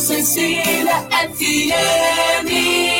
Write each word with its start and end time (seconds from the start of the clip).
Cecília 0.00 1.06
FM. 1.10 2.99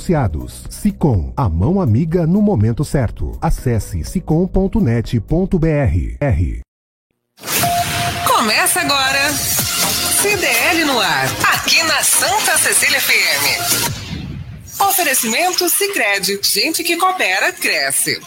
SICOM, 0.00 1.32
a 1.36 1.48
mão 1.48 1.80
amiga 1.80 2.26
no 2.26 2.40
momento 2.40 2.84
certo. 2.84 3.36
Acesse 3.40 4.04
sicom.net.br. 4.04 4.78
Começa 8.26 8.80
agora. 8.80 9.32
CDL 9.32 10.84
no 10.84 10.98
ar, 10.98 11.26
aqui 11.54 11.82
na 11.84 12.02
Santa 12.02 12.58
Cecília 12.58 13.00
FM. 13.00 13.98
Oferecimento 14.80 15.68
Sicredi, 15.68 16.40
gente 16.42 16.82
que 16.82 16.96
coopera 16.96 17.52
cresce. 17.52 18.20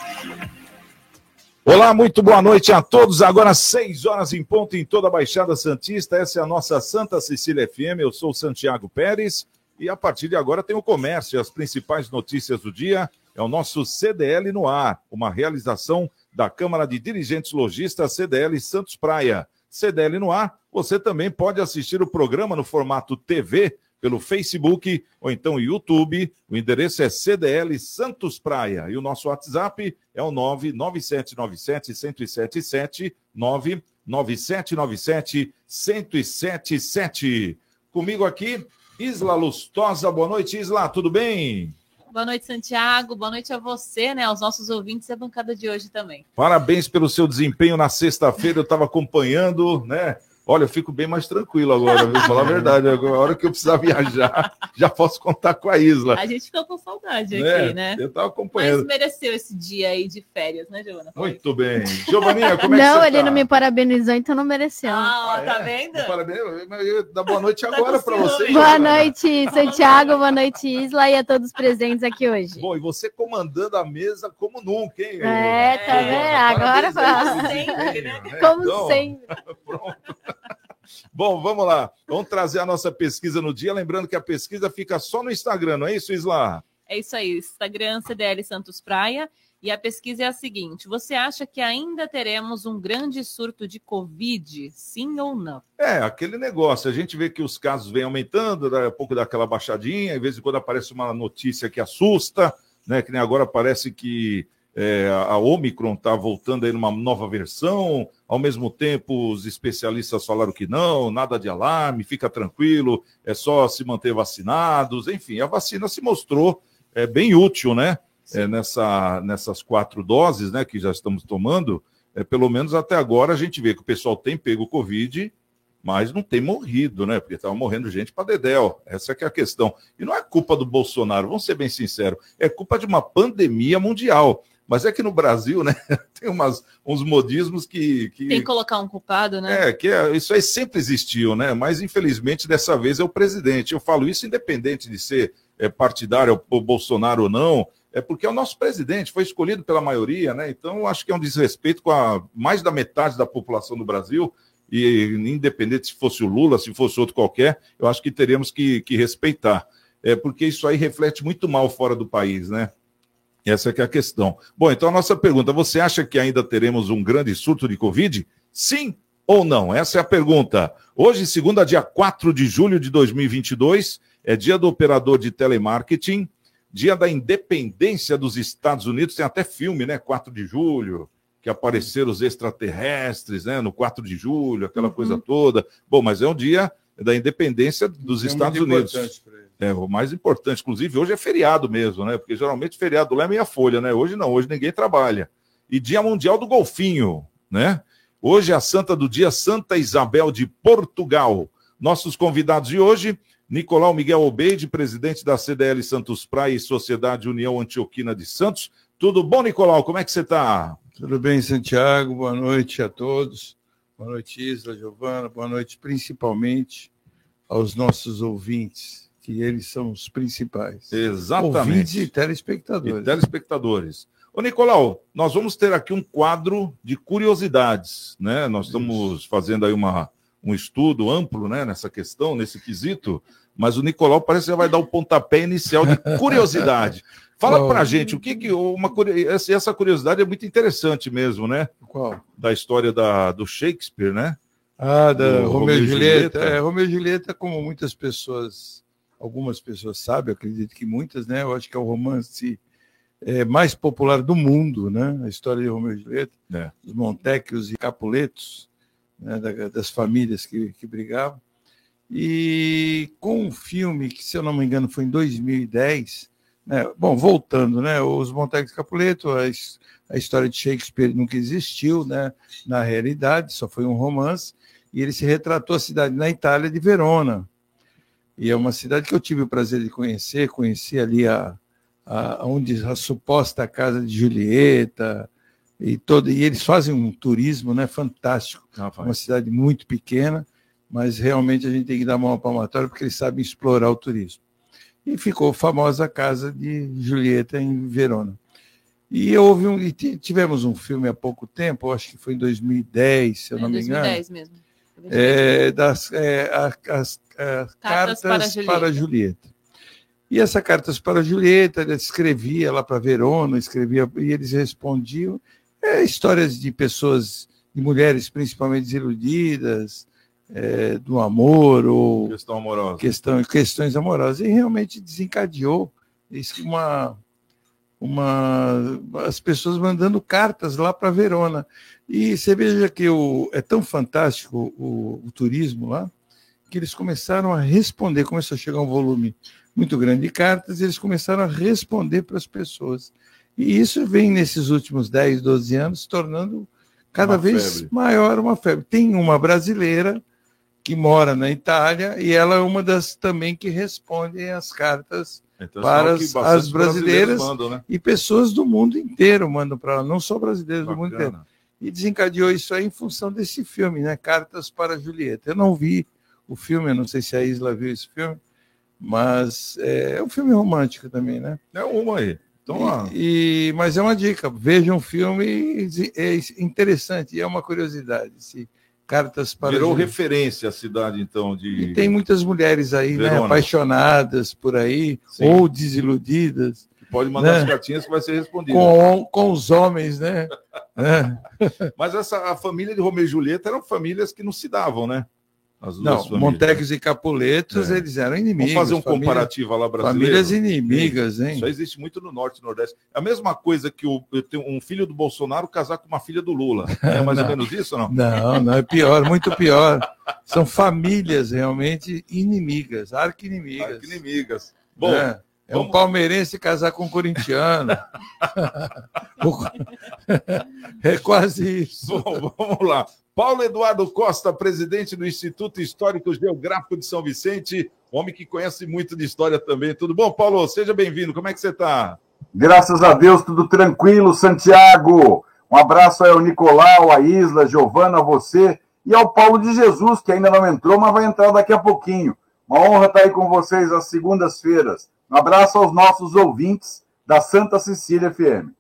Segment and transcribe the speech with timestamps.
[1.64, 3.22] Olá, muito boa noite a todos.
[3.22, 6.18] Agora 6 horas em ponto em toda a Baixada Santista.
[6.18, 8.00] Essa é a nossa Santa Cecília FM.
[8.00, 9.46] Eu sou Santiago Pérez
[9.82, 13.10] e a partir de agora tem o comércio, as principais notícias do dia.
[13.34, 18.96] É o nosso CDL no ar, uma realização da Câmara de Dirigentes Logistas CDL Santos
[18.96, 19.48] Praia.
[19.68, 25.32] CDL no ar, você também pode assistir o programa no formato TV pelo Facebook ou
[25.32, 26.32] então YouTube.
[26.48, 35.52] O endereço é CDL Santos Praia e o nosso WhatsApp é o 99797 1077 99797
[35.68, 37.58] 1077.
[37.92, 38.64] Comigo aqui,
[39.00, 40.12] Isla Lustosa.
[40.12, 41.74] Boa noite, Isla, tudo bem?
[42.12, 43.16] Boa noite, Santiago.
[43.16, 44.26] Boa noite a você, né?
[44.26, 46.26] Aos nossos ouvintes e a bancada de hoje também.
[46.36, 48.60] Parabéns pelo seu desempenho na sexta-feira.
[48.60, 50.18] Eu estava acompanhando, né?
[50.46, 52.88] Olha, eu fico bem mais tranquilo agora, vou falar a verdade.
[52.88, 56.16] Agora, a hora que eu precisar viajar, já posso contar com a Isla.
[56.20, 57.56] A gente ficou com saudade né?
[57.56, 57.96] aqui, né?
[58.00, 58.86] Eu estava acompanhando.
[58.86, 61.12] Mas mereceu esse dia aí de férias, né, Giovana?
[61.16, 61.86] Muito bem.
[61.86, 63.24] Giovaninha, como é não, que você Não, ele tá?
[63.24, 64.90] não me parabenizou, então não mereceu.
[64.92, 65.64] Ah, ah tá é?
[65.64, 66.06] vendo?
[66.06, 66.40] Parabéns.
[67.14, 68.52] Dá boa noite tá agora para você.
[68.52, 70.18] Boa noite, Santiago.
[70.18, 72.60] Boa noite, Isla, e a todos presentes aqui hoje.
[72.60, 75.22] Bom, e você comandando a mesa como nunca, hein?
[75.22, 76.12] É, tá vendo?
[76.12, 78.22] É, agora Como sempre, né?
[78.40, 79.28] Como então, sempre.
[79.66, 79.96] Pronto.
[81.12, 81.92] Bom, vamos lá.
[82.08, 83.74] Vamos trazer a nossa pesquisa no dia.
[83.74, 86.64] Lembrando que a pesquisa fica só no Instagram, não é isso, Isla?
[86.88, 89.30] É isso aí, Instagram CDL Santos Praia.
[89.62, 93.80] E a pesquisa é a seguinte: você acha que ainda teremos um grande surto de
[93.80, 94.72] Covid?
[94.72, 95.62] Sim ou não?
[95.78, 96.90] É, aquele negócio.
[96.90, 100.20] A gente vê que os casos vêm aumentando, daqui a pouco dá aquela baixadinha, de
[100.20, 102.54] vez em quando aparece uma notícia que assusta,
[102.88, 103.02] né?
[103.02, 108.40] Que nem agora parece que é, a Omicron está voltando aí numa nova versão, ao
[108.40, 113.84] mesmo tempo os especialistas falaram que não, nada de alarme, fica tranquilo, é só se
[113.84, 117.98] manter vacinados, enfim, a vacina se mostrou é, bem útil, né?
[118.34, 121.84] É, nessa, nessas quatro doses né, que já estamos tomando,
[122.16, 125.34] é, pelo menos até agora a gente vê que o pessoal tem pego Covid,
[125.84, 127.20] mas não tem morrido, né?
[127.20, 128.80] Porque estava morrendo gente para Dedéu.
[128.86, 129.74] Essa que é a questão.
[129.98, 133.80] E não é culpa do Bolsonaro, vamos ser bem sinceros, é culpa de uma pandemia
[133.80, 134.44] mundial.
[134.72, 135.76] Mas é que no Brasil, né,
[136.18, 138.30] tem umas, uns modismos que, que.
[138.30, 139.68] Tem que colocar um culpado, né?
[139.68, 141.54] É, que é, isso aí sempre existiu, né?
[141.54, 143.74] Mas infelizmente dessa vez é o presidente.
[143.74, 148.30] Eu falo isso independente de ser é, partidário ou Bolsonaro ou não, é porque é
[148.30, 150.50] o nosso presidente, foi escolhido pela maioria, né?
[150.50, 153.84] Então eu acho que é um desrespeito com a mais da metade da população do
[153.84, 154.34] Brasil.
[154.72, 158.80] E independente se fosse o Lula, se fosse outro qualquer, eu acho que teríamos que,
[158.84, 159.68] que respeitar.
[160.02, 162.72] É porque isso aí reflete muito mal fora do país, né?
[163.46, 164.38] Essa é, é a questão.
[164.58, 168.28] Bom, então a nossa pergunta: você acha que ainda teremos um grande surto de Covid?
[168.52, 168.96] Sim
[169.26, 169.74] ou não?
[169.74, 170.72] Essa é a pergunta.
[170.96, 176.28] Hoje, segunda, dia 4 de julho de 2022, é dia do operador de telemarketing,
[176.72, 179.98] dia da independência dos Estados Unidos, tem até filme, né?
[179.98, 181.10] 4 de julho.
[181.44, 183.62] que apareceram os extraterrestres, né?
[183.62, 184.94] No 4 de julho, aquela Uhum.
[184.94, 185.66] coisa toda.
[185.90, 189.24] Bom, mas é um dia da independência dos É Estados Unidos.
[189.62, 192.18] É, o mais importante, inclusive, hoje é feriado mesmo, né?
[192.18, 193.94] Porque geralmente feriado lá é meia folha, né?
[193.94, 195.30] Hoje não, hoje ninguém trabalha.
[195.70, 197.80] E Dia Mundial do Golfinho, né?
[198.20, 201.48] Hoje é a santa do dia, Santa Isabel de Portugal.
[201.80, 207.60] Nossos convidados de hoje, Nicolau Miguel Obeide, presidente da CDL Santos Praia e Sociedade União
[207.60, 208.72] Antioquina de Santos.
[208.98, 209.84] Tudo bom, Nicolau?
[209.84, 210.76] Como é que você está?
[210.96, 212.16] Tudo bem, Santiago?
[212.16, 213.56] Boa noite a todos.
[213.96, 215.30] Boa noite, Isla, Giovana.
[215.30, 216.92] Boa noite, principalmente
[217.48, 220.92] aos nossos ouvintes, que eles são os principais.
[220.92, 222.08] Ouvintes e Exatamente.
[222.08, 223.02] telespectadores.
[223.02, 224.08] E telespectadores.
[224.34, 228.48] Ô, Nicolau, nós vamos ter aqui um quadro de curiosidades, né?
[228.48, 230.10] Nós estamos fazendo aí uma,
[230.44, 233.22] um estudo amplo, né, nessa questão, nesse quesito,
[233.56, 237.04] mas o Nicolau parece que vai dar o pontapé inicial de curiosidade.
[237.38, 237.70] Fala Qual?
[237.70, 238.92] pra gente, o que que uma
[239.28, 241.68] essa curiosidade é muito interessante mesmo, né?
[241.88, 242.24] Qual?
[242.38, 244.38] Da história da, do Shakespeare, né?
[244.78, 246.40] Ah, da Do Romeu e Julieta.
[246.40, 246.40] Julieta.
[246.40, 248.81] É, Romeu e Julieta, como muitas pessoas,
[249.22, 251.44] algumas pessoas sabem, acredito que muitas, né?
[251.44, 252.60] Eu acho que é o romance
[253.22, 255.22] é, mais popular do mundo, né?
[255.24, 256.72] A história de Romeu e Julieta, É.
[256.86, 258.68] os Montecchios e Capuletos,
[259.20, 259.40] né?
[259.40, 261.40] da- das famílias que, que brigavam.
[262.10, 266.30] E com um filme que, se eu não me engano, foi em 2010,
[266.66, 266.92] né?
[266.98, 268.02] Bom, voltando, né?
[268.02, 269.44] Os Montecchios e Capuleto, a,
[270.10, 272.34] a história de Shakespeare nunca existiu, né?
[272.66, 274.54] Na realidade, só foi um romance
[274.94, 277.48] e ele se retratou a cidade na Itália de Verona.
[278.38, 281.58] E é uma cidade que eu tive o prazer de conhecer, conheci ali a,
[282.06, 285.30] a onde a suposta casa de Julieta
[285.80, 288.68] e todo e eles fazem um turismo, né, fantástico.
[289.08, 290.46] Uma cidade muito pequena,
[290.90, 293.96] mas realmente a gente tem que dar mão à palmatória porque eles sabem explorar o
[293.96, 294.42] turismo.
[295.06, 298.38] E ficou famosa a casa de Julieta em Verona.
[299.10, 302.34] E houve um, e ti- tivemos um filme há pouco tempo, eu acho que foi
[302.34, 304.56] em 2010, se eu É não me engano, 2010 mesmo.
[305.10, 308.94] É, das é, a- as, é, cartas, para para, Julieta.
[308.94, 309.50] Julieta.
[310.30, 315.42] E essa cartas para Julieta, ele escrevia lá para Verona, escrevia e eles respondiam
[315.82, 320.08] é, histórias de pessoas, de mulheres principalmente desiludidas,
[320.54, 322.98] é, do amor ou Questão amorosa.
[322.98, 324.40] questão, questões amorosas.
[324.46, 325.92] E realmente desencadeou
[326.30, 327.18] isso, uma,
[328.02, 331.68] uma, as pessoas mandando cartas lá para Verona.
[332.10, 336.10] E você veja que o, é tão fantástico o, o turismo lá,
[336.72, 339.36] que eles começaram a responder, começou a chegar um volume
[339.76, 343.14] muito grande de cartas, e eles começaram a responder para as pessoas.
[343.56, 346.68] E isso vem nesses últimos 10, 12 anos, tornando
[347.14, 347.90] cada Uma vez febre.
[347.92, 348.84] maior uma febre.
[348.90, 350.22] Tem uma brasileira
[350.84, 355.82] que mora na Itália e ela é uma das também que respondem as cartas Então,
[355.82, 357.84] para as- as brasileiras mandam, né?
[357.88, 361.32] e pessoas do mundo inteiro mandam para ela, não só brasileiros do mundo inteiro.
[361.32, 361.48] Bacana.
[361.80, 364.16] E desencadeou isso aí em função desse filme, né?
[364.16, 365.50] Cartas para Julieta.
[365.52, 366.06] Eu não vi
[366.48, 368.38] o filme, eu não sei se a Isla viu esse filme,
[369.00, 371.60] mas é, é um filme romântico também, né?
[371.74, 372.38] É uma aí.
[372.64, 372.78] Então,
[373.12, 378.32] E, e- mas é uma dica, vejam o filme, é interessante, e é uma curiosidade.
[378.38, 378.70] Se
[379.12, 381.68] Cartas para virou referência a cidade, então, de.
[381.68, 383.46] E tem muitas mulheres aí, né, Verona.
[383.48, 385.50] apaixonadas por aí, Sim.
[385.50, 387.58] ou desiludidas, Pode mandar né?
[387.60, 388.72] as cartinhas que vai ser respondida.
[388.72, 390.48] com, com os homens, né?
[390.96, 391.38] É.
[391.98, 395.26] Mas essa, a família de Romeu e Julieta eram famílias que não se davam, né?
[395.84, 396.40] As duas Não, famílias.
[396.42, 397.98] Montecos e Capuletos, É.
[397.98, 398.74] eles eram Vamos inimigos.
[398.74, 400.20] fazer um família- comparativo lá brasileiro.
[400.38, 401.56] Famílias inimigas, hein?
[401.56, 402.96] Isso existe muito no norte e nordeste.
[403.14, 404.24] É a mesma coisa que o,
[404.68, 406.86] um filho do Bolsonaro casar com uma filha do Lula.
[407.02, 408.12] É mais ou menos isso, ou não?
[408.14, 410.00] Não, não, é pior, muito pior.
[410.46, 413.96] São famílias realmente inimigas, arqui-inimigas.
[413.96, 414.74] Ah, que inimigas.
[414.96, 417.98] Bom, é, é um vamos- palmeirense casar com um corintiano.
[421.04, 422.20] é quase isso.
[422.22, 423.06] Bom, vamos lá.
[423.34, 429.16] Paulo Eduardo Costa, presidente do Instituto Histórico Geográfico de São Vicente, homem que conhece muito
[429.16, 429.96] de história também.
[429.96, 430.68] Tudo bom, Paulo?
[430.68, 431.34] Seja bem-vindo.
[431.34, 432.20] Como é que você está?
[432.54, 435.46] Graças a Deus, tudo tranquilo, Santiago.
[435.72, 440.20] Um abraço aí ao Nicolau, à Isla, Giovana, a você e ao Paulo de Jesus,
[440.20, 442.36] que ainda não entrou, mas vai entrar daqui a pouquinho.
[442.68, 445.10] Uma honra estar aí com vocês às segundas-feiras.
[445.32, 448.72] Um abraço aos nossos ouvintes da Santa Cecília FM.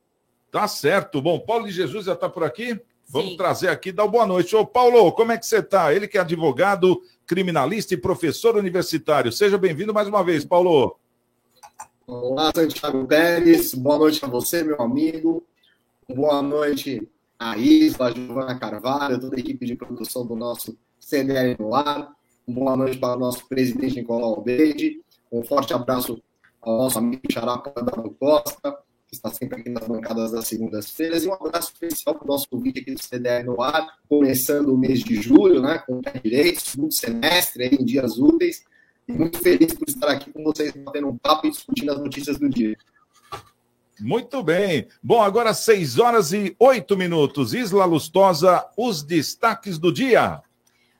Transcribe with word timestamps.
Tá 0.51 0.67
certo. 0.67 1.21
Bom, 1.21 1.39
Paulo 1.39 1.67
de 1.67 1.71
Jesus 1.71 2.05
já 2.05 2.13
está 2.13 2.27
por 2.27 2.43
aqui? 2.43 2.77
Vamos 3.11 3.31
Sim. 3.31 3.37
trazer 3.37 3.67
aqui, 3.67 3.91
dar 3.91 4.05
uma 4.05 4.11
boa 4.11 4.25
noite. 4.25 4.55
Ô, 4.55 4.65
Paulo, 4.65 5.11
como 5.11 5.33
é 5.33 5.37
que 5.37 5.45
você 5.45 5.57
está? 5.57 5.93
Ele 5.93 6.07
que 6.07 6.17
é 6.17 6.21
advogado, 6.21 7.01
criminalista 7.25 7.93
e 7.93 7.97
professor 7.97 8.55
universitário. 8.55 9.33
Seja 9.33 9.57
bem-vindo 9.57 9.93
mais 9.93 10.07
uma 10.07 10.23
vez, 10.23 10.45
Paulo. 10.45 10.97
Olá, 12.07 12.53
Santiago 12.55 13.05
Pérez. 13.05 13.73
Boa 13.73 13.97
noite 13.97 14.23
a 14.23 14.29
você, 14.29 14.63
meu 14.63 14.81
amigo. 14.81 15.43
Boa 16.07 16.41
noite 16.41 17.05
a 17.37 17.57
Isla, 17.57 18.07
a 18.07 18.11
Giovana 18.11 18.57
Carvalho, 18.57 19.19
toda 19.19 19.35
a 19.35 19.39
equipe 19.39 19.65
de 19.65 19.75
produção 19.75 20.25
do 20.25 20.33
nosso 20.33 20.77
CDL 20.97 21.57
no 21.59 21.75
ar. 21.75 22.13
Boa 22.47 22.77
noite 22.77 22.97
para 22.97 23.17
o 23.17 23.19
nosso 23.19 23.45
presidente 23.45 23.95
Nicolau 23.95 24.35
Albeide. 24.35 25.01
Um 25.29 25.43
forte 25.43 25.73
abraço 25.73 26.23
ao 26.61 26.77
nosso 26.77 26.97
amigo 26.97 27.23
Xará 27.29 27.61
Dano 27.75 28.15
Costa. 28.17 28.77
Que 29.11 29.17
está 29.17 29.29
sempre 29.29 29.59
aqui 29.59 29.69
nas 29.69 29.85
bancadas 29.85 30.31
das 30.31 30.47
segundas-feiras, 30.47 31.25
e 31.25 31.27
um 31.27 31.33
abraço 31.33 31.73
especial 31.73 32.15
para 32.15 32.23
o 32.23 32.27
nosso 32.27 32.47
vídeo 32.53 32.81
aqui 32.81 32.93
do 32.93 33.03
CDR 33.03 33.43
no 33.43 33.61
ar, 33.61 33.97
começando 34.07 34.69
o 34.69 34.77
mês 34.77 35.01
de 35.01 35.21
julho, 35.21 35.61
né, 35.61 35.79
com 35.85 35.99
o 35.99 36.01
direito, 36.23 36.61
segundo 36.61 36.93
semestre, 36.93 37.65
aí, 37.65 37.75
em 37.75 37.83
dias 37.83 38.17
úteis, 38.17 38.63
e 39.05 39.11
muito 39.11 39.37
feliz 39.39 39.73
por 39.73 39.89
estar 39.89 40.07
aqui 40.07 40.31
com 40.31 40.41
vocês, 40.45 40.71
batendo 40.71 41.09
um 41.09 41.17
papo 41.17 41.45
e 41.45 41.51
discutindo 41.51 41.91
as 41.91 41.99
notícias 41.99 42.37
do 42.37 42.47
dia. 42.47 42.77
Muito 43.99 44.41
bem. 44.41 44.87
Bom, 45.03 45.21
agora 45.21 45.53
6 45.53 45.99
horas 45.99 46.31
e 46.31 46.55
8 46.57 46.95
minutos. 46.95 47.53
Isla 47.53 47.83
Lustosa, 47.85 48.65
os 48.77 49.03
destaques 49.03 49.77
do 49.77 49.91
dia. 49.91 50.41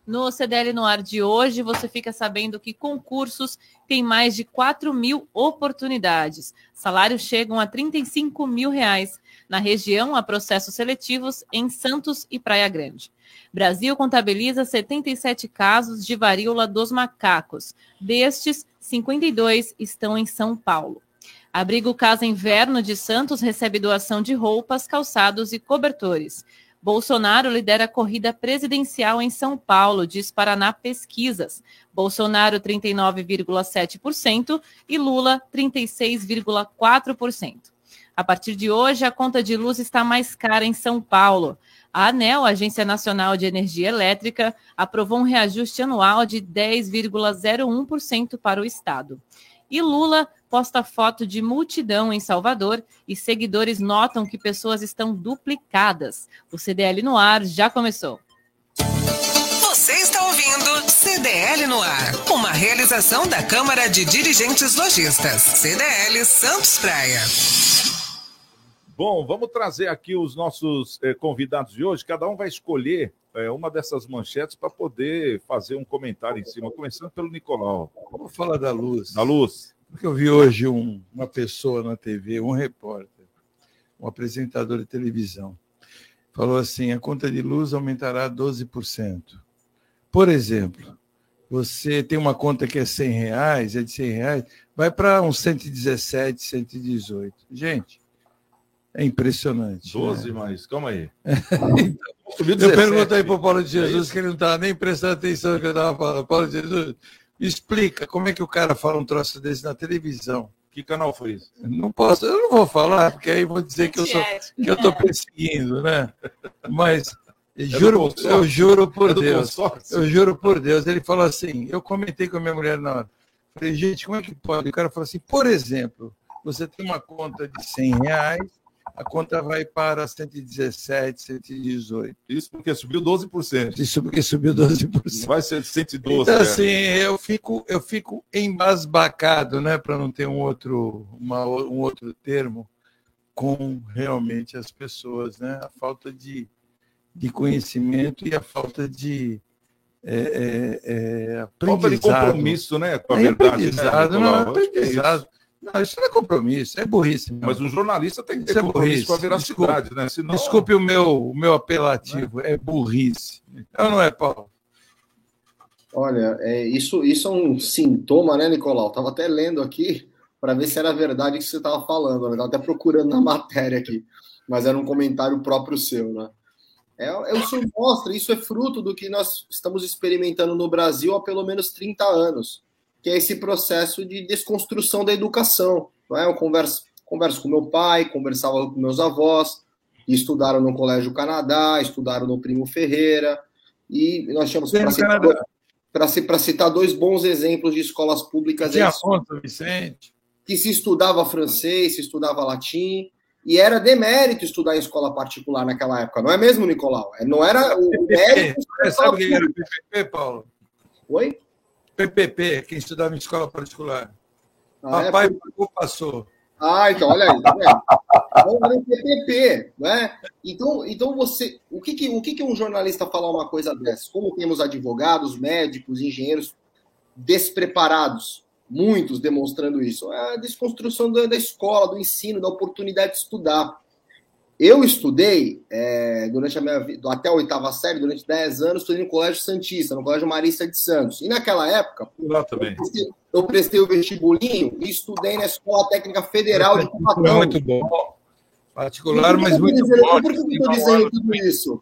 No 0.05 0.31
CDL 0.31 0.73
no 0.73 0.83
ar 0.83 1.01
de 1.01 1.21
hoje, 1.21 1.61
você 1.61 1.87
fica 1.87 2.11
sabendo 2.11 2.59
que 2.59 2.73
concursos 2.73 3.57
têm 3.87 4.01
mais 4.01 4.35
de 4.35 4.43
4 4.43 4.91
mil 4.93 5.27
oportunidades. 5.31 6.53
Salários 6.73 7.21
chegam 7.21 7.59
a 7.59 7.67
35 7.67 8.47
mil 8.47 8.71
reais. 8.71 9.19
Na 9.47 9.59
região, 9.59 10.15
há 10.15 10.23
processos 10.23 10.73
seletivos 10.73 11.43
em 11.53 11.69
Santos 11.69 12.25
e 12.31 12.39
Praia 12.39 12.67
Grande. 12.67 13.11
Brasil 13.53 13.95
contabiliza 13.95 14.65
77 14.65 15.47
casos 15.47 16.05
de 16.05 16.15
varíola 16.15 16.67
dos 16.67 16.91
macacos. 16.91 17.75
Destes, 17.99 18.65
52 18.79 19.75
estão 19.77 20.17
em 20.17 20.25
São 20.25 20.57
Paulo. 20.57 21.01
Abrigo 21.53 21.93
Casa 21.93 22.25
Inverno 22.25 22.81
de 22.81 22.95
Santos 22.95 23.41
recebe 23.41 23.77
doação 23.77 24.21
de 24.21 24.33
roupas, 24.33 24.87
calçados 24.87 25.51
e 25.53 25.59
cobertores. 25.59 26.45
Bolsonaro 26.83 27.47
lidera 27.47 27.83
a 27.83 27.87
corrida 27.87 28.33
presidencial 28.33 29.21
em 29.21 29.29
São 29.29 29.55
Paulo, 29.55 30.07
diz 30.07 30.31
Paraná 30.31 30.73
Pesquisas. 30.73 31.61
Bolsonaro 31.93 32.59
39,7% 32.59 34.59
e 34.89 34.97
Lula 34.97 35.39
36,4%. 35.53 37.71
A 38.15 38.23
partir 38.23 38.55
de 38.55 38.71
hoje, 38.71 39.05
a 39.05 39.11
conta 39.11 39.43
de 39.43 39.55
luz 39.55 39.77
está 39.77 40.03
mais 40.03 40.35
cara 40.35 40.65
em 40.65 40.73
São 40.73 40.99
Paulo. 40.99 41.55
A 41.93 42.07
ANEL, 42.07 42.45
Agência 42.45 42.83
Nacional 42.83 43.37
de 43.37 43.45
Energia 43.45 43.89
Elétrica, 43.89 44.55
aprovou 44.75 45.19
um 45.19 45.23
reajuste 45.23 45.83
anual 45.83 46.25
de 46.25 46.41
10,01% 46.41 48.37
para 48.37 48.59
o 48.59 48.65
estado. 48.65 49.21
E 49.71 49.81
Lula 49.81 50.27
posta 50.49 50.83
foto 50.83 51.25
de 51.25 51.41
multidão 51.41 52.11
em 52.11 52.19
Salvador 52.19 52.83
e 53.07 53.15
seguidores 53.15 53.79
notam 53.79 54.25
que 54.25 54.37
pessoas 54.37 54.81
estão 54.81 55.15
duplicadas. 55.15 56.27
O 56.51 56.57
CDL 56.57 57.01
no 57.01 57.17
ar 57.17 57.45
já 57.45 57.69
começou. 57.69 58.19
Você 59.61 59.93
está 59.93 60.25
ouvindo 60.25 60.89
CDL 60.89 61.67
no 61.67 61.81
ar, 61.81 62.13
uma 62.29 62.51
realização 62.51 63.25
da 63.25 63.41
Câmara 63.41 63.87
de 63.87 64.03
Dirigentes 64.03 64.75
Lojistas, 64.75 65.41
CDL 65.41 66.25
Santos 66.25 66.77
Praia. 66.77 67.21
Bom, 68.97 69.25
vamos 69.25 69.49
trazer 69.49 69.87
aqui 69.87 70.17
os 70.17 70.35
nossos 70.35 70.99
eh, 71.01 71.13
convidados 71.13 71.73
de 71.73 71.83
hoje. 71.83 72.05
Cada 72.05 72.27
um 72.27 72.35
vai 72.35 72.49
escolher 72.49 73.13
eh, 73.33 73.49
uma 73.49 73.69
dessas 73.69 74.07
manchetes 74.07 74.55
para 74.55 74.69
poder 74.69 75.41
fazer 75.47 75.75
um 75.75 75.85
comentário 75.85 76.39
em 76.39 76.45
cima, 76.45 76.71
começando 76.71 77.09
pelo 77.11 77.31
Nicolau. 77.31 77.91
Vamos 78.11 78.35
falar 78.35 78.57
da 78.57 78.71
luz. 78.71 79.13
Da 79.13 79.23
luz. 79.23 79.73
Porque 79.89 80.05
eu 80.05 80.13
vi 80.13 80.29
hoje 80.29 80.67
um, 80.67 81.01
uma 81.13 81.27
pessoa 81.27 81.83
na 81.83 81.97
TV, 81.97 82.39
um 82.39 82.51
repórter, 82.51 83.25
um 83.99 84.07
apresentador 84.07 84.79
de 84.79 84.85
televisão, 84.85 85.57
falou 86.33 86.57
assim: 86.57 86.91
a 86.91 86.99
conta 86.99 87.29
de 87.29 87.41
luz 87.41 87.73
aumentará 87.73 88.29
12%. 88.29 89.39
Por 90.11 90.27
exemplo, 90.27 90.97
você 91.49 92.01
tem 92.01 92.17
uma 92.17 92.33
conta 92.33 92.67
que 92.67 92.79
é 92.79 92.85
100 92.85 93.11
reais, 93.11 93.75
é 93.75 93.83
de 93.83 93.91
100 93.91 94.11
reais, 94.11 94.43
vai 94.75 94.89
para 94.89 95.21
uns 95.21 95.39
117, 95.39 96.41
118. 96.41 97.35
Gente, 97.51 98.00
é 98.93 99.03
impressionante. 99.03 99.93
12 99.93 100.27
né? 100.27 100.39
mais, 100.39 100.65
calma 100.65 100.89
aí. 100.89 101.09
Então, 102.39 102.69
eu 102.69 102.75
perguntei 102.77 103.25
para 103.25 103.33
o 103.33 103.39
Paulo 103.39 103.61
de 103.61 103.71
Jesus 103.71 104.09
que 104.09 104.17
ele 104.17 104.27
não 104.27 104.35
estava 104.35 104.57
nem 104.57 104.73
prestando 104.73 105.13
atenção 105.13 105.53
no 105.53 105.59
que 105.59 105.65
eu 105.65 105.71
estava 105.71 105.97
falando. 105.97 106.25
Paulo 106.25 106.47
de 106.47 106.61
Jesus, 106.61 106.95
explica 107.37 108.07
como 108.07 108.29
é 108.29 108.33
que 108.33 108.41
o 108.41 108.47
cara 108.47 108.73
fala 108.73 108.97
um 108.97 109.03
troço 109.03 109.41
desse 109.41 109.65
na 109.65 109.75
televisão. 109.75 110.49
Que 110.71 110.81
canal 110.81 111.13
foi 111.13 111.33
isso? 111.33 111.51
Não 111.59 111.91
posso, 111.91 112.25
eu 112.25 112.43
não 112.43 112.51
vou 112.51 112.65
falar, 112.65 113.11
porque 113.11 113.29
aí 113.29 113.43
vou 113.43 113.61
dizer 113.61 113.89
que 113.89 113.99
eu 113.99 114.05
sou, 114.05 114.23
que 114.23 114.69
eu 114.69 114.75
estou 114.75 114.93
perseguindo, 114.93 115.81
né? 115.81 116.13
Mas 116.69 117.13
É 117.57 117.65
juro, 117.65 118.13
eu 118.23 118.45
juro 118.45 118.89
por 118.89 119.09
É 119.09 119.13
Deus, 119.13 119.57
eu 119.91 120.07
juro 120.07 120.37
por 120.37 120.61
Deus. 120.61 120.87
Ele 120.87 121.01
falou 121.01 121.25
assim, 121.25 121.67
eu 121.69 121.81
comentei 121.81 122.29
com 122.29 122.37
a 122.37 122.39
minha 122.39 122.55
mulher 122.55 122.79
na 122.79 122.93
hora. 122.95 123.09
Falei, 123.53 123.75
gente, 123.75 124.05
como 124.05 124.17
é 124.17 124.21
que 124.21 124.33
pode? 124.33 124.69
O 124.69 124.71
cara 124.71 124.89
falou 124.89 125.03
assim, 125.03 125.19
por 125.19 125.45
exemplo, 125.45 126.15
você 126.45 126.65
tem 126.65 126.85
uma 126.85 127.01
conta 127.01 127.49
de 127.49 127.65
100 127.65 128.03
reais, 128.03 128.60
a 128.95 129.03
conta 129.03 129.41
vai 129.41 129.65
para 129.65 130.07
117, 130.07 131.21
118. 131.21 132.15
Isso 132.27 132.51
porque 132.51 132.73
subiu 132.75 133.01
12%. 133.01 133.79
Isso 133.79 134.01
porque 134.03 134.21
subiu 134.21 134.53
12%. 134.53 135.25
Vai 135.25 135.41
ser 135.41 135.63
112. 135.63 136.21
Então, 136.21 136.25
cara. 136.25 136.41
assim, 136.41 136.63
eu 136.63 137.17
fico, 137.17 137.65
eu 137.67 137.81
fico 137.81 138.23
embasbacado, 138.33 139.61
né, 139.61 139.77
para 139.77 139.97
não 139.97 140.11
ter 140.11 140.27
um 140.27 140.39
outro, 140.39 141.07
uma, 141.19 141.45
um 141.45 141.79
outro 141.79 142.13
termo, 142.13 142.69
com 143.33 143.81
realmente 143.93 144.57
as 144.57 144.71
pessoas, 144.71 145.39
né? 145.39 145.59
A 145.63 145.69
falta 145.69 146.11
de, 146.11 146.47
de 147.15 147.29
conhecimento 147.29 148.27
e 148.27 148.35
a 148.35 148.41
falta 148.41 148.87
de 148.87 149.41
é, 150.03 150.15
é, 150.15 150.81
é, 150.83 151.47
Falta 151.59 151.89
de 151.89 151.95
aprendizado. 151.95 152.25
compromisso, 152.25 152.79
né? 152.79 152.97
Com 152.97 153.13
a 153.13 153.19
É 153.19 153.23
verdade. 153.23 153.49
aprendizado, 153.49 154.11
né, 154.13 154.19
não, 154.19 154.35
é 154.35 154.37
é 154.37 154.41
aprendizado. 154.41 155.27
Não, 155.61 155.79
isso 155.79 155.95
não 155.99 156.07
é 156.07 156.09
compromisso, 156.09 156.79
é 156.79 156.85
burrice. 156.85 157.31
Mas 157.33 157.61
o 157.61 157.69
jornalista 157.69 158.23
tem 158.23 158.39
que 158.39 158.45
ter 158.45 158.51
Isso 158.51 158.59
é 158.59 158.63
compromisso 158.63 158.93
burrice. 158.93 159.05
com 159.05 159.13
a 159.13 159.17
veracidade, 159.17 159.95
né? 159.95 160.09
Senão... 160.09 160.35
Desculpe 160.35 160.73
o 160.73 160.79
meu, 160.79 161.29
o 161.29 161.35
meu 161.35 161.53
apelativo, 161.53 162.41
é 162.41 162.57
burrice. 162.57 163.41
Então 163.53 163.91
não 163.91 164.01
é, 164.01 164.09
Paulo? 164.09 164.49
Olha, 165.93 166.37
é, 166.39 166.65
isso, 166.65 167.03
isso 167.03 167.27
é 167.27 167.31
um 167.31 167.59
sintoma, 167.59 168.37
né, 168.37 168.49
Nicolau? 168.49 168.87
Estava 168.87 169.09
até 169.09 169.27
lendo 169.27 169.61
aqui 169.61 170.09
para 170.39 170.55
ver 170.55 170.65
se 170.65 170.79
era 170.79 170.91
verdade 170.91 171.35
o 171.35 171.39
que 171.39 171.45
você 171.45 171.57
estava 171.57 171.85
falando. 171.85 172.25
Eu 172.25 172.31
estava 172.31 172.47
até 172.47 172.57
procurando 172.57 173.09
na 173.09 173.21
matéria 173.21 173.77
aqui, 173.77 174.03
mas 174.49 174.65
era 174.65 174.77
um 174.77 174.85
comentário 174.85 175.39
próprio 175.41 175.77
seu, 175.77 176.11
né? 176.11 176.29
É, 176.97 177.07
é, 177.07 177.37
isso 177.37 177.59
mostra, 177.75 178.15
isso 178.15 178.31
é 178.31 178.35
fruto 178.35 178.81
do 178.81 178.95
que 178.95 179.09
nós 179.09 179.45
estamos 179.49 179.83
experimentando 179.83 180.55
no 180.55 180.69
Brasil 180.69 181.15
há 181.15 181.23
pelo 181.23 181.43
menos 181.43 181.71
30 181.71 182.03
anos, 182.03 182.63
que 183.01 183.09
é 183.09 183.17
esse 183.17 183.35
processo 183.37 184.05
de 184.05 184.25
desconstrução 184.25 185.03
da 185.03 185.13
educação. 185.13 185.89
Não 186.09 186.17
é? 186.17 186.25
Eu 186.25 186.35
converso, 186.35 186.83
converso 187.05 187.41
com 187.41 187.49
meu 187.49 187.65
pai, 187.65 188.09
conversava 188.09 188.69
com 188.69 188.79
meus 188.79 188.99
avós, 188.99 189.61
estudaram 190.07 190.61
no 190.61 190.73
Colégio 190.75 191.13
Canadá, 191.13 191.81
estudaram 191.81 192.27
no 192.27 192.39
Primo 192.39 192.65
Ferreira, 192.65 193.39
e 193.89 194.27
nós 194.33 194.49
tínhamos 194.49 194.71
para 195.91 196.07
citar, 196.07 196.39
citar 196.39 196.69
dois 196.69 196.93
bons 196.93 197.23
exemplos 197.23 197.73
de 197.73 197.81
escolas 197.81 198.21
públicas 198.21 198.71
Tinha 198.71 198.89
Vicente. 199.41 200.13
que 200.45 200.55
se 200.55 200.69
estudava 200.69 201.25
francês, 201.25 201.95
se 201.95 202.01
estudava 202.01 202.43
latim, 202.43 203.09
e 203.45 203.57
era 203.57 203.79
demérito 203.79 204.45
estudar 204.45 204.75
em 204.75 204.79
escola 204.79 205.13
particular 205.13 205.65
naquela 205.65 206.01
época, 206.01 206.21
não 206.21 206.31
é 206.31 206.37
mesmo, 206.37 206.65
Nicolau? 206.65 207.11
É, 207.19 207.25
Não 207.25 207.43
era 207.43 207.77
o 207.77 207.89
o 207.89 208.05
mérito. 208.05 208.61
Você 208.83 208.91
sabe 208.91 209.15
o 209.15 209.17
que 209.17 209.33
era 209.33 209.45
PPP, 209.45 210.11
Paulo? 210.11 210.45
Oi? 211.09 211.39
PPP, 211.95 212.63
quem 212.63 212.77
estudava 212.77 213.13
em 213.13 213.17
escola 213.17 213.49
particular. 213.49 214.13
Ah, 214.83 215.01
é? 215.01 215.05
Papai 215.05 215.29
pagou, 215.29 215.69
passou. 215.73 216.27
Ah, 216.59 216.91
então, 216.91 217.09
olha 217.09 217.31
aí, 217.31 217.41
era 218.35 218.73
um 218.75 218.83
PPP, 218.83 219.73
né? 219.79 220.15
Então, 220.43 220.85
então 220.85 221.15
você, 221.15 221.59
o 221.71 221.81
que 221.81 221.95
que, 221.95 222.09
o 222.09 222.21
que 222.21 222.35
que 222.35 222.43
um 222.43 222.55
jornalista 222.55 223.07
falar 223.07 223.31
uma 223.31 223.49
coisa 223.49 223.73
dessa? 223.73 224.11
Como 224.11 224.35
temos 224.35 224.61
advogados, 224.61 225.39
médicos, 225.39 226.01
engenheiros 226.01 226.55
despreparados, 227.15 228.43
muitos 228.69 229.19
demonstrando 229.19 229.81
isso, 229.81 230.13
é 230.13 230.33
a 230.33 230.37
desconstrução 230.37 231.11
da, 231.11 231.25
da 231.25 231.35
escola, 231.35 231.89
do 231.89 231.97
ensino, 231.97 232.39
da 232.39 232.47
oportunidade 232.47 233.13
de 233.13 233.17
estudar. 233.17 233.80
Eu 234.63 234.83
estudei 234.83 235.63
é, 235.71 236.29
durante 236.29 236.55
a 236.55 236.61
minha 236.61 236.77
vida, 236.81 237.11
até 237.11 237.29
a 237.29 237.31
oitava 237.33 237.71
série, 237.71 237.99
durante 237.99 238.27
10 238.27 238.61
anos, 238.61 238.83
estudei 238.83 239.01
no 239.03 239.09
Colégio 239.09 239.41
Santista, 239.41 239.95
no 239.95 240.03
Colégio 240.03 240.27
Marista 240.27 240.67
de 240.67 240.77
Santos. 240.77 241.19
E 241.19 241.27
naquela 241.27 241.67
época, 241.67 242.07
Lá 242.19 242.43
também. 242.43 242.75
eu 243.33 243.43
prestei 243.43 243.79
o 243.79 243.87
vestibulinho 243.87 244.77
e 244.79 244.87
estudei 244.87 245.35
na 245.35 245.45
Escola 245.45 245.89
Técnica 245.89 246.21
Federal 246.21 246.77
de 246.77 246.87
Cubatão. 246.87 247.37
Muito 247.37 247.59
bom. 247.59 248.15
Particular, 248.75 249.35
que 249.35 249.41
mas 249.41 249.53
eu 249.53 249.59
muito 249.61 249.81
dizendo- 249.81 250.01
bom. 250.03 250.21
Por 250.21 250.31
que 250.31 250.37
eu 250.37 250.47
estou 250.47 250.69
dizendo 250.69 251.09
tudo 251.09 251.35
isso? 251.35 251.81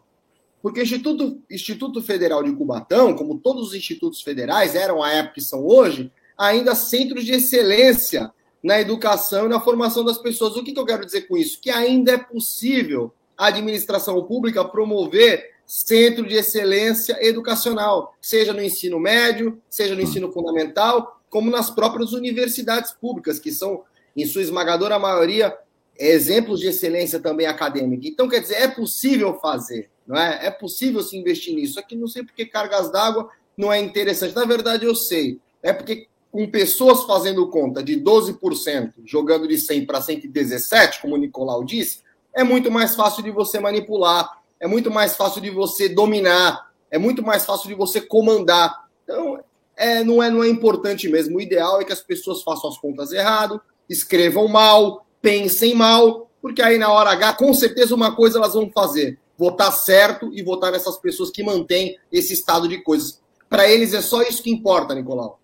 Porque 0.62 0.80
o 0.80 0.82
Instituto, 0.82 1.38
Instituto 1.50 2.02
Federal 2.02 2.42
de 2.42 2.52
Cubatão, 2.52 3.14
como 3.14 3.36
todos 3.38 3.68
os 3.68 3.74
institutos 3.74 4.22
federais 4.22 4.74
eram 4.74 5.02
à 5.02 5.12
época 5.12 5.38
e 5.38 5.42
são 5.42 5.66
hoje, 5.66 6.10
ainda 6.36 6.74
centros 6.74 7.26
de 7.26 7.32
excelência 7.32 8.32
na 8.62 8.80
educação 8.80 9.46
e 9.46 9.48
na 9.48 9.60
formação 9.60 10.04
das 10.04 10.18
pessoas. 10.18 10.56
O 10.56 10.62
que, 10.62 10.72
que 10.72 10.78
eu 10.78 10.86
quero 10.86 11.04
dizer 11.04 11.22
com 11.22 11.36
isso? 11.36 11.60
Que 11.60 11.70
ainda 11.70 12.12
é 12.12 12.18
possível 12.18 13.12
a 13.36 13.46
administração 13.46 14.22
pública 14.24 14.64
promover 14.64 15.50
centro 15.64 16.26
de 16.26 16.34
excelência 16.34 17.16
educacional, 17.24 18.14
seja 18.20 18.52
no 18.52 18.60
ensino 18.60 18.98
médio, 18.98 19.62
seja 19.70 19.94
no 19.94 20.02
ensino 20.02 20.32
fundamental, 20.32 21.22
como 21.30 21.48
nas 21.48 21.70
próprias 21.70 22.12
universidades 22.12 22.92
públicas, 22.92 23.38
que 23.38 23.52
são, 23.52 23.84
em 24.16 24.26
sua 24.26 24.42
esmagadora 24.42 24.98
maioria, 24.98 25.56
exemplos 25.96 26.58
de 26.58 26.66
excelência 26.66 27.20
também 27.20 27.46
acadêmica. 27.46 28.08
Então, 28.08 28.28
quer 28.28 28.40
dizer, 28.40 28.56
é 28.56 28.68
possível 28.68 29.38
fazer, 29.38 29.88
não 30.06 30.16
é? 30.16 30.46
É 30.46 30.50
possível 30.50 31.02
se 31.02 31.16
investir 31.16 31.54
nisso. 31.54 31.78
Aqui 31.78 31.94
não 31.94 32.08
sei 32.08 32.24
porque 32.24 32.44
cargas 32.44 32.90
d'água 32.90 33.30
não 33.56 33.72
é 33.72 33.78
interessante. 33.78 34.34
Na 34.34 34.44
verdade, 34.44 34.86
eu 34.86 34.94
sei. 34.94 35.38
É 35.62 35.72
porque 35.72 36.08
com 36.30 36.48
pessoas 36.48 37.04
fazendo 37.04 37.48
conta 37.48 37.82
de 37.82 38.00
12%, 38.00 38.92
jogando 39.04 39.48
de 39.48 39.58
100 39.58 39.86
para 39.86 40.00
117, 40.00 41.02
como 41.02 41.14
o 41.14 41.18
Nicolau 41.18 41.64
disse, 41.64 42.02
é 42.32 42.44
muito 42.44 42.70
mais 42.70 42.94
fácil 42.94 43.22
de 43.22 43.30
você 43.30 43.58
manipular, 43.58 44.40
é 44.60 44.66
muito 44.66 44.90
mais 44.90 45.16
fácil 45.16 45.40
de 45.40 45.50
você 45.50 45.88
dominar, 45.88 46.70
é 46.90 46.98
muito 46.98 47.22
mais 47.22 47.44
fácil 47.44 47.68
de 47.68 47.74
você 47.74 48.00
comandar. 48.00 48.88
Então, 49.04 49.42
é, 49.76 50.04
não, 50.04 50.22
é, 50.22 50.30
não 50.30 50.44
é 50.44 50.48
importante 50.48 51.08
mesmo. 51.08 51.38
O 51.38 51.40
ideal 51.40 51.80
é 51.80 51.84
que 51.84 51.92
as 51.92 52.02
pessoas 52.02 52.42
façam 52.42 52.70
as 52.70 52.78
contas 52.78 53.12
errado, 53.12 53.60
escrevam 53.88 54.46
mal, 54.46 55.06
pensem 55.20 55.74
mal, 55.74 56.30
porque 56.40 56.62
aí 56.62 56.78
na 56.78 56.92
hora 56.92 57.10
H, 57.10 57.34
com 57.34 57.52
certeza, 57.52 57.94
uma 57.94 58.14
coisa 58.14 58.38
elas 58.38 58.54
vão 58.54 58.70
fazer: 58.70 59.18
votar 59.36 59.72
certo 59.72 60.30
e 60.32 60.42
votar 60.42 60.70
nessas 60.70 60.96
pessoas 60.98 61.30
que 61.30 61.42
mantêm 61.42 61.98
esse 62.12 62.34
estado 62.34 62.68
de 62.68 62.78
coisas. 62.82 63.20
Para 63.48 63.68
eles 63.68 63.94
é 63.94 64.00
só 64.00 64.22
isso 64.22 64.42
que 64.42 64.50
importa, 64.50 64.94
Nicolau. 64.94 65.39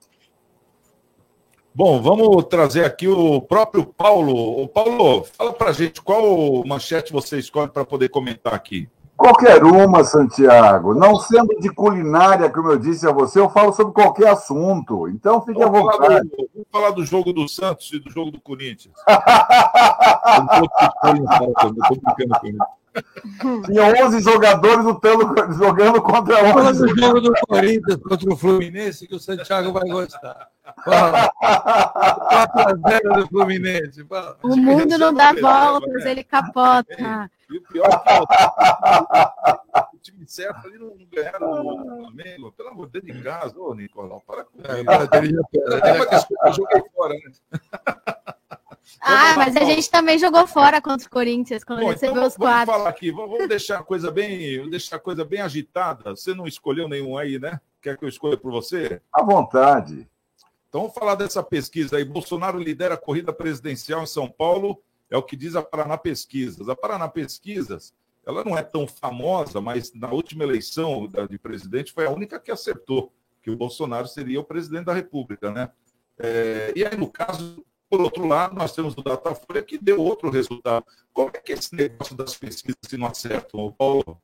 Bom, 1.76 2.00
vamos 2.00 2.46
trazer 2.46 2.86
aqui 2.86 3.06
o 3.06 3.38
próprio 3.38 3.84
Paulo. 3.84 4.62
O 4.62 4.66
Paulo, 4.66 5.26
fala 5.36 5.52
pra 5.52 5.72
gente 5.72 6.00
qual 6.00 6.64
manchete 6.64 7.12
você 7.12 7.38
escolhe 7.38 7.68
para 7.68 7.84
poder 7.84 8.08
comentar 8.08 8.54
aqui. 8.54 8.88
Qualquer 9.14 9.62
uma, 9.62 10.02
Santiago. 10.02 10.94
Não 10.94 11.16
sendo 11.16 11.54
de 11.60 11.68
culinária, 11.68 12.48
como 12.48 12.70
eu 12.70 12.78
disse 12.78 13.06
a 13.06 13.12
você, 13.12 13.38
eu 13.38 13.50
falo 13.50 13.74
sobre 13.74 13.92
qualquer 13.92 14.28
assunto. 14.28 15.06
Então 15.08 15.42
fique 15.42 15.62
à 15.62 15.68
vontade. 15.68 15.98
Falar 15.98 16.20
do, 16.20 16.48
vamos 16.54 16.68
falar 16.72 16.90
do 16.92 17.04
jogo 17.04 17.30
do 17.34 17.46
Santos 17.46 17.92
e 17.92 17.98
do 17.98 18.10
jogo 18.10 18.30
do 18.30 18.40
Corinthians. 18.40 18.94
Tinha 23.64 24.06
11 24.06 24.20
jogadores 24.20 24.84
lutando, 24.84 25.32
jogando 25.54 26.02
contra 26.02 26.44
11. 26.44 26.52
Fala 26.52 26.72
do 26.72 26.98
jogo 26.98 27.20
do 27.20 27.32
Corinthians 27.46 28.02
contra 28.02 28.32
o 28.32 28.36
Fluminense, 28.36 29.06
que 29.06 29.14
o 29.14 29.20
Santiago 29.20 29.72
vai 29.72 29.88
gostar. 29.88 30.48
4x0 30.84 33.18
do 33.18 33.28
Fluminense. 33.28 34.04
Fala. 34.04 34.36
O 34.42 34.56
mundo 34.56 34.98
não 34.98 35.14
dá 35.14 35.32
voltas, 35.32 36.04
ele 36.04 36.24
capota. 36.24 37.30
E 37.48 37.58
o 37.58 37.62
pior 37.62 37.86
é 37.86 38.00
que 39.82 39.96
o 39.96 40.00
time 40.00 40.26
certo 40.26 40.66
ali 40.66 40.76
não 40.78 40.92
ganharam 41.12 41.50
o 41.50 42.00
Flamengo. 42.00 42.50
Pelo 42.52 42.70
amor 42.70 42.88
de 42.88 43.00
Deus, 43.00 43.18
de 43.18 43.22
casa, 43.22 43.54
ô 43.58 43.74
Nicolau, 43.74 44.22
para 44.26 44.44
com 44.44 44.58
isso. 44.58 44.66
Eu 46.44 46.52
joguei 46.52 46.82
fora, 46.94 47.14
né? 47.14 47.20
Ah, 49.00 49.34
mas 49.36 49.56
a 49.56 49.64
gente 49.64 49.90
também 49.90 50.18
jogou 50.18 50.46
fora 50.46 50.80
contra 50.80 51.06
o 51.06 51.10
Corinthians 51.10 51.64
quando 51.64 51.80
Bom, 51.80 51.90
recebeu 51.90 52.16
então, 52.16 52.26
os 52.26 52.36
vamos 52.36 52.52
quatro. 52.52 52.74
falar 52.74 52.88
aqui, 52.88 53.10
vamos 53.10 53.30
vamos 53.30 53.48
deixar 53.48 53.80
a 53.80 53.82
coisa 53.82 54.10
bem, 54.10 54.56
vamos 54.56 54.70
deixar 54.70 54.96
a 54.96 55.00
coisa 55.00 55.24
bem 55.24 55.40
agitada. 55.40 56.10
Você 56.10 56.34
não 56.34 56.46
escolheu 56.46 56.88
nenhum 56.88 57.18
aí, 57.18 57.38
né? 57.38 57.60
Quer 57.82 57.96
que 57.96 58.04
eu 58.04 58.08
escolha 58.08 58.36
por 58.36 58.50
você? 58.50 59.00
À 59.12 59.22
vontade. 59.22 60.08
Então 60.68 60.82
vamos 60.82 60.94
falar 60.94 61.14
dessa 61.14 61.42
pesquisa 61.42 61.96
aí. 61.96 62.04
Bolsonaro 62.04 62.58
lidera 62.58 62.94
a 62.94 62.98
corrida 62.98 63.32
presidencial 63.32 64.02
em 64.02 64.06
São 64.06 64.28
Paulo, 64.28 64.80
é 65.10 65.16
o 65.16 65.22
que 65.22 65.36
diz 65.36 65.56
a 65.56 65.62
Paraná 65.62 65.96
Pesquisas. 65.96 66.68
A 66.68 66.76
Paraná 66.76 67.08
Pesquisas, 67.08 67.94
ela 68.26 68.44
não 68.44 68.58
é 68.58 68.62
tão 68.62 68.86
famosa, 68.86 69.60
mas 69.60 69.92
na 69.94 70.10
última 70.10 70.44
eleição 70.44 71.08
de 71.28 71.38
presidente 71.38 71.92
foi 71.92 72.06
a 72.06 72.10
única 72.10 72.40
que 72.40 72.50
acertou 72.50 73.12
que 73.42 73.50
o 73.50 73.56
Bolsonaro 73.56 74.08
seria 74.08 74.40
o 74.40 74.44
presidente 74.44 74.86
da 74.86 74.92
República, 74.92 75.52
né? 75.52 75.70
É, 76.18 76.72
e 76.74 76.84
aí, 76.84 76.96
no 76.96 77.08
caso, 77.08 77.64
por 77.96 78.02
outro 78.02 78.26
lado, 78.26 78.54
nós 78.54 78.72
temos 78.72 78.94
o 78.94 79.02
Datafolha 79.02 79.62
que 79.62 79.78
deu 79.78 79.98
outro 79.98 80.28
resultado. 80.28 80.84
Como 81.14 81.30
é 81.32 81.38
que 81.38 81.52
é 81.52 81.54
esse 81.54 81.74
negócio 81.74 82.14
das 82.14 82.36
pesquisas 82.36 82.76
se 82.86 82.98
não 82.98 83.06
acertam, 83.06 83.74
Paulo? 83.76 84.18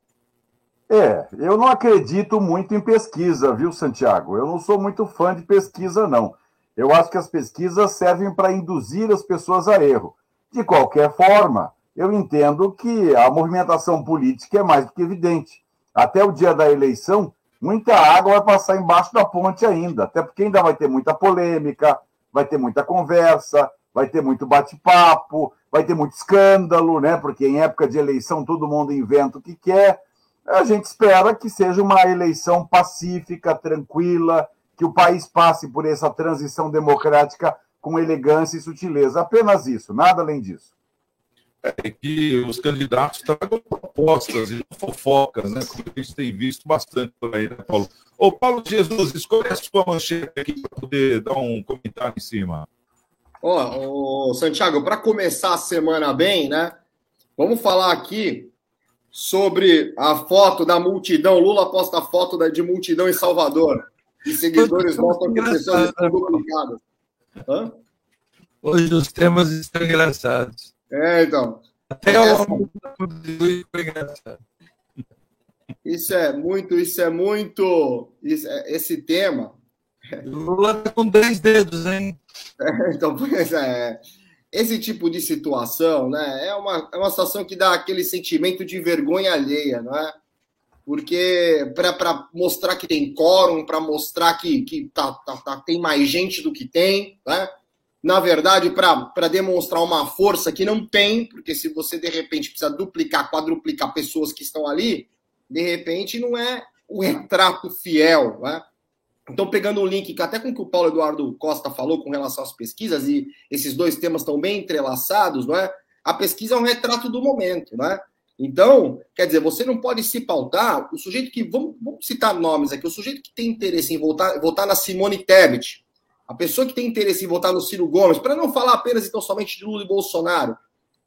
É, 0.91 1.27
eu 1.39 1.57
não 1.57 1.67
acredito 1.69 2.39
muito 2.39 2.75
em 2.75 2.81
pesquisa, 2.83 3.55
viu, 3.55 3.73
Santiago? 3.73 4.37
Eu 4.37 4.45
não 4.45 4.61
sou 4.61 4.79
muito 4.79 5.07
fã 5.07 5.35
de 5.35 5.41
pesquisa, 5.43 6.07
não. 6.07 6.35
Eu 6.77 6.93
acho 6.93 7.11
que 7.11 7.17
as 7.17 7.29
pesquisas 7.29 7.93
servem 7.93 8.35
para 8.35 8.53
induzir 8.53 9.11
as 9.11 9.23
pessoas 9.23 9.67
a 9.67 9.83
erro. 9.83 10.15
De 10.53 10.63
qualquer 10.63 11.11
forma, 11.17 11.73
eu 11.97 12.13
entendo 12.13 12.73
que 12.73 13.17
a 13.17 13.31
movimentação 13.31 14.05
política 14.05 14.59
é 14.59 14.63
mais 14.63 14.85
do 14.85 14.93
que 14.93 15.01
evidente. 15.01 15.65
Até 15.95 16.23
o 16.23 16.31
dia 16.31 16.53
da 16.53 16.71
eleição, 16.71 17.33
muita 17.59 17.97
água 17.97 18.33
vai 18.35 18.43
passar 18.55 18.77
embaixo 18.77 19.15
da 19.15 19.25
ponte 19.25 19.65
ainda, 19.65 20.05
até 20.05 20.21
porque 20.23 20.43
ainda 20.43 20.63
vai 20.63 20.77
ter 20.77 20.89
muita 20.89 21.15
polêmica, 21.15 21.99
vai 22.33 22.45
ter 22.45 22.59
muita 22.59 22.83
conversa, 22.83 23.71
vai 23.93 24.09
ter 24.09 24.23
muito 24.23 24.47
bate-papo, 24.47 25.53
vai 25.71 25.85
ter 25.85 25.95
muito 25.95 26.13
escândalo, 26.13 27.01
né? 27.01 27.17
Porque 27.17 27.47
em 27.47 27.61
época 27.61 27.87
de 27.87 27.99
eleição 27.99 28.45
todo 28.45 28.69
mundo 28.69 28.93
inventa 28.93 29.39
o 29.39 29.43
que 29.43 29.55
quer. 29.55 30.01
A 30.47 30.65
gente 30.65 30.85
espera 30.85 31.35
que 31.35 31.49
seja 31.49 31.83
uma 31.83 32.03
eleição 32.03 32.67
pacífica, 32.67 33.55
tranquila, 33.55 34.49
que 34.77 34.85
o 34.85 34.93
país 34.93 35.27
passe 35.27 35.69
por 35.69 35.87
essa 35.87 36.11
transição 36.11 36.71
democrática 36.71 37.57
com 37.81 37.99
elegância 37.99 38.57
e 38.57 38.61
sutileza. 38.61 39.21
Apenas 39.21 39.67
isso, 39.67 39.93
nada 39.93 40.23
além 40.23 40.41
disso. 40.41 40.73
É 41.63 41.91
que 41.91 42.41
os 42.41 42.59
candidatos 42.59 43.21
tragam 43.23 43.61
propostas 43.61 44.51
e 44.51 44.55
não 44.55 44.77
fofocas, 44.77 45.53
né? 45.53 45.61
Como 45.65 45.85
a 45.95 46.01
gente 46.01 46.15
tem 46.15 46.37
visto 46.37 46.67
bastante 46.67 47.13
por 47.21 47.35
aí, 47.37 47.49
né, 47.49 47.57
Paulo? 47.67 47.89
Ô, 48.19 48.33
Paulo 48.33 48.63
Jesus, 48.67 49.15
escolhe 49.15 49.49
a 49.49 49.55
sua 49.55 49.85
manchete 49.87 50.33
aqui 50.41 50.61
para 50.61 50.81
poder 50.81 51.21
dar 51.21 51.35
um 51.35 51.63
comentário 51.63 52.15
em 52.17 52.21
cima. 52.21 52.69
Ó, 53.41 54.29
ô, 54.31 54.35
Santiago, 54.35 54.83
para 54.83 54.97
começar 54.97 55.55
a 55.55 55.59
semana 55.59 56.13
bem, 56.13 56.49
né? 56.49 56.73
Vamos 57.37 57.61
falar 57.61 57.93
aqui 57.93 58.51
sobre 59.11 59.95
a 59.97 60.17
foto 60.17 60.65
da 60.65 60.81
multidão. 60.81 61.39
Lula 61.39 61.71
posta 61.71 61.99
a 61.99 62.03
foto 62.03 62.37
da- 62.37 62.49
de 62.49 62.63
multidão 62.63 63.09
em 63.09 63.13
Salvador. 63.13 63.85
E 64.27 64.33
seguidores 64.33 64.97
mostram 64.97 65.33
que 65.33 65.43
pessoas 65.43 65.89
estão 65.89 66.11
duplicadas. 66.11 66.81
Hã? 67.49 67.73
Hoje 68.61 68.95
os 68.95 69.13
temas 69.13 69.51
estão 69.51 69.83
engraçados. 69.83 70.72
É, 70.93 71.23
então. 71.23 71.61
Até 71.89 72.19
o 72.21 72.69
foi 73.71 73.83
engraçado. 73.83 74.39
Isso 75.85 76.15
é 76.15 76.33
muito, 76.33 76.79
isso 76.79 77.01
é 77.01 77.11
muito. 77.11 78.13
isso 78.23 78.47
é- 78.49 78.73
esse 78.73 78.99
tema. 79.03 79.55
Lula 80.25 80.75
tá 80.75 80.91
com 80.91 81.07
10 81.07 81.41
dedos, 81.41 81.87
hein? 81.87 82.19
Então, 82.95 83.17
pois 83.17 83.53
é. 83.53 84.01
Esse 84.51 84.79
tipo 84.79 85.09
de 85.09 85.21
situação, 85.21 86.11
né? 86.11 86.47
É 86.47 86.55
uma, 86.55 86.91
é 86.93 86.97
uma 86.97 87.09
situação 87.11 87.45
que 87.45 87.57
dá 87.57 87.73
aquele 87.73 88.05
sentimento 88.05 88.65
de 88.65 88.79
vergonha 88.81 89.33
alheia, 89.33 89.81
não 89.81 89.97
é? 89.97 90.13
Porque 90.85 91.73
para 91.75 92.29
mostrar 92.35 92.77
que 92.77 92.87
tem 92.87 93.15
quórum, 93.15 93.65
para 93.65 93.81
mostrar 93.81 94.35
que, 94.35 94.63
que 94.63 94.91
tá, 94.93 95.13
tá, 95.13 95.37
tá- 95.39 95.61
tem 95.61 95.81
mais 95.81 96.09
gente 96.09 96.43
do 96.43 96.53
que 96.53 96.67
tem, 96.67 97.19
né? 97.27 97.49
Na 98.03 98.19
verdade, 98.19 98.71
para 98.71 99.29
demonstrar 99.29 99.83
uma 99.83 100.07
força 100.07 100.51
que 100.51 100.65
não 100.65 100.85
tem, 100.85 101.27
porque 101.27 101.55
se 101.55 101.73
você 101.73 101.99
de 101.99 102.09
repente 102.09 102.51
precisa 102.51 102.71
duplicar, 102.71 103.31
quadruplicar 103.31 103.95
pessoas 103.95 104.33
que 104.33 104.43
estão 104.43 104.67
ali, 104.67 105.09
de 105.49 105.63
repente 105.63 106.19
não 106.19 106.37
é 106.37 106.65
o 106.89 107.01
retrato 107.03 107.71
fiel, 107.71 108.41
né? 108.41 108.63
Então, 109.31 109.49
pegando 109.49 109.81
um 109.81 109.87
link 109.87 110.21
até 110.21 110.41
com 110.41 110.49
o 110.49 110.55
que 110.55 110.61
o 110.61 110.67
Paulo 110.67 110.89
Eduardo 110.89 111.33
Costa 111.35 111.71
falou 111.71 112.03
com 112.03 112.11
relação 112.11 112.43
às 112.43 112.53
pesquisas, 112.53 113.07
e 113.07 113.29
esses 113.49 113.75
dois 113.75 113.97
temas 113.97 114.23
estão 114.23 114.41
bem 114.41 114.59
entrelaçados, 114.59 115.47
não 115.47 115.57
é? 115.57 115.73
A 116.03 116.13
pesquisa 116.13 116.57
é 116.57 116.59
um 116.59 116.65
retrato 116.65 117.09
do 117.09 117.23
momento, 117.23 117.77
não 117.77 117.87
é? 117.87 118.01
Então, 118.37 119.01
quer 119.15 119.27
dizer, 119.27 119.39
você 119.39 119.65
não 119.65 119.81
pode 119.81 120.03
se 120.03 120.21
pautar, 120.21 120.93
o 120.93 120.99
sujeito 120.99 121.31
que, 121.31 121.45
vamos, 121.45 121.77
vamos 121.81 122.05
citar 122.05 122.35
nomes 122.35 122.73
aqui, 122.73 122.85
o 122.85 122.91
sujeito 122.91 123.23
que 123.23 123.33
tem 123.33 123.47
interesse 123.47 123.95
em 123.95 123.99
votar, 123.99 124.41
votar 124.41 124.67
na 124.67 124.75
Simone 124.75 125.25
Tebet, 125.25 125.82
a 126.33 126.35
pessoa 126.35 126.67
que 126.67 126.73
tem 126.73 126.87
interesse 126.87 127.25
em 127.25 127.29
votar 127.29 127.53
no 127.53 127.61
Ciro 127.61 127.87
Gomes, 127.87 128.19
para 128.19 128.35
não 128.35 128.53
falar 128.53 128.73
apenas 128.73 129.07
então 129.07 129.21
somente 129.21 129.59
de 129.59 129.67
Lula 129.67 129.85
e 129.85 129.87
Bolsonaro, 129.87 130.57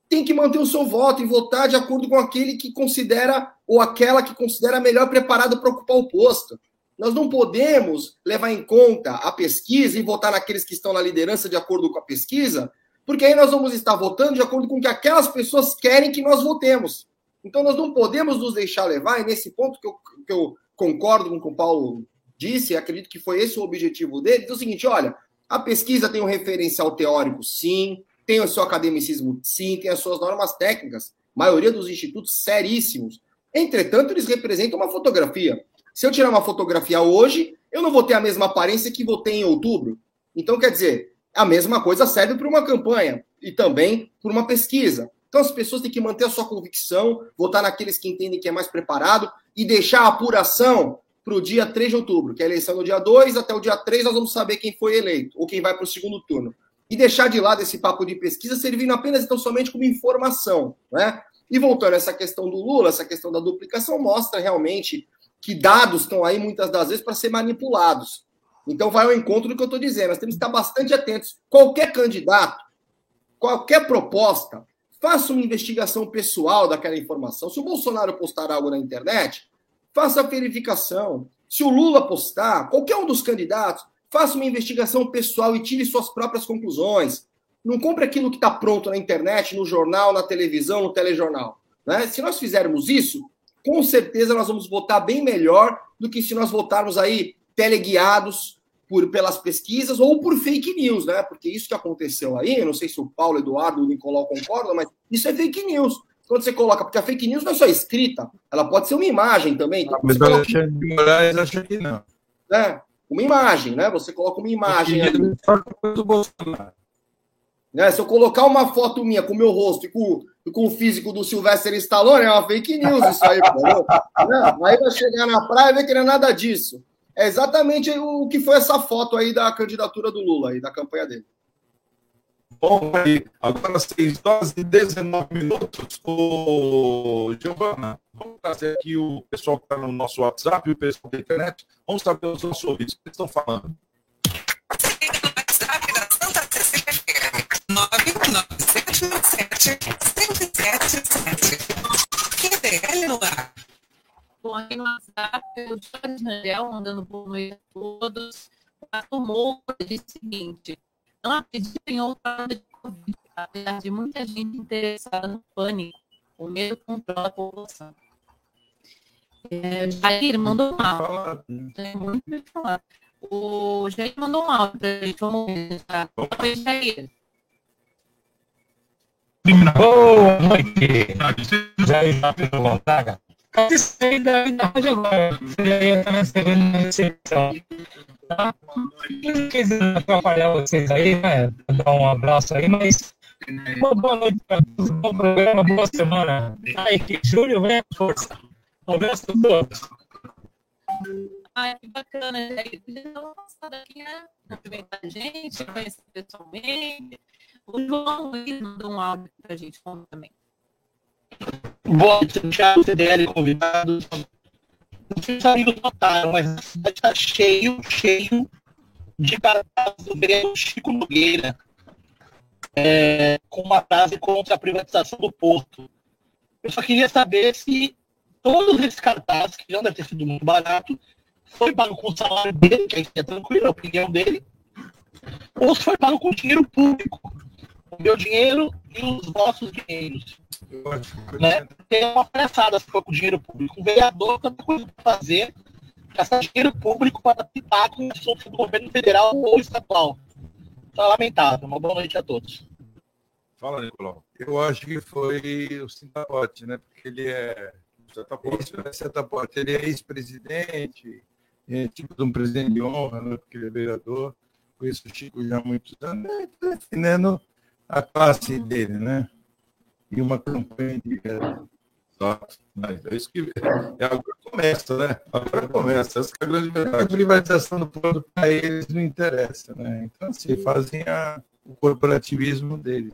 tem 0.07 0.23
que 0.23 0.35
manter 0.35 0.59
o 0.59 0.67
seu 0.67 0.85
voto 0.85 1.23
e 1.23 1.25
votar 1.25 1.67
de 1.67 1.75
acordo 1.75 2.07
com 2.07 2.15
aquele 2.19 2.57
que 2.57 2.71
considera, 2.71 3.51
ou 3.65 3.81
aquela 3.81 4.21
que 4.21 4.35
considera 4.35 4.79
melhor 4.79 5.09
preparado 5.09 5.59
para 5.59 5.71
ocupar 5.71 5.97
o 5.97 6.07
posto. 6.07 6.59
Nós 6.95 7.11
não 7.11 7.27
podemos 7.27 8.19
levar 8.23 8.51
em 8.51 8.63
conta 8.63 9.15
a 9.15 9.31
pesquisa 9.31 9.97
e 9.97 10.03
votar 10.03 10.31
naqueles 10.31 10.63
que 10.63 10.75
estão 10.75 10.93
na 10.93 11.01
liderança 11.01 11.49
de 11.49 11.55
acordo 11.55 11.91
com 11.91 11.97
a 11.97 12.03
pesquisa, 12.03 12.71
porque 13.03 13.25
aí 13.25 13.33
nós 13.33 13.49
vamos 13.49 13.73
estar 13.73 13.95
votando 13.95 14.35
de 14.35 14.43
acordo 14.43 14.67
com 14.67 14.77
o 14.77 14.81
que 14.81 14.87
aquelas 14.87 15.27
pessoas 15.27 15.73
querem 15.73 16.11
que 16.11 16.21
nós 16.21 16.43
votemos. 16.43 17.07
Então 17.43 17.63
nós 17.63 17.75
não 17.75 17.91
podemos 17.91 18.37
nos 18.37 18.53
deixar 18.53 18.85
levar, 18.85 19.21
e 19.21 19.25
nesse 19.25 19.49
ponto 19.49 19.79
que 19.81 19.87
eu, 19.87 19.95
que 20.25 20.31
eu 20.33 20.55
concordo 20.75 21.39
com 21.39 21.49
o 21.49 21.51
o 21.51 21.55
Paulo 21.55 22.05
disse, 22.37 22.75
acredito 22.75 23.09
que 23.09 23.19
foi 23.19 23.41
esse 23.41 23.59
o 23.59 23.63
objetivo 23.63 24.21
dele, 24.21 24.45
é 24.47 24.51
o 24.51 24.55
seguinte: 24.55 24.85
olha, 24.87 25.15
a 25.47 25.59
pesquisa 25.59 26.09
tem 26.09 26.21
um 26.21 26.25
referencial 26.25 26.95
teórico, 26.95 27.43
sim, 27.43 28.03
tem 28.25 28.41
o 28.41 28.47
seu 28.47 28.63
academicismo, 28.63 29.39
sim, 29.43 29.77
tem 29.77 29.89
as 29.89 29.99
suas 29.99 30.19
normas 30.19 30.55
técnicas, 30.57 31.13
maioria 31.35 31.71
dos 31.71 31.89
institutos 31.89 32.41
seríssimos. 32.43 33.21
Entretanto, 33.53 34.11
eles 34.11 34.25
representam 34.25 34.79
uma 34.79 34.91
fotografia. 34.91 35.63
Se 35.93 36.05
eu 36.05 36.11
tirar 36.11 36.29
uma 36.29 36.41
fotografia 36.41 37.01
hoje, 37.01 37.55
eu 37.71 37.81
não 37.81 37.91
vou 37.91 38.03
ter 38.03 38.15
a 38.15 38.19
mesma 38.19 38.47
aparência 38.47 38.91
que 38.91 39.05
vou 39.05 39.21
ter 39.21 39.31
em 39.31 39.45
outubro. 39.45 39.97
Então, 40.35 40.59
quer 40.59 40.71
dizer, 40.71 41.13
a 41.33 41.45
mesma 41.45 41.83
coisa 41.83 42.05
serve 42.05 42.35
para 42.35 42.47
uma 42.47 42.65
campanha 42.65 43.23
e 43.41 43.51
também 43.51 44.11
para 44.21 44.31
uma 44.31 44.47
pesquisa. 44.47 45.11
Então 45.27 45.41
as 45.41 45.51
pessoas 45.51 45.81
têm 45.81 45.91
que 45.91 45.99
manter 45.99 46.23
a 46.23 46.29
sua 46.29 46.47
convicção, 46.47 47.21
votar 47.37 47.61
naqueles 47.61 47.97
que 47.97 48.07
entendem 48.07 48.39
que 48.39 48.47
é 48.47 48.51
mais 48.51 48.67
preparado 48.67 49.29
e 49.53 49.65
deixar 49.65 50.03
a 50.03 50.07
apuração 50.07 50.99
para 51.25 51.33
o 51.33 51.41
dia 51.41 51.65
3 51.65 51.89
de 51.89 51.95
outubro, 51.95 52.35
que 52.35 52.43
é 52.43 52.45
a 52.45 52.49
eleição 52.49 52.75
no 52.75 52.83
dia 52.83 52.99
2, 52.99 53.35
até 53.35 53.51
o 53.51 53.59
dia 53.59 53.75
3 53.75 54.03
nós 54.03 54.13
vamos 54.13 54.31
saber 54.31 54.57
quem 54.57 54.77
foi 54.77 54.95
eleito, 54.95 55.35
ou 55.35 55.47
quem 55.47 55.59
vai 55.59 55.73
para 55.73 55.83
o 55.83 55.87
segundo 55.87 56.21
turno. 56.21 56.53
E 56.87 56.95
deixar 56.95 57.27
de 57.27 57.41
lado 57.41 57.63
esse 57.63 57.79
papo 57.79 58.05
de 58.05 58.13
pesquisa, 58.13 58.55
servindo 58.55 58.93
apenas 58.93 59.23
então 59.23 59.35
somente 59.35 59.71
como 59.71 59.83
informação. 59.83 60.75
Né? 60.91 61.19
E 61.49 61.57
voltando 61.57 61.95
a 61.95 61.97
essa 61.97 62.13
questão 62.13 62.47
do 62.47 62.57
Lula, 62.57 62.89
essa 62.89 63.03
questão 63.03 63.31
da 63.31 63.39
duplicação, 63.39 63.97
mostra 63.97 64.39
realmente 64.39 65.07
que 65.41 65.55
dados 65.55 66.03
estão 66.03 66.23
aí 66.23 66.37
muitas 66.37 66.69
das 66.69 66.89
vezes 66.89 67.03
para 67.03 67.15
ser 67.15 67.29
manipulados. 67.29 68.23
Então 68.67 68.91
vai 68.91 69.05
ao 69.05 69.13
encontro 69.13 69.49
do 69.49 69.55
que 69.55 69.63
eu 69.63 69.65
estou 69.65 69.79
dizendo. 69.79 70.09
Nós 70.09 70.19
temos 70.19 70.35
que 70.35 70.37
estar 70.37 70.49
bastante 70.49 70.93
atentos. 70.93 71.39
Qualquer 71.49 71.91
candidato, 71.91 72.63
qualquer 73.39 73.87
proposta, 73.87 74.63
faça 75.01 75.33
uma 75.33 75.41
investigação 75.41 76.05
pessoal 76.05 76.67
daquela 76.67 76.95
informação. 76.95 77.49
Se 77.49 77.59
o 77.59 77.63
Bolsonaro 77.63 78.13
postar 78.13 78.51
algo 78.51 78.69
na 78.69 78.77
internet, 78.77 79.47
faça 79.95 80.19
a 80.19 80.23
verificação. 80.23 81.29
Se 81.49 81.63
o 81.63 81.69
Lula 81.69 82.05
postar, 82.05 82.69
qualquer 82.69 82.97
um 82.97 83.05
dos 83.05 83.21
candidatos, 83.21 83.85
faça 84.11 84.35
uma 84.35 84.43
investigação 84.43 85.07
pessoal 85.07 85.55
e 85.55 85.63
tire 85.63 85.85
suas 85.85 86.09
próprias 86.09 86.45
conclusões. 86.45 87.25
Não 87.63 87.79
compre 87.79 88.03
aquilo 88.03 88.29
que 88.29 88.35
está 88.35 88.51
pronto 88.51 88.89
na 88.89 88.97
internet, 88.97 89.55
no 89.55 89.65
jornal, 89.65 90.11
na 90.11 90.21
televisão, 90.21 90.83
no 90.83 90.91
telejornal. 90.91 91.59
Né? 91.85 92.05
Se 92.07 92.21
nós 92.21 92.37
fizermos 92.37 92.89
isso, 92.89 93.29
com 93.65 93.81
certeza 93.81 94.33
nós 94.33 94.49
vamos 94.49 94.69
votar 94.69 95.03
bem 95.03 95.23
melhor 95.23 95.79
do 95.97 96.09
que 96.09 96.21
se 96.21 96.35
nós 96.35 96.51
votarmos 96.51 96.97
aí 96.97 97.35
teleguiados 97.55 98.59
por, 98.87 99.09
pelas 99.09 99.37
pesquisas 99.37 99.99
ou 99.99 100.19
por 100.19 100.37
fake 100.37 100.73
news, 100.75 101.05
né? 101.05 101.23
Porque 101.23 101.49
isso 101.49 101.67
que 101.67 101.73
aconteceu 101.73 102.37
aí, 102.37 102.59
eu 102.59 102.65
não 102.65 102.73
sei 102.73 102.87
se 102.87 102.99
o 102.99 103.07
Paulo, 103.07 103.39
Eduardo, 103.39 103.81
o 103.81 103.87
Nicolau 103.87 104.27
concordam, 104.27 104.75
mas 104.75 104.87
isso 105.09 105.27
é 105.27 105.33
fake 105.33 105.63
news. 105.63 105.95
Quando 106.27 106.43
você 106.43 106.53
coloca, 106.53 106.83
porque 106.83 106.97
a 106.97 107.03
fake 107.03 107.27
news 107.27 107.43
não 107.43 107.51
é 107.51 107.55
só 107.55 107.65
escrita, 107.65 108.29
ela 108.51 108.67
pode 108.67 108.87
ser 108.87 108.95
uma 108.95 109.05
imagem 109.05 109.55
também. 109.55 109.85
Então, 109.85 109.99
Mas 110.01 110.19
o 110.19 110.23
Alexandre 110.23 110.71
de 110.71 110.95
Moraes 110.95 111.37
acha 111.37 111.63
que 111.63 111.77
não. 111.77 112.03
né, 112.49 112.81
uma 113.09 113.21
imagem, 113.21 113.75
né? 113.75 113.89
Você 113.91 114.11
coloca 114.11 114.39
uma 114.39 114.49
imagem. 114.49 115.01
Né? 117.71 117.91
Se 117.91 117.99
eu 117.99 118.05
colocar 118.05 118.45
uma 118.45 118.73
foto 118.73 119.03
minha 119.03 119.21
com 119.21 119.33
o 119.33 119.37
meu 119.37 119.51
rosto 119.51 119.85
e 119.85 119.89
com, 119.89 120.23
com 120.51 120.65
o 120.65 120.71
físico 120.71 121.13
do 121.13 121.23
Sylvester 121.23 121.73
Stallone, 121.75 122.25
é 122.25 122.31
uma 122.31 122.47
fake 122.47 122.77
news 122.77 123.05
isso 123.05 123.25
aí. 123.25 123.39
Não, 124.27 124.65
aí 124.65 124.77
vai 124.77 124.91
chegar 124.91 125.27
na 125.27 125.45
praia 125.47 125.71
e 125.71 125.75
ver 125.75 125.85
que 125.85 125.93
não 125.93 126.01
é 126.01 126.05
nada 126.05 126.31
disso. 126.31 126.83
É 127.15 127.27
exatamente 127.27 127.91
o 127.91 128.27
que 128.27 128.39
foi 128.39 128.57
essa 128.57 128.79
foto 128.79 129.15
aí 129.15 129.33
da 129.33 129.51
candidatura 129.51 130.11
do 130.11 130.21
Lula 130.21 130.51
aí, 130.51 130.59
da 130.59 130.71
campanha 130.71 131.05
dele. 131.05 131.25
Bom, 132.59 132.91
aí, 132.95 133.25
agora 133.41 133.79
6 133.79 134.21
horas 134.23 134.53
e 134.55 134.63
19 134.63 135.33
minutos. 135.33 135.99
Ô, 136.03 137.35
Giovana, 137.39 137.99
vamos 138.13 138.39
trazer 138.41 138.75
aqui 138.75 138.95
o 138.95 139.23
pessoal 139.29 139.57
que 139.57 139.65
está 139.65 139.75
no 139.77 139.91
nosso 139.91 140.21
WhatsApp 140.21 140.69
o 140.69 140.75
pessoal 140.75 141.11
da 141.11 141.19
internet. 141.19 141.65
Vamos 141.85 142.01
saber 142.01 142.27
os 142.27 142.43
nossos 142.43 142.63
ouvintes 142.63 142.95
o 142.95 142.99
que 143.03 143.09
estão 143.09 143.27
falando. 143.27 143.75
WhatsApp 145.37 145.93
da 145.93 146.07
Santa 146.11 146.47
Cecília 146.51 146.93
FM. 146.93 147.69
99797 147.69 149.89
QDL 152.41 153.07
no 153.07 153.19
ar. 153.23 153.53
Bom, 154.41 154.55
aqui 154.55 154.75
no 154.75 154.83
WhatsApp, 154.83 155.43
o 155.57 155.69
Jorge 155.69 156.23
Rangel 156.23 156.71
mandando 156.71 157.03
boa 157.03 157.27
noite 157.27 157.53
a 157.53 157.57
todos. 157.73 158.49
O 159.09 159.19
Moura 159.19 159.61
diz 159.85 160.01
o 160.01 160.11
seguinte: 160.11 160.77
não 161.25 161.31
acreditem 161.31 161.95
em 161.95 162.01
outra 162.01 162.43
onda 162.43 162.55
de 162.55 162.63
Covid, 162.71 163.17
apesar 163.35 163.79
de 163.79 163.89
muita 163.89 164.25
gente 164.27 164.57
interessada 164.57 165.27
no 165.27 165.43
pânico. 165.55 165.99
O 166.37 166.47
medo 166.47 166.77
controla 166.77 167.27
a 167.27 167.31
população. 167.31 167.95
É, 169.49 169.89
Jair 169.89 170.37
mandou 170.37 170.75
um 170.75 170.81
áudio. 170.81 171.73
Tem 171.73 171.95
muito 171.95 172.23
o 172.27 172.41
que 172.43 172.51
falar. 172.51 172.81
O 173.21 173.89
Jair 173.89 174.13
mandou 174.17 174.45
um 174.45 174.51
áudio 174.51 174.79
pra 174.79 174.99
gente. 174.99 175.19
Vamos 175.19 175.51
ver. 175.51 175.79
Tá? 175.81 176.09
Oi, 176.39 176.55
Jair. 176.55 177.09
Boa 179.75 180.39
noite. 180.39 181.87
Jair 181.87 182.19
Rápido 182.19 182.61
Gonzaga. 182.61 183.19
Participei 183.51 184.19
da 184.19 184.43
vida 184.43 184.71
hoje 184.75 184.89
agora. 184.89 185.39
Eu 185.57 186.03
também 186.03 186.21
estou 186.21 186.43
na 186.43 186.77
recepção. 186.77 187.53
Tá? 188.27 188.55
Não 189.23 189.49
quis 189.49 189.71
atrapalhar 189.71 190.53
vocês 190.53 190.89
aí, 190.89 191.15
né? 191.15 191.51
Dar 191.83 191.91
um 191.91 192.07
abraço 192.07 192.55
aí, 192.55 192.67
mas 192.67 193.15
uma 193.77 193.93
boa 193.93 194.15
noite 194.15 194.39
para 194.47 194.61
todos. 194.61 194.89
Bom 194.89 195.13
programa, 195.15 195.63
boa 195.63 195.87
semana. 195.87 196.57
Aí, 196.77 196.99
que 196.99 197.19
Júlio 197.23 197.61
vem 197.61 197.81
com 197.91 197.95
força. 197.97 198.39
Um 198.87 198.93
abraço 198.93 199.25
a 199.29 199.33
todos. 199.41 199.81
Ai, 201.53 201.77
que 201.79 201.87
bacana, 201.89 202.47
Jair. 202.49 202.81
Podia 202.81 203.13
dar 203.13 203.21
uma 203.21 203.35
passada 203.35 203.77
aqui, 203.77 204.03
né? 204.03 204.25
Cumprimentar 204.49 204.99
a 205.03 205.07
gente, 205.09 205.65
conhecer 205.65 206.03
pessoalmente. 206.11 207.19
O 207.67 207.79
João 207.79 208.31
Luiz 208.31 208.61
mandou 208.61 208.91
um 208.91 208.99
áudio 208.99 209.31
pra 209.41 209.55
gente 209.55 209.81
conta 209.81 210.05
também. 210.09 210.31
Boa 211.83 212.15
noite, 212.15 212.39
Thiago, 212.49 212.83
CDL, 212.83 213.27
convidados. 213.27 214.07
Não 215.09 215.21
sei 215.21 215.35
se 215.35 215.39
os 215.39 215.45
amigos 215.45 215.75
notaram, 215.81 216.31
mas 216.31 216.47
a 216.47 216.61
cidade 216.61 216.97
está 216.97 217.13
cheio, 217.13 217.79
cheio 217.89 218.49
de 219.17 219.39
cartazes 219.39 220.05
do 220.05 220.15
vereador 220.15 220.55
Chico 220.55 220.91
Nogueira, 220.91 221.57
é, 222.75 223.39
com 223.49 223.61
uma 223.61 223.81
frase 223.81 224.17
contra 224.17 224.55
a 224.55 224.59
privatização 224.59 225.17
do 225.19 225.31
porto. 225.31 225.89
Eu 226.63 226.71
só 226.71 226.81
queria 226.81 227.07
saber 227.07 227.55
se 227.55 227.95
todos 228.41 228.79
esses 228.81 228.99
cartazes, 228.99 229.55
que 229.55 229.71
não 229.71 229.83
deve 229.83 229.95
ter 229.95 230.05
sido 230.05 230.25
muito 230.25 230.43
barato, 230.43 230.99
foi 231.45 231.73
pago 231.73 231.95
com 231.95 232.11
o 232.11 232.17
salário 232.17 232.51
dele, 232.51 232.87
que 232.87 232.95
aí 232.95 233.07
é 233.15 233.23
tranquilo, 233.23 233.67
a 233.67 233.71
opinião 233.71 234.09
dele, 234.09 234.43
ou 235.59 235.73
se 235.75 235.83
foi 235.83 235.97
pago 235.97 236.19
com 236.19 236.31
dinheiro 236.31 236.67
público. 236.67 237.21
O 237.91 238.01
meu 238.01 238.17
dinheiro 238.17 238.73
e 238.93 239.03
os 239.05 239.27
vossos 239.31 239.71
dinheiros. 239.71 240.37
Né? 241.39 241.67
Tem 241.89 242.03
uma 242.05 242.25
palhaçada 242.25 242.79
se 242.79 242.85
for 242.85 243.03
com 243.03 243.11
dinheiro 243.11 243.39
público. 243.39 243.79
Um 243.79 243.83
vereador 243.83 244.39
tem 244.39 244.53
coisa 244.53 244.85
para 244.87 245.13
fazer, 245.15 245.53
gastar 246.13 246.39
dinheiro 246.39 246.73
público 246.77 247.21
para 247.21 247.43
pitar 247.43 247.89
com 247.89 248.09
assuntos 248.11 248.45
do 248.45 248.57
governo 248.57 248.89
federal 248.89 249.35
ou 249.35 249.59
estadual. 249.59 250.17
Então 250.91 251.05
é 251.05 251.07
lamentável. 251.09 251.67
Uma 251.67 251.79
boa 251.79 251.95
noite 251.95 252.17
a 252.17 252.23
todos. 252.23 252.67
Fala, 253.57 253.81
Nicolau. 253.81 254.23
Eu 254.37 254.61
acho 254.61 254.85
que 254.85 254.99
foi 255.01 255.81
o 255.81 255.89
Sintapote, 255.89 256.65
né? 256.65 256.77
Porque 256.77 257.07
ele 257.07 257.27
é. 257.27 257.73
Ex- 258.43 258.95
Setaporte, 258.97 259.59
ele 259.59 259.75
é 259.75 259.85
ex-presidente, 259.85 261.21
é 261.67 261.87
tipo 261.89 262.15
de 262.15 262.23
um 262.23 262.31
presidente 262.31 262.71
de 262.71 262.81
honra, 262.81 263.21
né? 263.21 263.37
Porque 263.37 263.57
ele 263.57 263.67
é 263.67 263.69
vereador. 263.69 264.35
Conheço 264.77 265.07
o 265.07 265.13
Chico 265.13 265.45
já 265.45 265.57
há 265.57 265.63
muitos 265.63 265.95
anos, 266.01 266.23
né? 266.23 266.49
Defendendo 266.61 267.41
a 267.89 268.01
classe 268.01 268.57
dele, 268.59 268.93
né? 268.93 269.27
E 270.11 270.21
uma 270.21 270.39
campanha 270.39 271.01
de 271.03 271.21
Exato. 272.19 272.57
É 273.09 273.15
isso 273.15 273.29
que 273.29 273.51
é, 273.99 274.05
agora 274.05 274.23
começa, 274.49 274.97
né? 274.97 275.19
Agora 275.33 275.67
começa. 275.67 276.19
Essa 276.19 276.31
é 276.39 276.45
a 276.45 276.47
grande 276.47 276.69
A 276.69 276.71
verdade. 276.71 277.07
privatização 277.13 277.79
do 277.79 277.87
produto 277.87 278.29
para 278.33 278.49
eles 278.49 278.87
não 278.87 279.01
interessa, 279.01 279.73
né? 279.75 280.05
Então, 280.05 280.29
assim, 280.29 280.55
fazem 280.57 281.01
a- 281.03 281.41
o 281.65 281.75
corporativismo 281.75 282.77
deles. 282.77 283.13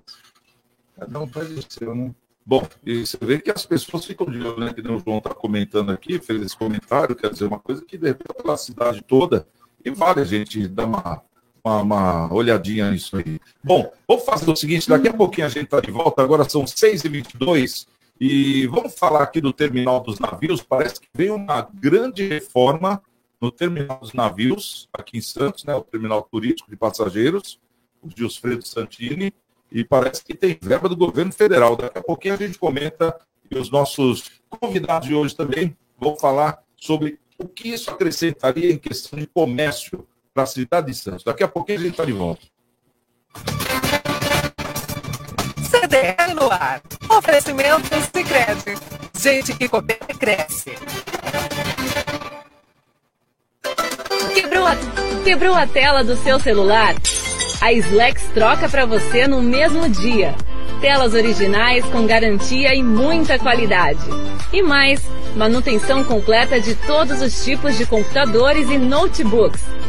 Cada 0.99 1.19
um 1.19 1.27
faz 1.27 1.49
o 1.57 1.63
seu, 1.67 1.95
né? 1.95 2.13
Bom, 2.45 2.67
e 2.85 3.05
você 3.05 3.17
vê 3.21 3.39
que 3.39 3.49
as 3.49 3.65
pessoas 3.65 4.05
ficam 4.05 4.27
de 4.27 4.39
olho, 4.39 4.59
né? 4.59 4.73
Que 4.73 4.81
o 4.81 4.99
João 4.99 5.17
está 5.19 5.33
comentando 5.33 5.91
aqui, 5.91 6.19
fez 6.19 6.41
esse 6.41 6.57
comentário, 6.57 7.15
quer 7.15 7.31
dizer, 7.31 7.45
uma 7.45 7.59
coisa 7.59 7.83
que 7.83 7.97
deve 7.97 8.19
pela 8.23 8.57
cidade 8.57 9.01
toda, 9.03 9.47
e 9.83 9.89
a 9.89 10.23
gente 10.23 10.67
dar 10.67 10.85
uma, 10.85 11.23
uma, 11.63 11.81
uma 11.81 12.33
olhadinha 12.33 12.91
nisso 12.91 13.17
aí. 13.17 13.39
Bom, 13.63 13.91
vamos 14.07 14.25
fazer 14.25 14.49
o 14.49 14.55
seguinte, 14.55 14.89
daqui 14.89 15.07
a 15.07 15.13
pouquinho 15.13 15.47
a 15.47 15.49
gente 15.49 15.65
está 15.65 15.79
de 15.79 15.91
volta, 15.91 16.21
agora 16.21 16.47
são 16.47 16.63
6h22, 16.63 17.87
e 18.19 18.67
vamos 18.67 18.93
falar 18.93 19.23
aqui 19.23 19.41
do 19.41 19.51
terminal 19.51 19.99
dos 19.99 20.19
navios. 20.19 20.61
Parece 20.61 21.01
que 21.01 21.07
veio 21.13 21.35
uma 21.35 21.67
grande 21.73 22.27
reforma 22.27 23.01
no 23.41 23.51
terminal 23.51 23.99
dos 23.99 24.13
navios, 24.13 24.87
aqui 24.93 25.17
em 25.17 25.21
Santos, 25.21 25.63
né? 25.63 25.73
O 25.73 25.81
terminal 25.81 26.21
turístico 26.21 26.69
de 26.69 26.77
passageiros, 26.77 27.59
o 28.01 28.09
Gilfredo 28.15 28.65
Santini, 28.65 29.33
e 29.71 29.83
parece 29.83 30.23
que 30.23 30.35
tem 30.35 30.55
verba 30.61 30.87
do 30.87 30.95
governo 30.95 31.31
federal. 31.31 31.75
Daqui 31.75 31.97
a 31.97 32.03
pouquinho 32.03 32.35
a 32.35 32.37
gente 32.37 32.59
comenta 32.59 33.19
e 33.49 33.57
os 33.57 33.69
nossos 33.69 34.29
convidados 34.49 35.07
de 35.07 35.15
hoje 35.15 35.35
também 35.35 35.75
vão 35.99 36.15
falar 36.15 36.63
sobre 36.77 37.19
o 37.37 37.47
que 37.47 37.69
isso 37.69 37.89
acrescentaria 37.89 38.71
em 38.71 38.77
questão 38.77 39.17
de 39.17 39.27
comércio 39.27 40.07
para 40.33 40.43
a 40.43 40.47
cidade 40.47 40.87
de 40.87 40.97
Santos. 40.97 41.23
Daqui 41.23 41.43
a 41.43 41.47
pouquinho 41.47 41.79
a 41.79 41.81
gente 41.81 41.91
está 41.91 42.05
de 42.05 42.13
volta. 42.13 42.41
CDL 45.69 46.33
no 46.33 46.51
ar. 46.51 46.81
Oferecimento 47.09 47.87
Sicredi. 48.13 48.77
Gente 49.17 49.53
que 49.53 49.67
coopera 49.67 50.13
cresce. 50.17 50.71
Quebrou 54.33 54.65
a, 54.65 54.75
quebrou 55.23 55.55
a 55.55 55.67
tela 55.67 56.03
do 56.03 56.15
seu 56.17 56.39
celular? 56.39 56.95
A 57.61 57.71
Slex 57.73 58.23
troca 58.33 58.67
para 58.67 58.85
você 58.85 59.27
no 59.27 59.41
mesmo 59.41 59.87
dia. 59.89 60.35
Telas 60.79 61.13
originais 61.13 61.85
com 61.85 62.07
garantia 62.07 62.73
e 62.73 62.81
muita 62.81 63.37
qualidade. 63.37 64.01
E 64.51 64.63
mais, 64.63 65.01
manutenção 65.35 66.03
completa 66.03 66.59
de 66.59 66.73
todos 66.73 67.21
os 67.21 67.43
tipos 67.45 67.77
de 67.77 67.85
computadores 67.85 68.67
e 68.69 68.79
notebooks. 68.79 69.61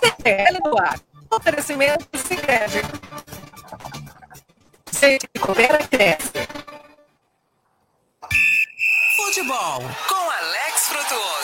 CTL 0.00 0.60
no 0.64 0.78
ar. 0.78 1.00
Oferecimento 1.30 2.06
Sicredi. 2.16 2.82
Gente 4.92 5.28
que 5.28 5.40
coopera 5.40 5.78
cresce. 5.88 6.48
Futebol 9.16 9.82
com 10.08 10.30
Alex 10.30 10.88
Frutuoso. 10.88 11.39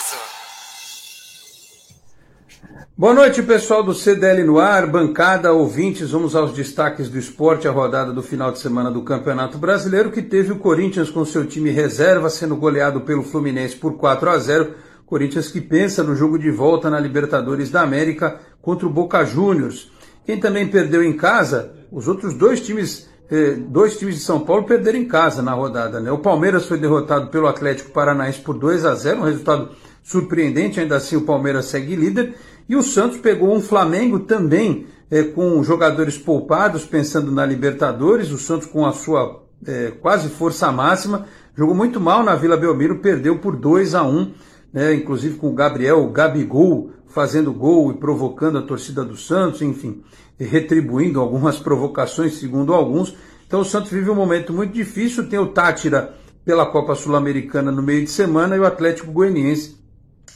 Boa 2.98 3.12
noite, 3.12 3.42
pessoal 3.42 3.82
do 3.82 3.92
CDL 3.92 4.42
no 4.42 4.58
ar, 4.58 4.86
bancada, 4.86 5.52
ouvintes. 5.52 6.12
Vamos 6.12 6.34
aos 6.34 6.54
destaques 6.54 7.10
do 7.10 7.18
esporte, 7.18 7.68
a 7.68 7.70
rodada 7.70 8.10
do 8.10 8.22
final 8.22 8.50
de 8.50 8.58
semana 8.58 8.90
do 8.90 9.02
Campeonato 9.02 9.58
Brasileiro, 9.58 10.10
que 10.10 10.22
teve 10.22 10.52
o 10.52 10.58
Corinthians 10.58 11.10
com 11.10 11.22
seu 11.22 11.44
time 11.44 11.68
reserva 11.68 12.30
sendo 12.30 12.56
goleado 12.56 13.02
pelo 13.02 13.22
Fluminense 13.22 13.76
por 13.76 13.98
4 13.98 14.30
a 14.30 14.38
0. 14.38 14.74
Corinthians 15.04 15.50
que 15.50 15.60
pensa 15.60 16.02
no 16.02 16.16
jogo 16.16 16.38
de 16.38 16.50
volta 16.50 16.88
na 16.88 16.98
Libertadores 16.98 17.68
da 17.68 17.82
América 17.82 18.40
contra 18.62 18.86
o 18.86 18.90
Boca 18.90 19.22
Juniors. 19.26 19.92
Quem 20.24 20.40
também 20.40 20.66
perdeu 20.66 21.04
em 21.04 21.12
casa, 21.12 21.72
os 21.92 22.08
outros 22.08 22.32
dois 22.32 22.62
times, 22.62 23.10
eh, 23.30 23.58
dois 23.58 23.98
times 23.98 24.14
de 24.14 24.22
São 24.22 24.40
Paulo 24.40 24.64
perderam 24.64 24.98
em 24.98 25.06
casa 25.06 25.42
na 25.42 25.52
rodada. 25.52 26.00
Né? 26.00 26.10
O 26.10 26.20
Palmeiras 26.20 26.64
foi 26.64 26.78
derrotado 26.78 27.26
pelo 27.26 27.46
Atlético 27.46 27.90
Paranaense 27.90 28.40
por 28.40 28.56
2 28.56 28.86
a 28.86 28.94
0, 28.94 29.20
um 29.20 29.24
resultado 29.24 29.68
surpreendente, 30.02 30.80
ainda 30.80 30.96
assim 30.96 31.16
o 31.16 31.22
Palmeiras 31.26 31.66
segue 31.66 31.94
líder. 31.94 32.34
E 32.68 32.74
o 32.74 32.82
Santos 32.82 33.18
pegou 33.18 33.54
um 33.54 33.60
Flamengo 33.60 34.20
também 34.20 34.86
é, 35.10 35.22
com 35.22 35.62
jogadores 35.62 36.18
poupados, 36.18 36.84
pensando 36.84 37.30
na 37.30 37.46
Libertadores. 37.46 38.30
O 38.30 38.38
Santos, 38.38 38.66
com 38.66 38.84
a 38.84 38.92
sua 38.92 39.44
é, 39.64 39.92
quase 40.00 40.28
força 40.28 40.70
máxima, 40.72 41.26
jogou 41.56 41.74
muito 41.74 42.00
mal 42.00 42.22
na 42.22 42.34
Vila 42.34 42.56
Belmiro, 42.56 42.98
perdeu 42.98 43.38
por 43.38 43.56
2 43.56 43.94
a 43.94 44.02
1 44.02 44.32
né, 44.76 44.92
inclusive 44.92 45.38
com 45.38 45.48
o 45.48 45.54
Gabriel, 45.54 46.04
o 46.04 46.10
Gabigol, 46.10 46.90
fazendo 47.06 47.50
gol 47.50 47.90
e 47.90 47.94
provocando 47.94 48.58
a 48.58 48.62
torcida 48.62 49.02
do 49.02 49.16
Santos, 49.16 49.62
enfim, 49.62 50.02
retribuindo 50.38 51.18
algumas 51.18 51.56
provocações, 51.60 52.34
segundo 52.34 52.74
alguns. 52.74 53.16
Então 53.46 53.60
o 53.60 53.64
Santos 53.64 53.90
vive 53.90 54.10
um 54.10 54.14
momento 54.14 54.52
muito 54.52 54.74
difícil. 54.74 55.30
Tem 55.30 55.38
o 55.38 55.46
Tátira 55.46 56.14
pela 56.44 56.66
Copa 56.66 56.94
Sul-Americana 56.94 57.72
no 57.72 57.82
meio 57.82 58.04
de 58.04 58.10
semana 58.10 58.54
e 58.54 58.58
o 58.58 58.66
Atlético 58.66 59.10
Goianiense 59.10 59.76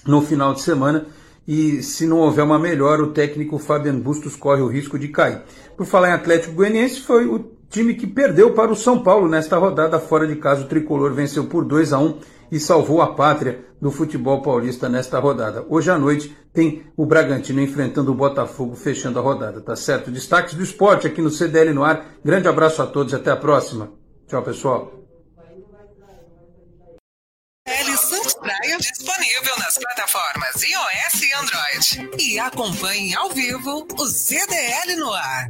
no 0.06 0.22
final 0.22 0.54
de 0.54 0.62
semana 0.62 1.06
e 1.46 1.82
se 1.82 2.06
não 2.06 2.18
houver 2.18 2.44
uma 2.44 2.58
melhora, 2.58 3.02
o 3.02 3.12
técnico 3.12 3.58
Fabian 3.58 3.98
Bustos 3.98 4.36
corre 4.36 4.62
o 4.62 4.68
risco 4.68 4.98
de 4.98 5.08
cair. 5.08 5.42
Por 5.76 5.86
falar 5.86 6.10
em 6.10 6.12
Atlético 6.12 6.54
Goianiense, 6.54 7.00
foi 7.00 7.26
o 7.26 7.50
time 7.68 7.94
que 7.94 8.06
perdeu 8.06 8.52
para 8.52 8.70
o 8.70 8.76
São 8.76 9.02
Paulo 9.02 9.28
nesta 9.28 9.56
rodada 9.56 9.98
fora 9.98 10.26
de 10.26 10.36
casa. 10.36 10.64
O 10.64 10.68
tricolor 10.68 11.12
venceu 11.12 11.46
por 11.46 11.64
2 11.64 11.92
a 11.92 11.98
1 11.98 12.18
e 12.52 12.58
salvou 12.58 13.00
a 13.00 13.14
pátria 13.14 13.64
do 13.80 13.90
futebol 13.90 14.42
paulista 14.42 14.88
nesta 14.88 15.18
rodada. 15.18 15.64
Hoje 15.68 15.90
à 15.90 15.98
noite 15.98 16.36
tem 16.52 16.84
o 16.96 17.06
Bragantino 17.06 17.60
enfrentando 17.60 18.10
o 18.10 18.14
Botafogo 18.14 18.74
fechando 18.74 19.18
a 19.18 19.22
rodada, 19.22 19.60
tá 19.60 19.74
certo? 19.74 20.10
Destaques 20.10 20.54
do 20.54 20.62
esporte 20.62 21.06
aqui 21.06 21.22
no 21.22 21.30
CDL 21.30 21.72
no 21.72 21.84
ar. 21.84 22.16
Grande 22.24 22.48
abraço 22.48 22.82
a 22.82 22.86
todos 22.86 23.12
e 23.12 23.16
até 23.16 23.30
a 23.30 23.36
próxima. 23.36 23.92
Tchau, 24.26 24.42
pessoal. 24.42 24.92
L 27.66 27.96
Santos 27.96 28.34
Praia 28.34 28.76
disponível 28.78 29.56
nas 29.58 29.78
plataformas 30.20 30.62
iOS 30.62 31.22
e 31.22 31.32
Android. 31.32 32.22
E 32.22 32.38
acompanhe 32.38 33.14
ao 33.14 33.30
vivo 33.30 33.86
o 33.98 34.06
CDL 34.06 34.96
no 34.96 35.12
ar. 35.12 35.48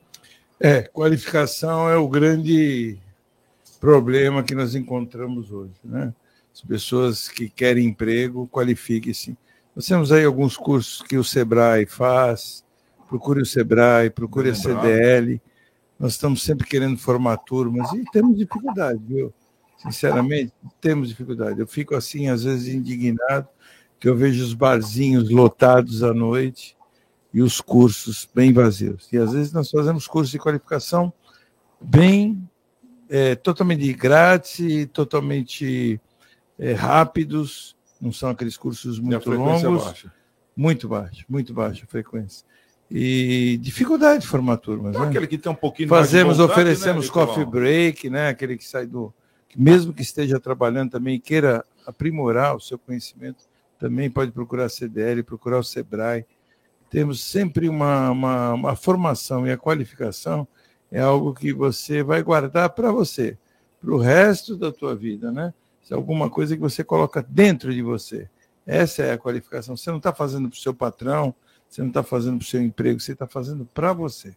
É, 0.60 0.82
qualificação 0.82 1.88
é 1.88 1.96
o 1.96 2.08
grande 2.08 2.98
problema 3.80 4.44
que 4.44 4.56
nós 4.56 4.76
encontramos 4.76 5.52
hoje, 5.52 5.74
né? 5.84 6.14
As 6.54 6.62
pessoas 6.62 7.30
que 7.30 7.48
querem 7.48 7.86
emprego, 7.86 8.48
qualifiquem-se. 8.52 9.38
Nós 9.76 9.86
temos 9.86 10.12
aí 10.12 10.26
alguns 10.26 10.58
cursos 10.58 11.02
que 11.02 11.18
o 11.18 11.24
Sebrae 11.24 11.86
faz, 11.86 12.66
procure 13.08 13.42
o 13.42 13.46
Sebrae, 13.46 14.10
procure 14.10 14.50
a 14.50 14.56
CDL. 14.56 15.42
Nós 16.02 16.14
estamos 16.14 16.42
sempre 16.42 16.66
querendo 16.66 16.98
formar 16.98 17.38
turmas 17.38 17.94
e 17.94 18.04
temos 18.12 18.36
dificuldade, 18.36 19.00
viu? 19.06 19.32
Sinceramente, 19.78 20.52
temos 20.82 21.10
dificuldade. 21.10 21.60
Eu 21.60 21.68
fico 21.68 21.94
assim, 21.94 22.28
às 22.28 22.44
vezes, 22.44 22.74
indignado, 22.74 23.48
que 24.00 24.10
eu 24.10 24.18
vejo 24.18 24.44
os 24.44 24.56
barzinhos 24.56 25.30
lotados 25.30 26.02
à 26.02 26.12
noite 26.12 26.76
e 27.32 27.40
os 27.40 27.62
cursos 27.62 28.28
bem 28.34 28.52
vazios. 28.52 29.08
E 29.14 29.18
às 29.20 29.32
vezes 29.32 29.54
nós 29.54 29.70
fazemos 29.70 30.08
cursos 30.08 30.32
de 30.32 30.40
qualificação 30.40 31.14
bem 31.80 32.50
é, 33.08 33.36
totalmente 33.36 33.94
grátis, 33.94 34.90
totalmente 34.92 36.02
é, 36.58 36.74
rápidos, 36.74 37.78
não 38.02 38.12
são 38.12 38.32
aqueles 38.32 38.58
cursos 38.58 39.00
muito 39.00 39.30
longos. 39.30 39.84
Baixa. 39.84 40.14
Muito 40.56 40.88
baixa, 40.88 41.24
muito 41.30 41.54
baixa 41.54 41.86
a 41.86 41.88
frequência. 41.88 42.44
E 42.94 43.58
dificuldade 43.62 44.22
de 44.22 44.28
formar 44.28 44.58
turmas. 44.58 44.94
Né? 44.94 45.08
Aquele 45.08 45.26
que 45.26 45.38
tem 45.38 45.50
um 45.52 45.56
pouquinho 45.56 45.88
Fazemos, 45.88 46.38
vontade, 46.38 46.60
oferecemos 46.60 47.08
né, 47.08 47.14
coffee 47.14 47.46
break, 47.46 48.10
né? 48.10 48.28
Aquele 48.28 48.58
que 48.58 48.66
sai 48.66 48.86
do. 48.86 49.14
mesmo 49.56 49.94
que 49.94 50.02
esteja 50.02 50.40
trabalhando 50.40 50.92
também 50.92 51.20
queira 51.20 51.64
aprimorar 51.88 52.56
o 52.56 52.60
seu 52.60 52.78
conhecimento, 52.78 53.46
também 53.80 54.10
pode 54.10 54.32
procurar 54.32 54.66
a 54.66 54.70
CDL, 54.70 55.24
procurar 55.24 55.60
o 55.60 55.64
SEBRAE 55.64 56.26
temos 56.92 57.24
sempre 57.24 57.70
uma, 57.70 58.12
uma, 58.12 58.54
uma 58.54 58.76
formação 58.76 59.48
e 59.48 59.52
a 59.52 59.58
qualificação 59.58 60.46
é 60.92 61.00
algo 61.00 61.34
que 61.34 61.54
você 61.54 62.04
vai 62.04 62.22
guardar 62.22 62.70
para 62.72 62.92
você, 62.92 63.38
para 63.80 63.92
o 63.94 63.98
resto 63.98 64.58
da 64.58 64.74
tua 64.74 64.94
vida, 64.94 65.32
né? 65.32 65.54
Isso 65.82 65.94
é 65.94 65.96
alguma 65.96 66.30
coisa 66.30 66.54
que 66.54 66.62
você 66.62 66.84
coloca 66.84 67.26
dentro 67.28 67.74
de 67.74 67.82
você. 67.82 68.30
Essa 68.68 69.04
é 69.04 69.14
a 69.14 69.18
qualificação. 69.18 69.78
Você 69.78 69.90
não 69.90 69.98
está 70.00 70.14
fazendo 70.14 70.50
para 70.50 70.58
o 70.58 70.60
seu 70.60 70.74
patrão, 70.74 71.34
você 71.72 71.82
não 71.82 71.88
está 71.88 72.04
fazendo 72.04 72.38
para 72.38 72.44
o 72.44 72.48
seu 72.48 72.62
emprego, 72.62 73.00
você 73.00 73.14
está 73.14 73.26
fazendo 73.26 73.66
para 73.74 73.94
você. 73.94 74.36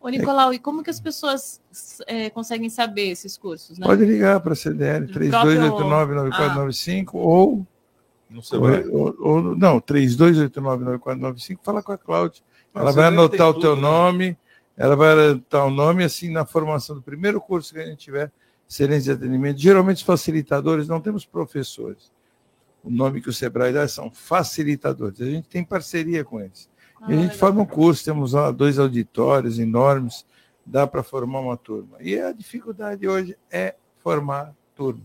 Ô, 0.00 0.08
Nicolau, 0.08 0.52
é... 0.52 0.54
e 0.54 0.58
como 0.60 0.84
que 0.84 0.90
as 0.90 1.00
pessoas 1.00 1.60
é, 2.06 2.30
conseguem 2.30 2.70
saber 2.70 3.08
esses 3.08 3.36
cursos? 3.36 3.76
Né? 3.76 3.84
Pode 3.84 4.04
ligar 4.04 4.38
para 4.40 4.52
a 4.52 4.56
CDL, 4.56 5.08
3289-9495 5.08 7.08
ah. 7.08 7.10
ou 7.14 7.66
no 8.30 8.40
celular. 8.40 8.84
Ou, 8.86 9.16
ou, 9.18 9.18
ou, 9.18 9.56
não, 9.56 9.80
32899495, 9.80 11.58
fala 11.60 11.82
com 11.82 11.90
a 11.90 11.98
Cláudia. 11.98 12.40
Ela 12.72 12.92
vai 12.92 13.06
anotar 13.06 13.48
o 13.48 13.54
teu 13.54 13.74
tudo, 13.74 13.76
né? 13.76 13.82
nome, 13.82 14.28
né? 14.28 14.36
ela 14.76 14.94
vai 14.94 15.12
anotar 15.12 15.66
o 15.66 15.70
nome, 15.70 16.04
assim, 16.04 16.30
na 16.30 16.46
formação 16.46 16.94
do 16.94 17.02
primeiro 17.02 17.40
curso 17.40 17.74
que 17.74 17.80
a 17.80 17.86
gente 17.86 17.98
tiver, 17.98 18.30
excelência 18.68 19.16
de 19.16 19.24
atendimento. 19.24 19.58
Geralmente, 19.58 19.96
os 19.96 20.02
facilitadores, 20.02 20.86
não 20.86 21.00
temos 21.00 21.26
professores. 21.26 22.12
O 22.84 22.90
nome 22.90 23.20
que 23.20 23.28
o 23.28 23.32
Sebrae 23.32 23.72
dá 23.72 23.88
são 23.88 24.08
facilitadores. 24.08 25.20
A 25.20 25.24
gente 25.24 25.48
tem 25.48 25.64
parceria 25.64 26.24
com 26.24 26.40
eles. 26.40 26.70
Ah, 27.06 27.10
e 27.10 27.14
a 27.14 27.16
gente 27.16 27.22
legal. 27.22 27.38
forma 27.38 27.62
um 27.62 27.66
curso, 27.66 28.04
temos 28.04 28.32
lá 28.32 28.50
dois 28.50 28.78
auditórios 28.78 29.58
enormes, 29.58 30.26
dá 30.64 30.86
para 30.86 31.02
formar 31.02 31.40
uma 31.40 31.56
turma. 31.56 31.96
E 32.00 32.18
a 32.18 32.32
dificuldade 32.32 33.06
hoje 33.06 33.36
é 33.50 33.76
formar 34.02 34.52
turma. 34.74 35.04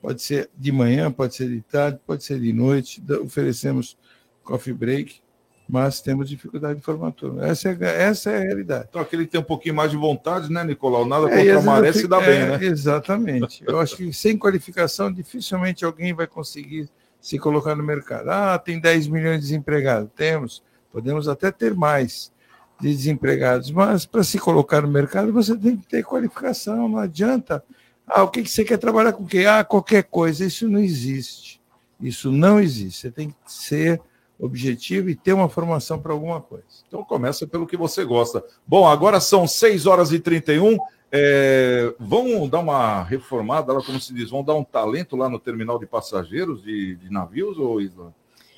Pode 0.00 0.20
ser 0.22 0.50
de 0.56 0.72
manhã, 0.72 1.10
pode 1.10 1.34
ser 1.34 1.48
de 1.48 1.60
tarde, 1.62 1.98
pode 2.06 2.24
ser 2.24 2.38
de 2.38 2.52
noite. 2.52 3.02
Oferecemos 3.22 3.96
coffee 4.42 4.74
break, 4.74 5.22
mas 5.68 6.00
temos 6.00 6.28
dificuldade 6.28 6.78
de 6.78 6.84
formar 6.84 7.12
turma. 7.12 7.46
Essa 7.46 7.70
é, 7.70 8.02
essa 8.02 8.30
é 8.30 8.36
a 8.36 8.40
realidade. 8.40 8.86
Então, 8.90 9.00
aquele 9.00 9.24
que 9.24 9.32
tem 9.32 9.40
um 9.40 9.44
pouquinho 9.44 9.74
mais 9.74 9.90
de 9.90 9.96
vontade, 9.96 10.52
né, 10.52 10.62
Nicolau? 10.62 11.06
Nada 11.06 11.30
é, 11.30 11.36
contra 11.36 11.58
a 11.58 11.62
maré 11.62 11.92
se 11.92 12.06
dá 12.06 12.20
bem, 12.20 12.40
é, 12.40 12.58
né? 12.58 12.66
Exatamente. 12.66 13.64
Eu 13.66 13.80
acho 13.80 13.96
que 13.96 14.12
sem 14.12 14.36
qualificação, 14.36 15.10
dificilmente 15.10 15.84
alguém 15.84 16.12
vai 16.12 16.26
conseguir 16.26 16.90
se 17.18 17.38
colocar 17.38 17.74
no 17.74 17.82
mercado. 17.82 18.28
Ah, 18.28 18.58
tem 18.58 18.78
10 18.78 19.08
milhões 19.08 19.40
de 19.40 19.46
desempregados. 19.46 20.10
Temos. 20.14 20.62
Podemos 20.94 21.26
até 21.26 21.50
ter 21.50 21.74
mais 21.74 22.32
de 22.80 22.88
desempregados, 22.88 23.72
mas 23.72 24.06
para 24.06 24.22
se 24.22 24.38
colocar 24.38 24.80
no 24.80 24.86
mercado 24.86 25.32
você 25.32 25.56
tem 25.56 25.76
que 25.76 25.88
ter 25.88 26.04
qualificação. 26.04 26.88
Não 26.88 26.98
adianta 26.98 27.64
ah, 28.06 28.22
o 28.22 28.28
que, 28.28 28.46
você 28.46 28.64
quer 28.64 28.78
trabalhar 28.78 29.12
com 29.12 29.24
o 29.24 29.26
quê? 29.26 29.44
Ah, 29.44 29.64
qualquer 29.64 30.04
coisa. 30.04 30.44
Isso 30.44 30.68
não 30.68 30.78
existe. 30.78 31.60
Isso 32.00 32.30
não 32.30 32.60
existe. 32.60 33.00
Você 33.00 33.10
tem 33.10 33.30
que 33.30 33.36
ser 33.44 34.00
objetivo 34.38 35.10
e 35.10 35.16
ter 35.16 35.32
uma 35.32 35.48
formação 35.48 35.98
para 35.98 36.12
alguma 36.12 36.40
coisa. 36.40 36.64
Então 36.86 37.02
começa 37.02 37.44
pelo 37.44 37.66
que 37.66 37.76
você 37.76 38.04
gosta. 38.04 38.44
Bom, 38.64 38.86
agora 38.86 39.18
são 39.18 39.48
6 39.48 39.86
horas 39.86 40.12
e 40.12 40.20
31. 40.20 40.78
É, 41.10 41.92
vão 41.98 42.48
dar 42.48 42.60
uma 42.60 43.02
reformada, 43.02 43.74
como 43.82 44.00
se 44.00 44.14
diz, 44.14 44.30
vão 44.30 44.44
dar 44.44 44.54
um 44.54 44.64
talento 44.64 45.16
lá 45.16 45.28
no 45.28 45.40
terminal 45.40 45.76
de 45.76 45.86
passageiros 45.86 46.62
de, 46.62 46.94
de 46.94 47.10
navios, 47.10 47.58
ou 47.58 47.80
Isla? 47.80 48.14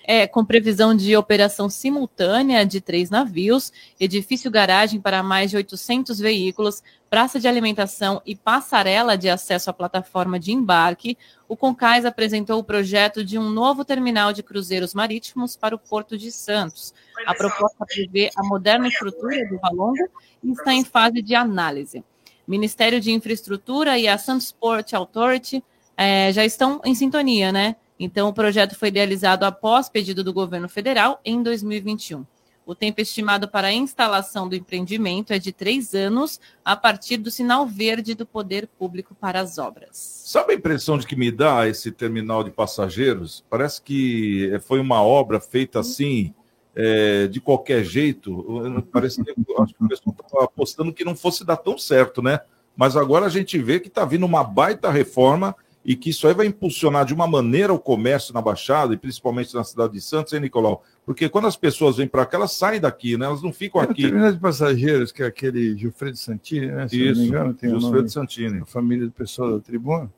É, 0.06 0.26
com 0.26 0.44
previsão 0.44 0.94
de 0.94 1.16
operação 1.16 1.68
simultânea 1.68 2.64
de 2.64 2.80
três 2.80 3.10
navios, 3.10 3.72
edifício 3.98 4.50
garagem 4.50 5.00
para 5.00 5.22
mais 5.22 5.50
de 5.50 5.56
800 5.56 6.20
veículos, 6.20 6.82
praça 7.10 7.40
de 7.40 7.48
alimentação 7.48 8.22
e 8.24 8.36
passarela 8.36 9.18
de 9.18 9.28
acesso 9.28 9.68
à 9.68 9.72
plataforma 9.72 10.38
de 10.38 10.52
embarque, 10.52 11.18
o 11.48 11.56
Concais 11.56 12.04
apresentou 12.04 12.60
o 12.60 12.64
projeto 12.64 13.24
de 13.24 13.36
um 13.36 13.50
novo 13.50 13.84
terminal 13.84 14.32
de 14.32 14.42
cruzeiros 14.42 14.94
marítimos 14.94 15.56
para 15.56 15.74
o 15.74 15.78
Porto 15.78 16.16
de 16.16 16.30
Santos. 16.30 16.94
A 17.26 17.34
proposta 17.34 17.84
prevê 17.84 18.30
a 18.36 18.44
moderna 18.44 18.86
estrutura 18.86 19.44
do 19.48 19.58
Valongo 19.58 20.08
e 20.42 20.52
está 20.52 20.72
em 20.72 20.84
fase 20.84 21.20
de 21.20 21.34
análise. 21.34 22.04
Ministério 22.46 23.00
de 23.00 23.10
Infraestrutura 23.10 23.98
e 23.98 24.06
a 24.06 24.16
Santos 24.16 24.52
Port 24.52 24.92
Authority 24.92 25.64
é, 25.96 26.32
já 26.32 26.44
estão 26.44 26.80
em 26.84 26.94
sintonia, 26.94 27.50
né? 27.50 27.74
Então, 27.98 28.28
o 28.28 28.32
projeto 28.32 28.76
foi 28.76 28.88
idealizado 28.88 29.44
após 29.44 29.88
pedido 29.88 30.22
do 30.22 30.32
governo 30.32 30.68
federal 30.68 31.20
em 31.24 31.42
2021. 31.42 32.24
O 32.66 32.74
tempo 32.74 33.00
estimado 33.00 33.46
para 33.46 33.68
a 33.68 33.72
instalação 33.72 34.48
do 34.48 34.56
empreendimento 34.56 35.32
é 35.32 35.38
de 35.38 35.52
três 35.52 35.94
anos, 35.94 36.40
a 36.64 36.74
partir 36.74 37.16
do 37.16 37.30
sinal 37.30 37.64
verde 37.64 38.12
do 38.12 38.26
poder 38.26 38.66
público 38.66 39.14
para 39.14 39.40
as 39.40 39.56
obras. 39.56 39.96
Sabe 40.26 40.52
a 40.52 40.56
impressão 40.56 40.98
de 40.98 41.06
que 41.06 41.14
me 41.14 41.30
dá 41.30 41.68
esse 41.68 41.92
terminal 41.92 42.42
de 42.42 42.50
passageiros? 42.50 43.44
Parece 43.48 43.80
que 43.80 44.50
foi 44.62 44.80
uma 44.80 45.00
obra 45.00 45.38
feita 45.38 45.78
assim, 45.78 46.34
é, 46.74 47.28
de 47.28 47.40
qualquer 47.40 47.84
jeito. 47.84 48.44
Parece 48.92 49.22
que 49.22 49.30
acho 49.30 49.74
que 49.74 49.84
o 49.84 49.88
pessoal 49.88 50.16
estava 50.20 50.44
apostando 50.44 50.92
que 50.92 51.04
não 51.04 51.14
fosse 51.14 51.44
dar 51.44 51.56
tão 51.56 51.78
certo, 51.78 52.20
né? 52.20 52.40
Mas 52.76 52.96
agora 52.96 53.26
a 53.26 53.30
gente 53.30 53.56
vê 53.58 53.78
que 53.78 53.86
está 53.86 54.04
vindo 54.04 54.26
uma 54.26 54.42
baita 54.42 54.90
reforma 54.90 55.54
e 55.86 55.94
que 55.94 56.10
isso 56.10 56.26
aí 56.26 56.34
vai 56.34 56.46
impulsionar 56.46 57.04
de 57.06 57.14
uma 57.14 57.28
maneira 57.28 57.72
o 57.72 57.78
comércio 57.78 58.34
na 58.34 58.42
Baixada 58.42 58.92
e 58.92 58.96
principalmente 58.96 59.54
na 59.54 59.62
cidade 59.62 59.92
de 59.92 60.00
Santos, 60.00 60.32
hein, 60.32 60.40
Nicolau? 60.40 60.82
Porque 61.04 61.28
quando 61.28 61.46
as 61.46 61.56
pessoas 61.56 61.98
vêm 61.98 62.08
para 62.08 62.26
cá, 62.26 62.38
elas 62.38 62.50
saem 62.54 62.80
daqui, 62.80 63.16
né? 63.16 63.26
Elas 63.26 63.40
não 63.40 63.52
ficam 63.52 63.80
aqui. 63.80 64.04
O 64.04 64.08
terminal 64.08 64.32
de 64.32 64.40
passageiros, 64.40 65.12
que 65.12 65.22
é 65.22 65.26
aquele 65.26 65.78
Gilfredo 65.78 66.16
Santini, 66.16 66.66
né? 66.66 66.88
Se 66.88 67.00
isso, 67.00 67.14
não 67.14 67.20
me 67.20 67.28
engano, 67.28 67.54
tem 67.54 67.70
Gilfredo 67.70 67.96
nome, 67.98 68.10
Santini. 68.10 68.60
A 68.62 68.66
família 68.66 69.06
do 69.06 69.12
pessoal 69.12 69.52
da 69.52 69.60
tribuna. 69.60 70.12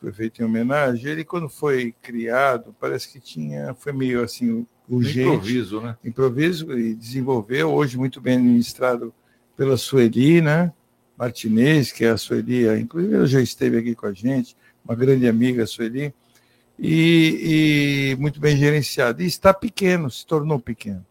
Foi 0.00 0.12
feito 0.12 0.40
em 0.40 0.46
homenagem. 0.46 1.10
Ele, 1.10 1.24
quando 1.24 1.50
foi 1.50 1.94
criado, 2.00 2.74
parece 2.80 3.12
que 3.12 3.20
tinha. 3.20 3.74
Foi 3.74 3.92
meio 3.92 4.22
assim, 4.22 4.66
urgente. 4.88 5.28
Improviso, 5.28 5.80
né? 5.82 5.96
Improviso 6.02 6.72
e 6.72 6.94
desenvolveu, 6.94 7.70
hoje 7.70 7.98
muito 7.98 8.18
bem 8.18 8.38
administrado 8.38 9.12
pela 9.54 9.76
Sueli, 9.76 10.40
né? 10.40 10.72
Martinez, 11.18 11.92
que 11.92 12.06
é 12.06 12.10
a 12.10 12.16
Sueli, 12.16 12.66
inclusive 12.80 13.14
ela 13.14 13.26
já 13.26 13.42
esteve 13.42 13.76
aqui 13.76 13.94
com 13.94 14.06
a 14.06 14.12
gente 14.14 14.56
uma 14.86 14.94
grande 14.94 15.26
amiga, 15.28 15.66
Sueli, 15.66 16.14
e, 16.78 18.14
e 18.14 18.20
muito 18.20 18.40
bem 18.40 18.56
gerenciado. 18.56 19.22
E 19.22 19.26
está 19.26 19.52
pequeno, 19.52 20.10
se 20.10 20.24
tornou 20.26 20.58
pequeno. 20.58 21.04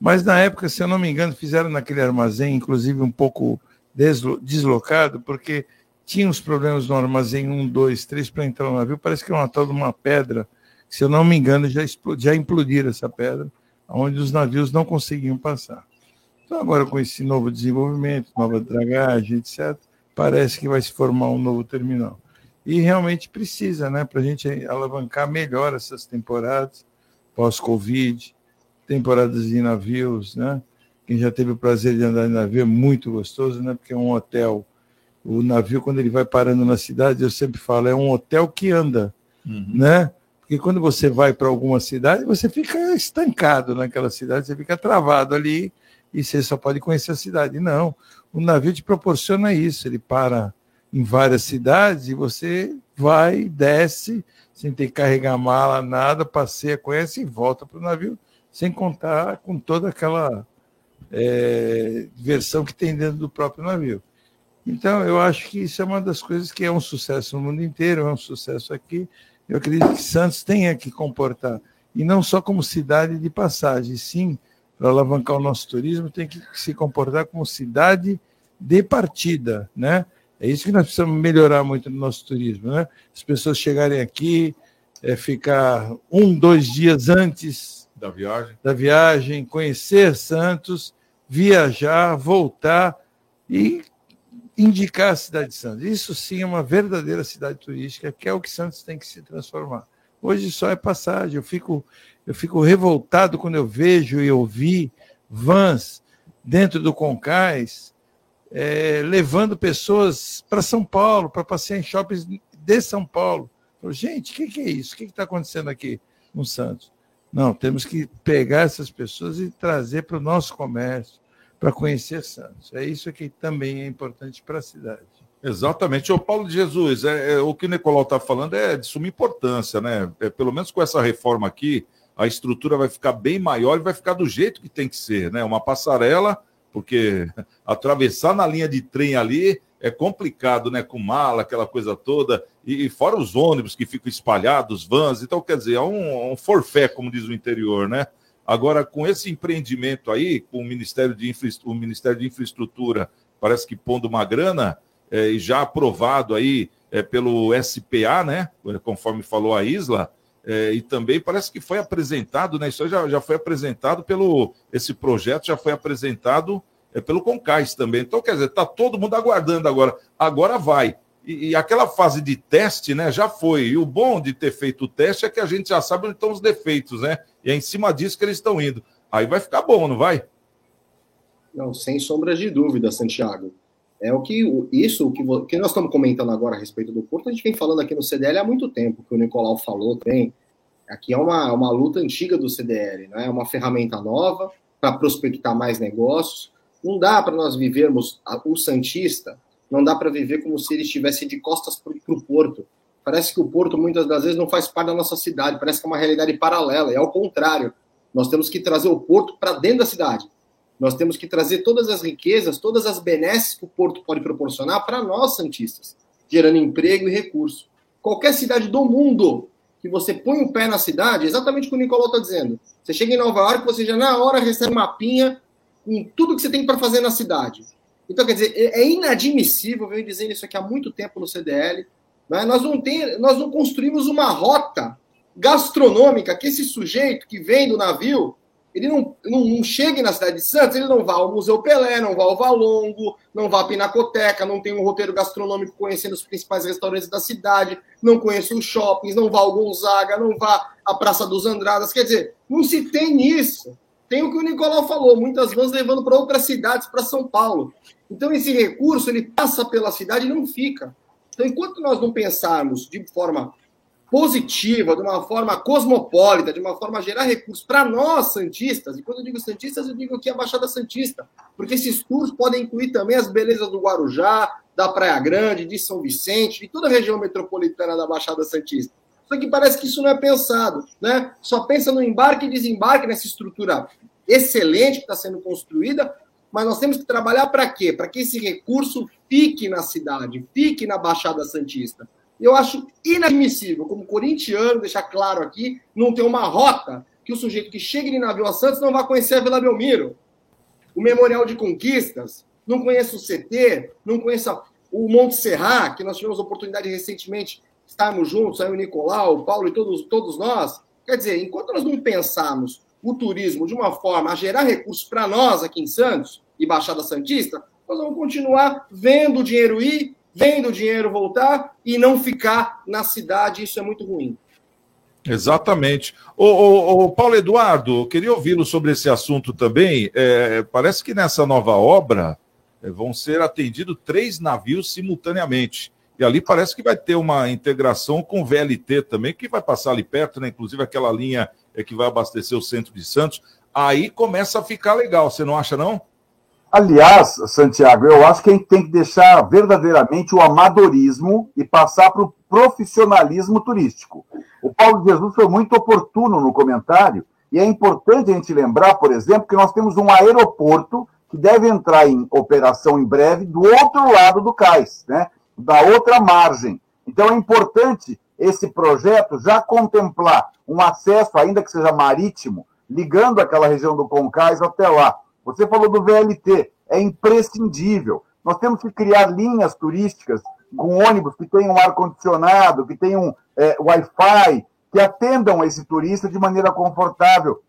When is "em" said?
32.26-32.32, 50.94-51.02, 111.76-111.82, 177.54-177.60, 223.14-223.18, 315.82-315.86, 362.08-362.26, 362.98-363.04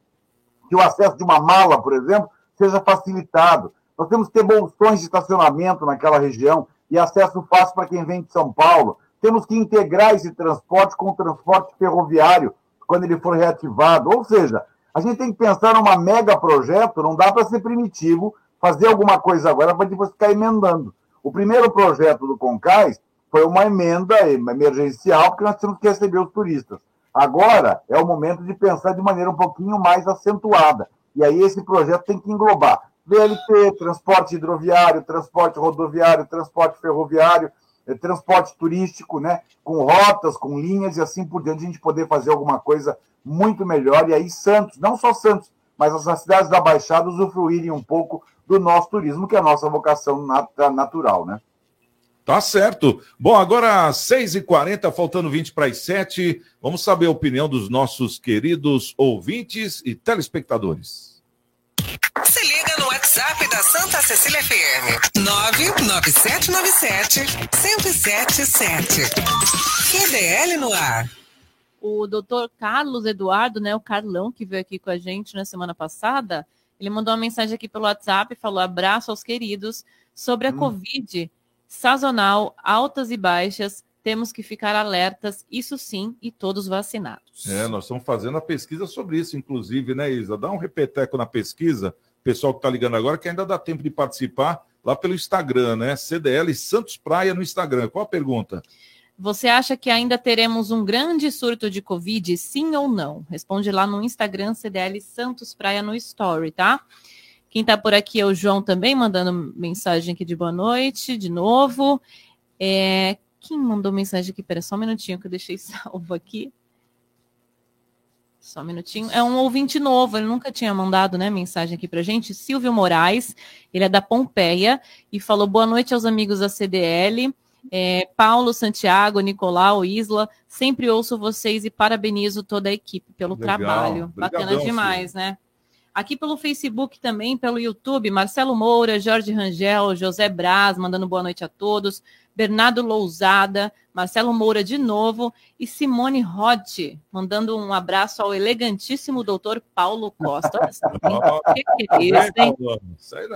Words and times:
Que 0.69 0.75
o 0.75 0.81
acesso 0.81 1.17
de 1.17 1.23
uma 1.23 1.39
mala, 1.39 1.81
por 1.81 1.93
exemplo, 1.93 2.29
seja 2.57 2.81
facilitado. 2.81 3.71
Nós 3.97 4.07
temos 4.09 4.27
que 4.27 4.33
ter 4.33 4.43
bolsões 4.43 4.99
de 4.99 5.05
estacionamento 5.05 5.85
naquela 5.85 6.19
região 6.19 6.67
e 6.89 6.97
acesso 6.97 7.45
fácil 7.49 7.75
para 7.75 7.87
quem 7.87 8.03
vem 8.03 8.21
de 8.21 8.31
São 8.31 8.51
Paulo. 8.51 8.97
Temos 9.21 9.45
que 9.45 9.55
integrar 9.55 10.13
esse 10.13 10.31
transporte 10.31 10.95
com 10.95 11.09
o 11.09 11.15
transporte 11.15 11.73
ferroviário 11.77 12.53
quando 12.85 13.05
ele 13.05 13.19
for 13.19 13.35
reativado. 13.35 14.09
Ou 14.09 14.23
seja, 14.23 14.63
a 14.95 15.01
gente 15.01 15.17
tem 15.17 15.29
que 15.29 15.37
pensar 15.37 15.73
numa 15.73 15.97
mega 15.97 16.39
projeto, 16.39 17.03
não 17.03 17.17
dá 17.17 17.29
para 17.29 17.43
ser 17.43 17.59
primitivo, 17.59 18.33
fazer 18.61 18.87
alguma 18.87 19.19
coisa 19.19 19.49
agora 19.49 19.75
para 19.75 19.89
depois 19.89 20.09
ficar 20.09 20.31
emendando. 20.31 20.95
O 21.21 21.33
primeiro 21.33 21.69
projeto 21.69 22.25
do 22.25 22.37
Concais 22.37 22.97
foi 23.29 23.43
uma 23.43 23.65
emenda 23.65 24.15
emergencial, 24.31 25.31
porque 25.31 25.43
nós 25.43 25.57
tínhamos 25.57 25.81
que 25.81 25.89
receber 25.89 26.17
os 26.17 26.31
turistas. 26.31 26.79
Agora 27.13 27.81
é 27.89 27.97
o 27.97 28.07
momento 28.07 28.41
de 28.43 28.53
pensar 28.53 28.93
de 28.93 29.01
maneira 29.01 29.29
um 29.29 29.35
pouquinho 29.35 29.77
mais 29.77 30.07
acentuada. 30.07 30.87
E 31.13 31.25
aí 31.25 31.41
esse 31.41 31.61
projeto 31.61 32.05
tem 32.05 32.17
que 32.17 32.31
englobar 32.31 32.89
VLT, 33.05 33.73
transporte 33.77 34.35
hidroviário, 34.35 35.03
transporte 35.03 35.59
rodoviário, 35.59 36.25
transporte 36.25 36.79
ferroviário, 36.79 37.51
eh, 37.85 37.95
transporte 37.95 38.55
turístico, 38.57 39.19
né? 39.19 39.41
com 39.61 39.83
rotas, 39.83 40.37
com 40.37 40.57
linhas 40.57 40.95
e 40.95 41.01
assim 41.01 41.25
por 41.25 41.43
diante, 41.43 41.63
a 41.63 41.67
gente 41.67 41.81
poder 41.81 42.07
fazer 42.07 42.31
alguma 42.31 42.59
coisa 42.59 42.97
muito 43.25 43.65
melhor. 43.65 44.07
E 44.09 44.13
aí, 44.13 44.29
Santos, 44.29 44.77
não 44.77 44.95
só 44.95 45.13
Santos, 45.13 45.51
mas 45.77 46.07
as 46.07 46.21
cidades 46.21 46.49
da 46.49 46.61
Baixada 46.61 47.09
usufruírem 47.09 47.71
um 47.71 47.81
pouco 47.81 48.23
do 48.47 48.59
nosso 48.59 48.89
turismo, 48.89 49.27
que 49.27 49.35
é 49.35 49.39
a 49.39 49.43
nossa 49.43 49.67
vocação 49.69 50.25
natural, 50.71 51.25
né? 51.25 51.41
Tá 52.23 52.39
certo. 52.41 53.01
Bom, 53.19 53.35
agora 53.35 53.89
6h40, 53.91 54.91
faltando 54.91 55.29
20 55.29 55.53
para 55.53 55.67
as 55.67 55.77
7. 55.79 56.41
Vamos 56.61 56.83
saber 56.83 57.05
a 57.05 57.11
opinião 57.11 57.47
dos 57.47 57.69
nossos 57.69 58.17
queridos 58.17 58.95
ouvintes 58.97 59.83
e 59.85 59.93
telespectadores. 59.93 61.21
Se 62.23 62.43
liga 62.43 62.77
no 62.79 62.87
WhatsApp 62.87 63.47
da 63.47 63.61
Santa 63.61 64.01
Cecília 64.01 64.41
FM. 64.41 65.19
99797 65.19 67.19
1077. 67.61 69.01
QDL 69.91 70.57
no 70.57 70.73
ar 70.73 71.07
o 71.85 72.07
doutor 72.07 72.49
Carlos 72.57 73.05
Eduardo, 73.05 73.59
né, 73.59 73.75
o 73.75 73.79
Carlão, 73.79 74.31
que 74.31 74.43
veio 74.43 74.61
aqui 74.61 74.79
com 74.79 74.89
a 74.89 74.97
gente 74.97 75.35
na 75.35 75.45
semana 75.45 75.75
passada, 75.75 76.47
ele 76.79 76.89
mandou 76.89 77.13
uma 77.13 77.19
mensagem 77.19 77.53
aqui 77.53 77.69
pelo 77.69 77.85
WhatsApp, 77.85 78.35
falou 78.35 78.59
abraço 78.59 79.11
aos 79.11 79.21
queridos, 79.21 79.85
sobre 80.13 80.47
a 80.47 80.51
hum. 80.51 80.57
Covid 80.57 81.31
sazonal, 81.67 82.55
altas 82.63 83.11
e 83.11 83.17
baixas, 83.17 83.83
temos 84.01 84.31
que 84.31 84.41
ficar 84.41 84.75
alertas, 84.75 85.45
isso 85.51 85.77
sim, 85.77 86.15
e 86.21 86.31
todos 86.31 86.67
vacinados. 86.67 87.47
É, 87.47 87.67
nós 87.67 87.85
estamos 87.85 88.03
fazendo 88.03 88.37
a 88.37 88.41
pesquisa 88.41 88.87
sobre 88.87 89.19
isso, 89.19 89.37
inclusive, 89.37 89.93
né, 89.93 90.11
Isa? 90.11 90.37
Dá 90.37 90.49
um 90.51 90.57
repeteco 90.57 91.17
na 91.17 91.25
pesquisa, 91.25 91.95
pessoal 92.23 92.53
que 92.53 92.59
está 92.59 92.69
ligando 92.69 92.95
agora, 92.95 93.17
que 93.17 93.29
ainda 93.29 93.45
dá 93.45 93.57
tempo 93.59 93.83
de 93.83 93.89
participar 93.89 94.63
lá 94.83 94.95
pelo 94.95 95.15
Instagram, 95.15 95.75
né? 95.75 95.95
CDL 95.95 96.53
Santos 96.53 96.97
Praia 96.97 97.33
no 97.33 97.41
Instagram. 97.41 97.89
Qual 97.89 98.05
a 98.05 98.07
pergunta? 98.07 98.61
Você 99.17 99.47
acha 99.47 99.77
que 99.77 99.89
ainda 99.89 100.17
teremos 100.17 100.71
um 100.71 100.83
grande 100.83 101.31
surto 101.31 101.69
de 101.69 101.81
Covid, 101.81 102.37
sim 102.37 102.75
ou 102.75 102.89
não? 102.89 103.25
Responde 103.29 103.71
lá 103.71 103.87
no 103.87 104.03
Instagram 104.03 104.53
CDL 104.53 104.99
Santos 104.99 105.53
Praia 105.53 105.81
no 105.81 105.95
Story, 105.95 106.51
tá? 106.51 106.81
Quem 107.49 107.63
tá 107.63 107.77
por 107.77 107.93
aqui 107.93 108.19
é 108.19 108.25
o 108.25 108.33
João 108.33 108.61
também, 108.61 108.93
mandando 108.93 109.53
mensagem 109.55 110.13
aqui 110.13 110.25
de 110.25 110.35
boa 110.35 110.51
noite, 110.51 111.17
de 111.17 111.29
novo. 111.29 112.01
É, 112.59 113.17
quem 113.39 113.57
mandou 113.57 113.93
mensagem 113.93 114.31
aqui? 114.33 114.43
Pera 114.43 114.61
só 114.61 114.75
um 114.75 114.79
minutinho 114.79 115.17
que 115.17 115.27
eu 115.27 115.31
deixei 115.31 115.55
salvo 115.57 116.13
aqui. 116.13 116.51
Só 118.41 118.59
um 118.59 118.65
minutinho. 118.65 119.09
É 119.11 119.23
um 119.23 119.37
ouvinte 119.37 119.79
novo, 119.79 120.17
ele 120.17 120.27
nunca 120.27 120.51
tinha 120.51 120.73
mandado 120.73 121.17
né, 121.17 121.29
mensagem 121.29 121.77
aqui 121.77 121.87
pra 121.87 122.01
gente. 122.01 122.33
Silvio 122.33 122.73
Moraes, 122.73 123.33
ele 123.73 123.85
é 123.85 123.89
da 123.89 124.01
Pompeia 124.01 124.81
e 125.09 125.21
falou 125.21 125.47
boa 125.47 125.65
noite 125.65 125.93
aos 125.93 126.03
amigos 126.03 126.39
da 126.39 126.49
CDL. 126.49 127.33
É, 127.71 128.07
Paulo, 128.15 128.53
Santiago, 128.53 129.19
Nicolau, 129.19 129.83
Isla, 129.83 130.29
sempre 130.47 130.89
ouço 130.89 131.17
vocês 131.17 131.65
e 131.65 131.69
parabenizo 131.69 132.43
toda 132.43 132.69
a 132.69 132.73
equipe 132.73 133.11
pelo 133.13 133.35
Legal. 133.35 133.57
trabalho. 133.57 134.05
Obrigadão, 134.05 134.41
Bacana 134.45 134.57
demais, 134.63 135.11
filho. 135.11 135.23
né? 135.23 135.37
Aqui 135.93 136.17
pelo 136.17 136.35
Facebook 136.35 136.99
também, 136.99 137.37
pelo 137.37 137.57
YouTube, 137.57 138.11
Marcelo 138.11 138.53
Moura, 138.53 138.99
Jorge 138.99 139.31
Rangel, 139.31 139.95
José 139.95 140.27
Braz, 140.27 140.77
mandando 140.77 141.07
boa 141.07 141.23
noite 141.23 141.43
a 141.45 141.47
todos. 141.47 142.03
Bernardo 142.35 142.81
Lousada, 142.81 143.71
Marcelo 143.93 144.33
Moura 144.33 144.61
de 144.61 144.77
novo 144.77 145.33
e 145.57 145.65
Simone 145.65 146.21
Rotti, 146.21 146.99
mandando 147.09 147.57
um 147.57 147.71
abraço 147.71 148.21
ao 148.21 148.33
elegantíssimo 148.33 149.23
doutor 149.23 149.63
Paulo 149.73 150.11
Costa. 150.11 150.59
que, 151.53 151.63
que 151.63 151.87
é 151.89 152.03
isso, 152.03 152.33
hein? 152.35 152.55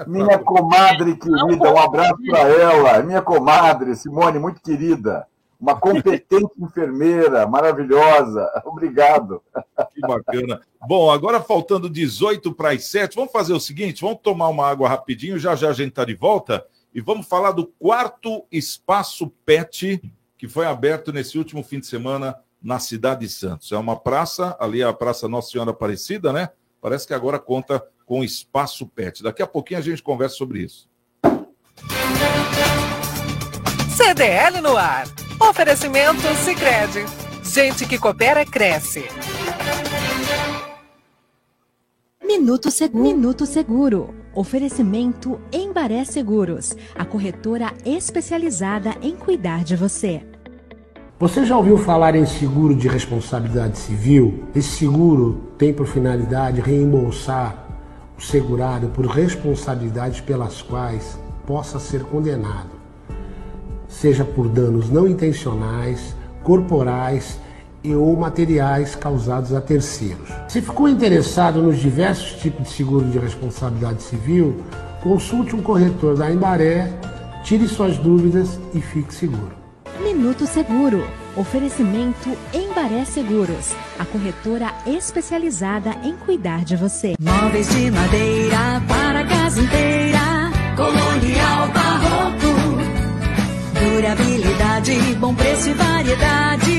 Minha 0.06 0.38
comadre 0.40 1.16
querida, 1.16 1.72
um 1.72 1.80
abraço 1.80 2.18
para 2.30 2.40
ela. 2.40 3.02
Minha 3.04 3.22
comadre, 3.22 3.96
Simone, 3.96 4.38
muito 4.38 4.62
querida. 4.62 5.26
Uma 5.58 5.80
competente 5.80 6.52
enfermeira, 6.60 7.48
maravilhosa. 7.48 8.50
Obrigado. 8.66 9.42
Que 9.94 10.02
bacana. 10.02 10.62
Bom, 10.86 11.10
agora 11.10 11.42
faltando 11.42 11.90
18 11.90 12.54
para 12.54 12.72
as 12.72 12.84
7, 12.86 13.16
vamos 13.16 13.32
fazer 13.32 13.54
o 13.54 13.60
seguinte: 13.62 14.02
vamos 14.02 14.20
tomar 14.22 14.50
uma 14.50 14.68
água 14.68 14.90
rapidinho, 14.90 15.40
já 15.40 15.56
já 15.56 15.70
a 15.70 15.74
gente 15.74 15.90
está 15.90 16.04
de 16.04 16.16
volta 16.16 16.66
e 16.94 17.02
vamos 17.02 17.28
falar 17.28 17.52
do 17.52 17.68
quarto 17.68 18.46
espaço 18.52 19.30
PET 19.46 20.02
que 20.40 20.48
foi 20.48 20.66
aberto 20.66 21.12
nesse 21.12 21.38
último 21.38 21.62
fim 21.62 21.82
de 21.82 21.86
semana 21.86 22.34
na 22.64 22.80
cidade 22.80 23.22
de 23.22 23.30
Santos. 23.30 23.72
É 23.74 23.78
uma 23.78 24.00
praça, 24.00 24.56
ali 24.58 24.82
é 24.82 24.86
a 24.86 24.94
Praça 24.94 25.28
Nossa 25.28 25.52
Senhora 25.52 25.72
Aparecida, 25.72 26.32
né? 26.32 26.50
Parece 26.82 27.06
que 27.06 27.14
agora 27.14 27.38
conta 27.38 27.86
com 28.06 28.24
espaço 28.24 28.88
PET. 28.88 29.22
Daqui 29.22 29.42
a 29.42 29.48
pouquinho 29.48 29.82
a 29.82 29.84
gente 29.84 30.02
conversa 30.02 30.38
sobre 30.38 30.62
isso. 30.62 30.90
CDL 33.96 34.62
no 34.62 34.78
ar. 34.78 35.06
Oferecimento 35.42 36.22
Sicredi. 36.46 37.06
Gente 37.44 37.86
que 37.86 38.00
coopera 38.00 38.46
cresce. 38.46 39.04
Minuto 42.30 42.70
Seguro. 42.70 43.04
Minuto 43.04 43.46
Seguro. 43.48 44.14
Oferecimento 44.36 45.42
Embaré 45.52 46.06
Seguros, 46.06 46.76
a 46.94 47.04
corretora 47.04 47.74
especializada 47.84 48.96
em 49.02 49.16
cuidar 49.16 49.64
de 49.64 49.76
você. 49.76 50.22
Você 51.18 51.44
já 51.44 51.58
ouviu 51.58 51.76
falar 51.76 52.16
em 52.16 52.28
seguro 52.28 52.76
de 52.76 52.88
responsabilidade 52.88 53.80
civil? 53.80 54.44
Esse 54.54 54.70
seguro 54.78 55.42
tem 55.58 55.74
por 55.74 55.88
finalidade 55.88 56.62
reembolsar 56.62 57.66
o 58.16 58.22
segurado 58.22 58.90
por 58.90 59.08
responsabilidades 59.08 60.22
pelas 60.22 60.62
quais 60.62 61.18
possa 61.48 61.80
ser 61.80 62.04
condenado, 62.04 62.70
seja 63.88 64.24
por 64.24 64.48
danos 64.48 64.88
não 64.88 65.08
intencionais, 65.08 66.16
corporais 66.44 67.40
e 67.84 67.94
ou 67.96 68.16
materiais 68.16 68.96
causados 68.96 69.54
a 69.54 69.62
terceiros. 69.62 70.30
Se 70.48 70.62
ficou 70.62 70.88
interessado 70.88 71.62
nos 71.62 71.78
diversos 71.78 72.42
tipos 72.42 72.68
de 72.68 72.74
seguro 72.74 73.06
de 73.06 73.20
responsabilidade 73.20 74.04
civil, 74.04 74.64
consulte 75.02 75.56
um 75.56 75.62
corretor 75.62 76.18
da 76.18 76.32
Embaré, 76.32 76.92
tire 77.44 77.68
suas 77.68 77.98
dúvidas 77.98 78.60
e 78.74 78.82
fique 78.82 79.14
seguro. 79.14 79.60
Minuto 80.02 80.46
Seguro. 80.46 81.06
Oferecimento 81.36 82.30
Embaré 82.54 83.06
Seguros, 83.06 83.74
a 83.98 84.06
corretora 84.06 84.74
especializada 84.86 85.92
em 86.04 86.16
cuidar 86.16 86.66
de 86.66 86.76
você. 86.76 87.16
Móveis 87.20 87.70
de 87.70 87.92
madeira 87.92 88.82
para 88.88 89.20
a 89.22 89.28
casa 89.28 89.62
inteira. 89.62 90.20
Colonial 90.76 91.68
Barroco. 91.70 92.50
Durabilidade, 93.80 95.16
bom 95.20 95.36
preço 95.36 95.70
e 95.70 95.74
variedade. 95.74 96.79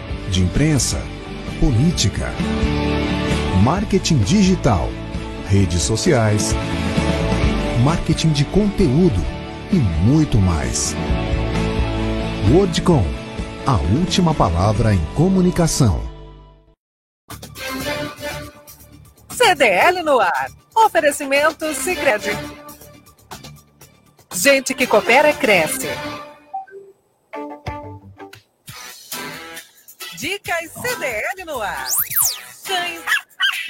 de 0.31 0.41
imprensa, 0.41 0.97
política, 1.59 2.33
marketing 3.61 4.19
digital, 4.19 4.89
redes 5.49 5.81
sociais, 5.81 6.55
marketing 7.83 8.29
de 8.29 8.45
conteúdo 8.45 9.21
e 9.73 9.75
muito 9.75 10.37
mais. 10.37 10.95
Wordcom, 12.49 13.05
a 13.65 13.75
última 13.99 14.33
palavra 14.33 14.95
em 14.95 15.05
comunicação. 15.15 16.01
CDL 19.29 20.01
no 20.01 20.17
ar. 20.17 20.49
Oferecimento 20.73 21.73
Sicredi. 21.73 22.31
Gente 24.33 24.73
que 24.73 24.87
coopera 24.87 25.33
cresce. 25.33 25.89
Dicas 30.21 30.69
CDL 30.73 31.45
no 31.47 31.59
ar. 31.59 31.87
Cães, 32.67 33.01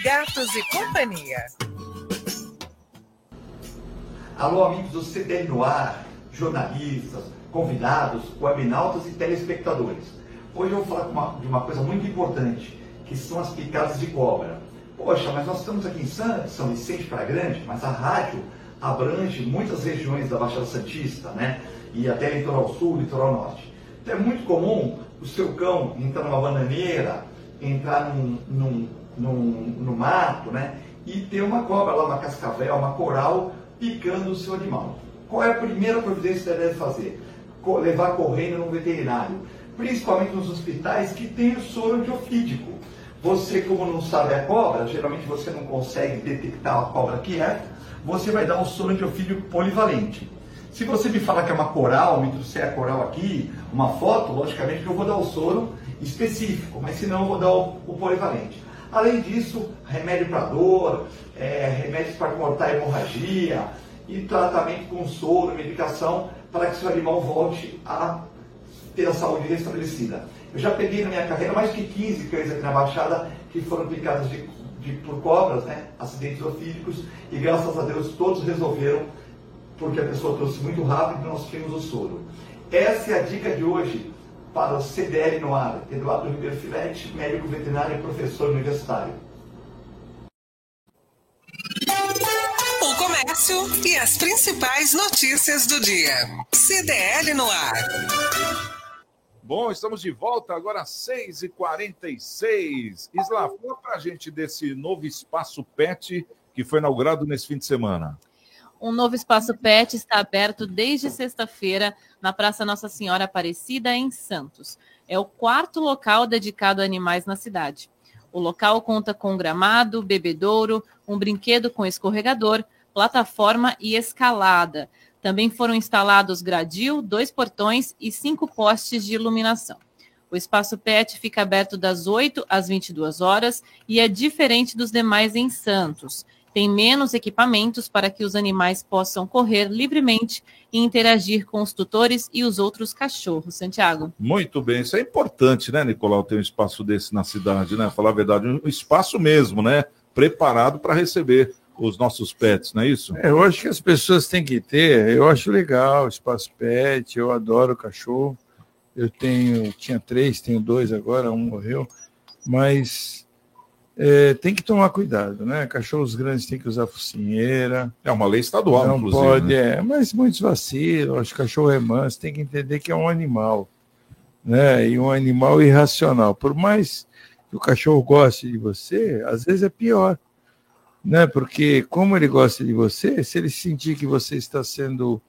gatos 0.04 0.54
e 0.54 0.62
companhia. 0.78 1.46
Alô, 4.38 4.66
amigos 4.66 4.92
do 4.92 5.02
CDL 5.02 5.48
no 5.48 5.64
ar, 5.64 6.06
jornalistas, 6.34 7.24
convidados, 7.54 8.24
webinautas 8.42 9.06
e 9.06 9.12
telespectadores. 9.12 10.04
Hoje 10.54 10.74
eu 10.74 10.84
vou 10.84 10.98
falar 10.98 11.40
de 11.40 11.48
uma 11.48 11.62
coisa 11.62 11.82
muito 11.84 12.06
importante, 12.06 12.78
que 13.06 13.16
são 13.16 13.40
as 13.40 13.52
picadas 13.52 13.98
de 13.98 14.08
cobra. 14.08 14.62
Poxa, 14.98 15.32
mas 15.32 15.48
nós 15.48 15.60
estamos 15.60 15.86
aqui 15.86 16.02
em 16.02 16.08
São, 16.08 16.46
São 16.50 16.68
Vicente 16.68 17.06
para 17.06 17.24
Grande, 17.24 17.64
mas 17.66 17.82
a 17.82 17.92
rádio 17.92 18.44
abrange 18.82 19.42
muitas 19.44 19.86
regiões 19.86 20.30
da 20.30 20.38
Baixada 20.38 20.66
Santista, 20.66 21.32
né? 21.32 21.62
E 21.94 22.10
até 22.10 22.30
litoral 22.30 22.76
sul, 22.76 22.98
litoral 22.98 23.32
norte. 23.32 23.74
Então 24.02 24.16
é 24.16 24.20
muito 24.20 24.46
comum 24.46 25.00
o 25.22 25.26
seu 25.26 25.54
cão 25.54 25.96
entrar 26.00 26.24
numa 26.24 26.42
bananeira, 26.42 27.24
entrar 27.62 28.14
num, 28.14 28.38
num, 28.50 28.88
num, 29.18 29.76
no 29.80 29.96
mato, 29.96 30.52
né? 30.52 30.80
E 31.06 31.22
ter 31.22 31.42
uma 31.42 31.64
cobra 31.64 31.94
lá, 31.94 32.06
uma 32.06 32.18
cascavel, 32.18 32.76
uma 32.76 32.94
coral, 32.94 33.54
picando 33.80 34.32
o 34.32 34.36
seu 34.36 34.56
animal. 34.56 34.98
Qual 35.30 35.44
é 35.44 35.52
a 35.52 35.56
primeira 35.56 36.02
providência 36.02 36.40
que 36.40 36.50
você 36.50 36.54
deve 36.54 36.74
fazer? 36.76 37.22
Levar 37.82 38.16
correndo 38.16 38.58
no 38.58 38.72
veterinário, 38.72 39.40
principalmente 39.78 40.36
nos 40.36 40.50
hospitais 40.50 41.12
que 41.12 41.28
tem 41.28 41.54
o 41.54 41.62
soro 41.62 42.02
antiofídico. 42.02 42.72
Você, 43.24 43.62
como 43.62 43.86
não 43.86 44.02
sabe 44.02 44.34
a 44.34 44.44
cobra, 44.46 44.88
geralmente 44.88 45.28
você 45.28 45.52
não 45.52 45.64
consegue 45.66 46.22
detectar 46.22 46.80
a 46.80 46.86
cobra 46.86 47.20
que 47.20 47.40
é, 47.40 47.62
você 48.04 48.32
vai 48.32 48.48
dar 48.48 48.60
um 48.60 48.66
soro 48.66 48.90
antiofídico 48.90 49.44
polivalente. 49.44 50.28
Se 50.72 50.86
você 50.86 51.10
me 51.10 51.20
falar 51.20 51.44
que 51.44 51.52
é 51.52 51.54
uma 51.54 51.70
coral, 51.70 52.22
me 52.22 52.32
trouxer 52.32 52.64
a 52.64 52.72
coral 52.72 53.04
aqui, 53.04 53.52
uma 53.74 53.90
foto, 53.94 54.32
logicamente 54.32 54.84
que 54.84 54.88
eu 54.88 54.96
vou 54.96 55.06
dar 55.06 55.18
o 55.18 55.26
soro 55.26 55.74
específico, 56.02 56.80
mas 56.82 56.96
se 56.96 57.08
não 57.08 57.24
eu 57.24 57.28
vou 57.28 57.40
dar 57.40 57.52
o, 57.52 57.78
o 57.86 57.98
polivalente. 58.00 58.64
Além 58.90 59.20
disso, 59.20 59.70
remédio 59.86 60.30
para 60.30 60.46
dor, 60.46 61.08
é, 61.38 61.68
remédios 61.84 62.16
para 62.16 62.32
cortar 62.32 62.74
hemorragia 62.74 63.66
e 64.08 64.22
tratamento 64.22 64.88
com 64.88 65.06
soro, 65.08 65.56
medicação, 65.56 66.30
para 66.52 66.68
que 66.68 66.78
seu 66.78 66.90
animal 66.90 67.22
volte 67.22 67.80
a 67.86 68.22
ter 68.96 69.08
a 69.08 69.14
saúde 69.14 69.50
restabelecida. 69.50 70.26
Eu 70.54 70.60
já 70.60 70.72
peguei 70.72 71.04
na 71.04 71.10
minha 71.10 71.28
carreira 71.28 71.54
mais 71.54 71.74
de 71.74 71.84
15 71.84 72.28
cães 72.30 72.50
aqui 72.50 72.62
na 72.62 72.72
Baixada 72.72 73.30
que 73.52 73.62
foram 73.62 73.88
picados 73.88 74.30
de, 74.30 74.48
de, 74.80 74.94
por 75.06 75.22
cobras, 75.22 75.66
né, 75.66 75.88
acidentes 76.00 76.42
ofídicos, 76.42 77.04
e 77.30 77.38
graças 77.38 77.78
a 77.78 77.84
Deus 77.84 78.14
todos 78.14 78.44
resolveram, 78.44 79.04
porque 79.82 80.00
a 80.00 80.06
pessoa 80.06 80.38
trouxe 80.38 80.60
muito 80.60 80.82
rápido 80.84 81.26
e 81.26 81.28
nós 81.28 81.50
tínhamos 81.50 81.84
o 81.84 81.90
soro. 81.90 82.24
Essa 82.72 83.14
é 83.14 83.20
a 83.20 83.24
dica 83.24 83.56
de 83.56 83.64
hoje 83.64 84.14
para 84.54 84.78
o 84.78 84.82
CDL 84.82 85.40
no 85.40 85.56
ar. 85.56 85.82
Eduardo 85.92 86.30
Ribeiro 86.30 86.56
Filete, 86.56 87.08
médico 87.14 87.48
veterinário 87.48 87.98
e 87.98 88.02
professor 88.02 88.52
universitário. 88.52 89.16
O 92.80 92.96
comércio 92.96 93.56
e 93.84 93.98
as 93.98 94.20
principais 94.20 94.94
notícias 94.94 95.66
do 95.66 95.82
dia. 95.82 96.14
CDL 96.54 97.34
no 97.34 97.50
ar. 97.50 97.74
Bom, 99.42 99.72
estamos 99.72 100.00
de 100.00 100.12
volta 100.12 100.54
agora 100.54 100.82
às 100.82 100.92
6h46. 100.92 103.10
Isla, 103.20 103.50
fala 103.50 103.76
para 103.82 103.96
a 103.96 104.00
gente 104.00 104.30
desse 104.30 104.76
novo 104.76 105.08
espaço 105.08 105.64
PET 105.76 106.24
que 106.54 106.64
foi 106.64 106.78
inaugurado 106.78 107.26
nesse 107.26 107.48
fim 107.48 107.58
de 107.58 107.66
semana. 107.66 108.20
Um 108.82 108.92
novo 108.92 109.14
espaço 109.14 109.56
PET 109.56 109.96
está 109.96 110.18
aberto 110.18 110.66
desde 110.66 111.12
sexta-feira 111.12 111.96
na 112.20 112.34
Praça 112.34 112.66
Nossa 112.66 112.90
Senhora 112.90 113.26
Aparecida, 113.26 113.96
em 113.96 114.10
Santos. 114.10 114.76
É 115.08 115.20
o 115.20 115.24
quarto 115.24 115.80
local 115.80 116.26
dedicado 116.26 116.82
a 116.82 116.84
animais 116.84 117.28
na 117.28 117.36
cidade. 117.36 117.92
O 118.32 118.40
local 118.40 118.82
conta 118.82 119.14
com 119.14 119.38
gramado, 119.38 120.02
bebedouro, 120.02 120.84
um 121.08 121.16
brinquedo 121.16 121.70
com 121.70 121.86
escorregador, 121.86 122.64
plataforma 122.92 123.78
e 123.80 123.96
escalada. 123.96 124.90
Também 125.22 125.52
foram 125.52 125.76
instalados 125.76 126.42
gradil, 126.42 127.04
dois 127.04 127.30
portões 127.30 127.96
e 128.00 128.12
cinco 128.12 128.48
postes 128.48 129.06
de 129.06 129.14
iluminação. 129.14 129.78
O 130.32 130.36
espaço 130.36 130.76
PET 130.76 131.20
fica 131.20 131.44
aberto 131.44 131.78
das 131.78 132.08
8 132.08 132.44
às 132.50 132.68
22 132.68 133.22
horas 133.22 133.62
e 133.88 134.00
é 134.00 134.08
diferente 134.08 134.76
dos 134.76 134.90
demais 134.90 135.36
em 135.36 135.52
Santos. 135.52 136.26
Tem 136.54 136.70
menos 136.70 137.14
equipamentos 137.14 137.88
para 137.88 138.10
que 138.10 138.24
os 138.24 138.36
animais 138.36 138.84
possam 138.84 139.26
correr 139.26 139.70
livremente 139.70 140.44
e 140.72 140.80
interagir 140.80 141.46
com 141.46 141.62
os 141.62 141.74
tutores 141.74 142.30
e 142.34 142.44
os 142.44 142.60
outros 142.60 142.94
cachorros. 142.94 143.56
Santiago. 143.56 144.14
Muito 144.20 144.62
bem, 144.62 144.82
isso 144.82 144.96
é 144.96 145.02
importante, 145.02 145.72
né, 145.72 145.84
Nicolau, 145.84 146.24
ter 146.24 146.36
um 146.36 146.42
espaço 146.42 146.84
desse 146.84 147.14
na 147.14 147.24
cidade, 147.24 147.76
né? 147.78 147.90
Falar 147.90 148.10
a 148.10 148.14
verdade, 148.14 148.48
um 148.48 148.68
espaço 148.68 149.20
mesmo, 149.20 149.62
né? 149.62 149.84
Preparado 150.14 150.80
para 150.80 150.94
receber 150.94 151.54
os 151.78 151.98
nossos 151.98 152.34
pets, 152.34 152.74
não 152.74 152.84
é 152.84 152.88
isso? 152.88 153.16
É, 153.18 153.30
eu 153.30 153.42
acho 153.42 153.62
que 153.62 153.68
as 153.68 153.80
pessoas 153.80 154.28
têm 154.28 154.44
que 154.44 154.62
ter, 154.62 155.16
eu 155.16 155.28
acho 155.28 155.50
legal, 155.50 156.08
espaço 156.08 156.52
pet, 156.58 157.18
eu 157.18 157.32
adoro 157.32 157.76
cachorro. 157.76 158.38
Eu 158.96 159.10
tenho, 159.10 159.72
tinha 159.74 160.00
três, 160.00 160.42
tenho 160.42 160.60
dois 160.60 160.92
agora, 160.92 161.32
um 161.32 161.38
morreu, 161.38 161.88
mas 162.46 163.26
é, 164.04 164.34
tem 164.34 164.56
que 164.56 164.64
tomar 164.64 164.90
cuidado, 164.90 165.46
né? 165.46 165.68
Cachorros 165.68 166.16
grandes 166.16 166.48
têm 166.48 166.58
que 166.58 166.68
usar 166.68 166.88
focinheira. 166.88 167.94
É 168.04 168.12
uma 168.12 168.26
lei 168.26 168.40
estadual, 168.40 168.88
não 168.88 168.98
inclusive. 168.98 169.24
Pode, 169.24 169.46
né? 169.46 169.78
é, 169.78 169.82
mas 169.84 170.12
muitos 170.12 170.40
vacilam. 170.40 171.20
Acho 171.20 171.36
que 171.36 171.38
cachorro 171.38 171.70
é 171.70 171.78
manso, 171.78 172.20
tem 172.20 172.34
que 172.34 172.42
entender 172.42 172.80
que 172.80 172.92
é 172.92 172.96
um 172.96 173.08
animal, 173.08 173.70
né? 174.44 174.90
E 174.90 174.98
um 174.98 175.12
animal 175.12 175.62
irracional. 175.62 176.34
Por 176.34 176.56
mais 176.56 177.06
que 177.48 177.56
o 177.56 177.60
cachorro 177.60 178.02
goste 178.02 178.52
de 178.52 178.58
você, 178.58 179.22
às 179.28 179.46
vezes 179.46 179.62
é 179.62 179.70
pior, 179.70 180.18
né? 181.06 181.28
Porque 181.28 181.84
como 181.84 182.18
ele 182.18 182.28
gosta 182.28 182.66
de 182.66 182.74
você, 182.74 183.24
se 183.24 183.38
ele 183.38 183.52
sentir 183.52 183.96
que 183.96 184.08
você 184.08 184.36
está 184.36 184.64
sendo 184.64 185.22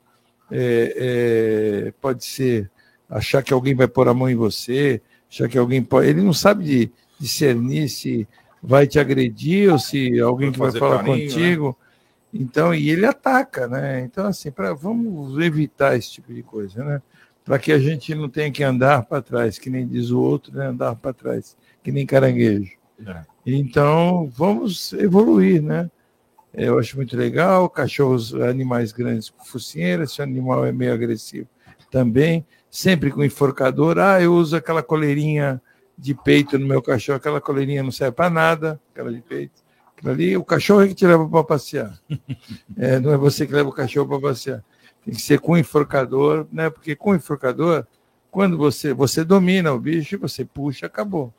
é, 0.51 0.95
é, 0.97 1.93
pode 2.01 2.25
ser 2.25 2.71
achar 3.07 3.43
que 3.43 3.53
alguém 3.53 3.75
vai 3.75 3.87
pôr 3.87 4.09
a 4.09 4.15
mão 4.15 4.31
em 4.31 4.35
você, 4.35 5.03
achar 5.31 5.47
que 5.47 5.59
alguém 5.59 5.83
pode. 5.83 6.09
Ele 6.09 6.23
não 6.23 6.33
sabe 6.33 6.65
de 6.65 6.93
discernir 7.21 7.91
se 7.91 8.27
vai 8.63 8.87
te 8.87 8.99
agredir 8.99 9.73
ou 9.73 9.79
se 9.79 10.21
alguém 10.21 10.51
vai 10.51 10.69
que 10.69 10.73
vai 10.73 10.81
falar 10.81 10.99
carinho, 10.99 11.17
né? 11.17 11.23
contigo. 11.23 11.67
Né? 11.69 12.41
Então, 12.41 12.75
e 12.75 12.89
ele 12.89 13.05
ataca, 13.05 13.67
né? 13.67 14.01
Então, 14.03 14.27
assim, 14.27 14.51
pra, 14.51 14.73
vamos 14.73 15.39
evitar 15.45 15.97
esse 15.97 16.13
tipo 16.13 16.33
de 16.33 16.43
coisa, 16.43 16.83
né? 16.83 17.03
Para 17.45 17.59
que 17.59 17.73
a 17.73 17.79
gente 17.79 18.15
não 18.15 18.29
tenha 18.29 18.51
que 18.51 18.63
andar 18.63 19.05
para 19.05 19.21
trás, 19.21 19.59
que 19.59 19.69
nem 19.69 19.87
diz 19.87 20.11
o 20.11 20.21
outro, 20.21 20.57
né? 20.57 20.69
andar 20.69 20.95
para 20.95 21.13
trás, 21.13 21.57
que 21.83 21.91
nem 21.91 22.07
caranguejo. 22.07 22.77
É. 23.05 23.23
Então, 23.45 24.31
vamos 24.35 24.93
evoluir, 24.93 25.61
né? 25.61 25.91
Eu 26.55 26.79
acho 26.79 26.97
muito 26.97 27.17
legal, 27.17 27.69
cachorros, 27.69 28.35
animais 28.35 28.93
grandes 28.93 29.31
com 29.31 29.45
focinheira, 29.45 30.07
se 30.07 30.21
o 30.21 30.23
animal 30.23 30.65
é 30.65 30.71
meio 30.71 30.93
agressivo 30.93 31.49
também, 31.91 32.47
sempre 32.71 33.11
com 33.11 33.25
enforcador. 33.25 33.99
Ah, 33.99 34.21
eu 34.21 34.33
uso 34.35 34.57
aquela 34.57 34.83
coleirinha 34.83 35.61
de 36.03 36.15
peito 36.17 36.59
no 36.59 36.67
meu 36.67 36.83
cachorro, 36.83 37.17
aquela 37.17 37.41
coleirinha 37.41 37.81
não 37.81 37.93
serve 37.93 38.17
para 38.17 38.29
nada, 38.29 38.81
aquela 38.91 39.13
de 39.13 39.21
peito. 39.21 39.63
Aquilo 39.97 40.11
ali, 40.11 40.37
o 40.37 40.45
cachorro 40.45 40.83
é 40.83 40.89
que 40.89 40.95
te 40.95 41.07
leva 41.07 41.29
para 41.29 41.45
passear. 41.45 41.97
É, 42.77 42.99
não 42.99 43.13
é 43.13 43.17
você 43.17 43.47
que 43.47 43.53
leva 43.53 43.69
o 43.69 43.73
cachorro 43.73 44.09
para 44.09 44.31
passear. 44.31 44.65
Tem 45.05 45.15
que 45.15 45.23
ser 45.23 45.39
com 45.39 45.57
enforcador, 45.57 46.47
né? 46.51 46.71
Porque 46.71 46.97
com 46.97 47.15
enforcador, 47.15 47.87
quando 48.31 48.57
você 48.57 48.93
você 48.93 49.25
domina 49.25 49.73
o 49.73 49.79
bicho, 49.79 50.19
você 50.19 50.45
puxa, 50.45 50.87
acabou. 50.87 51.33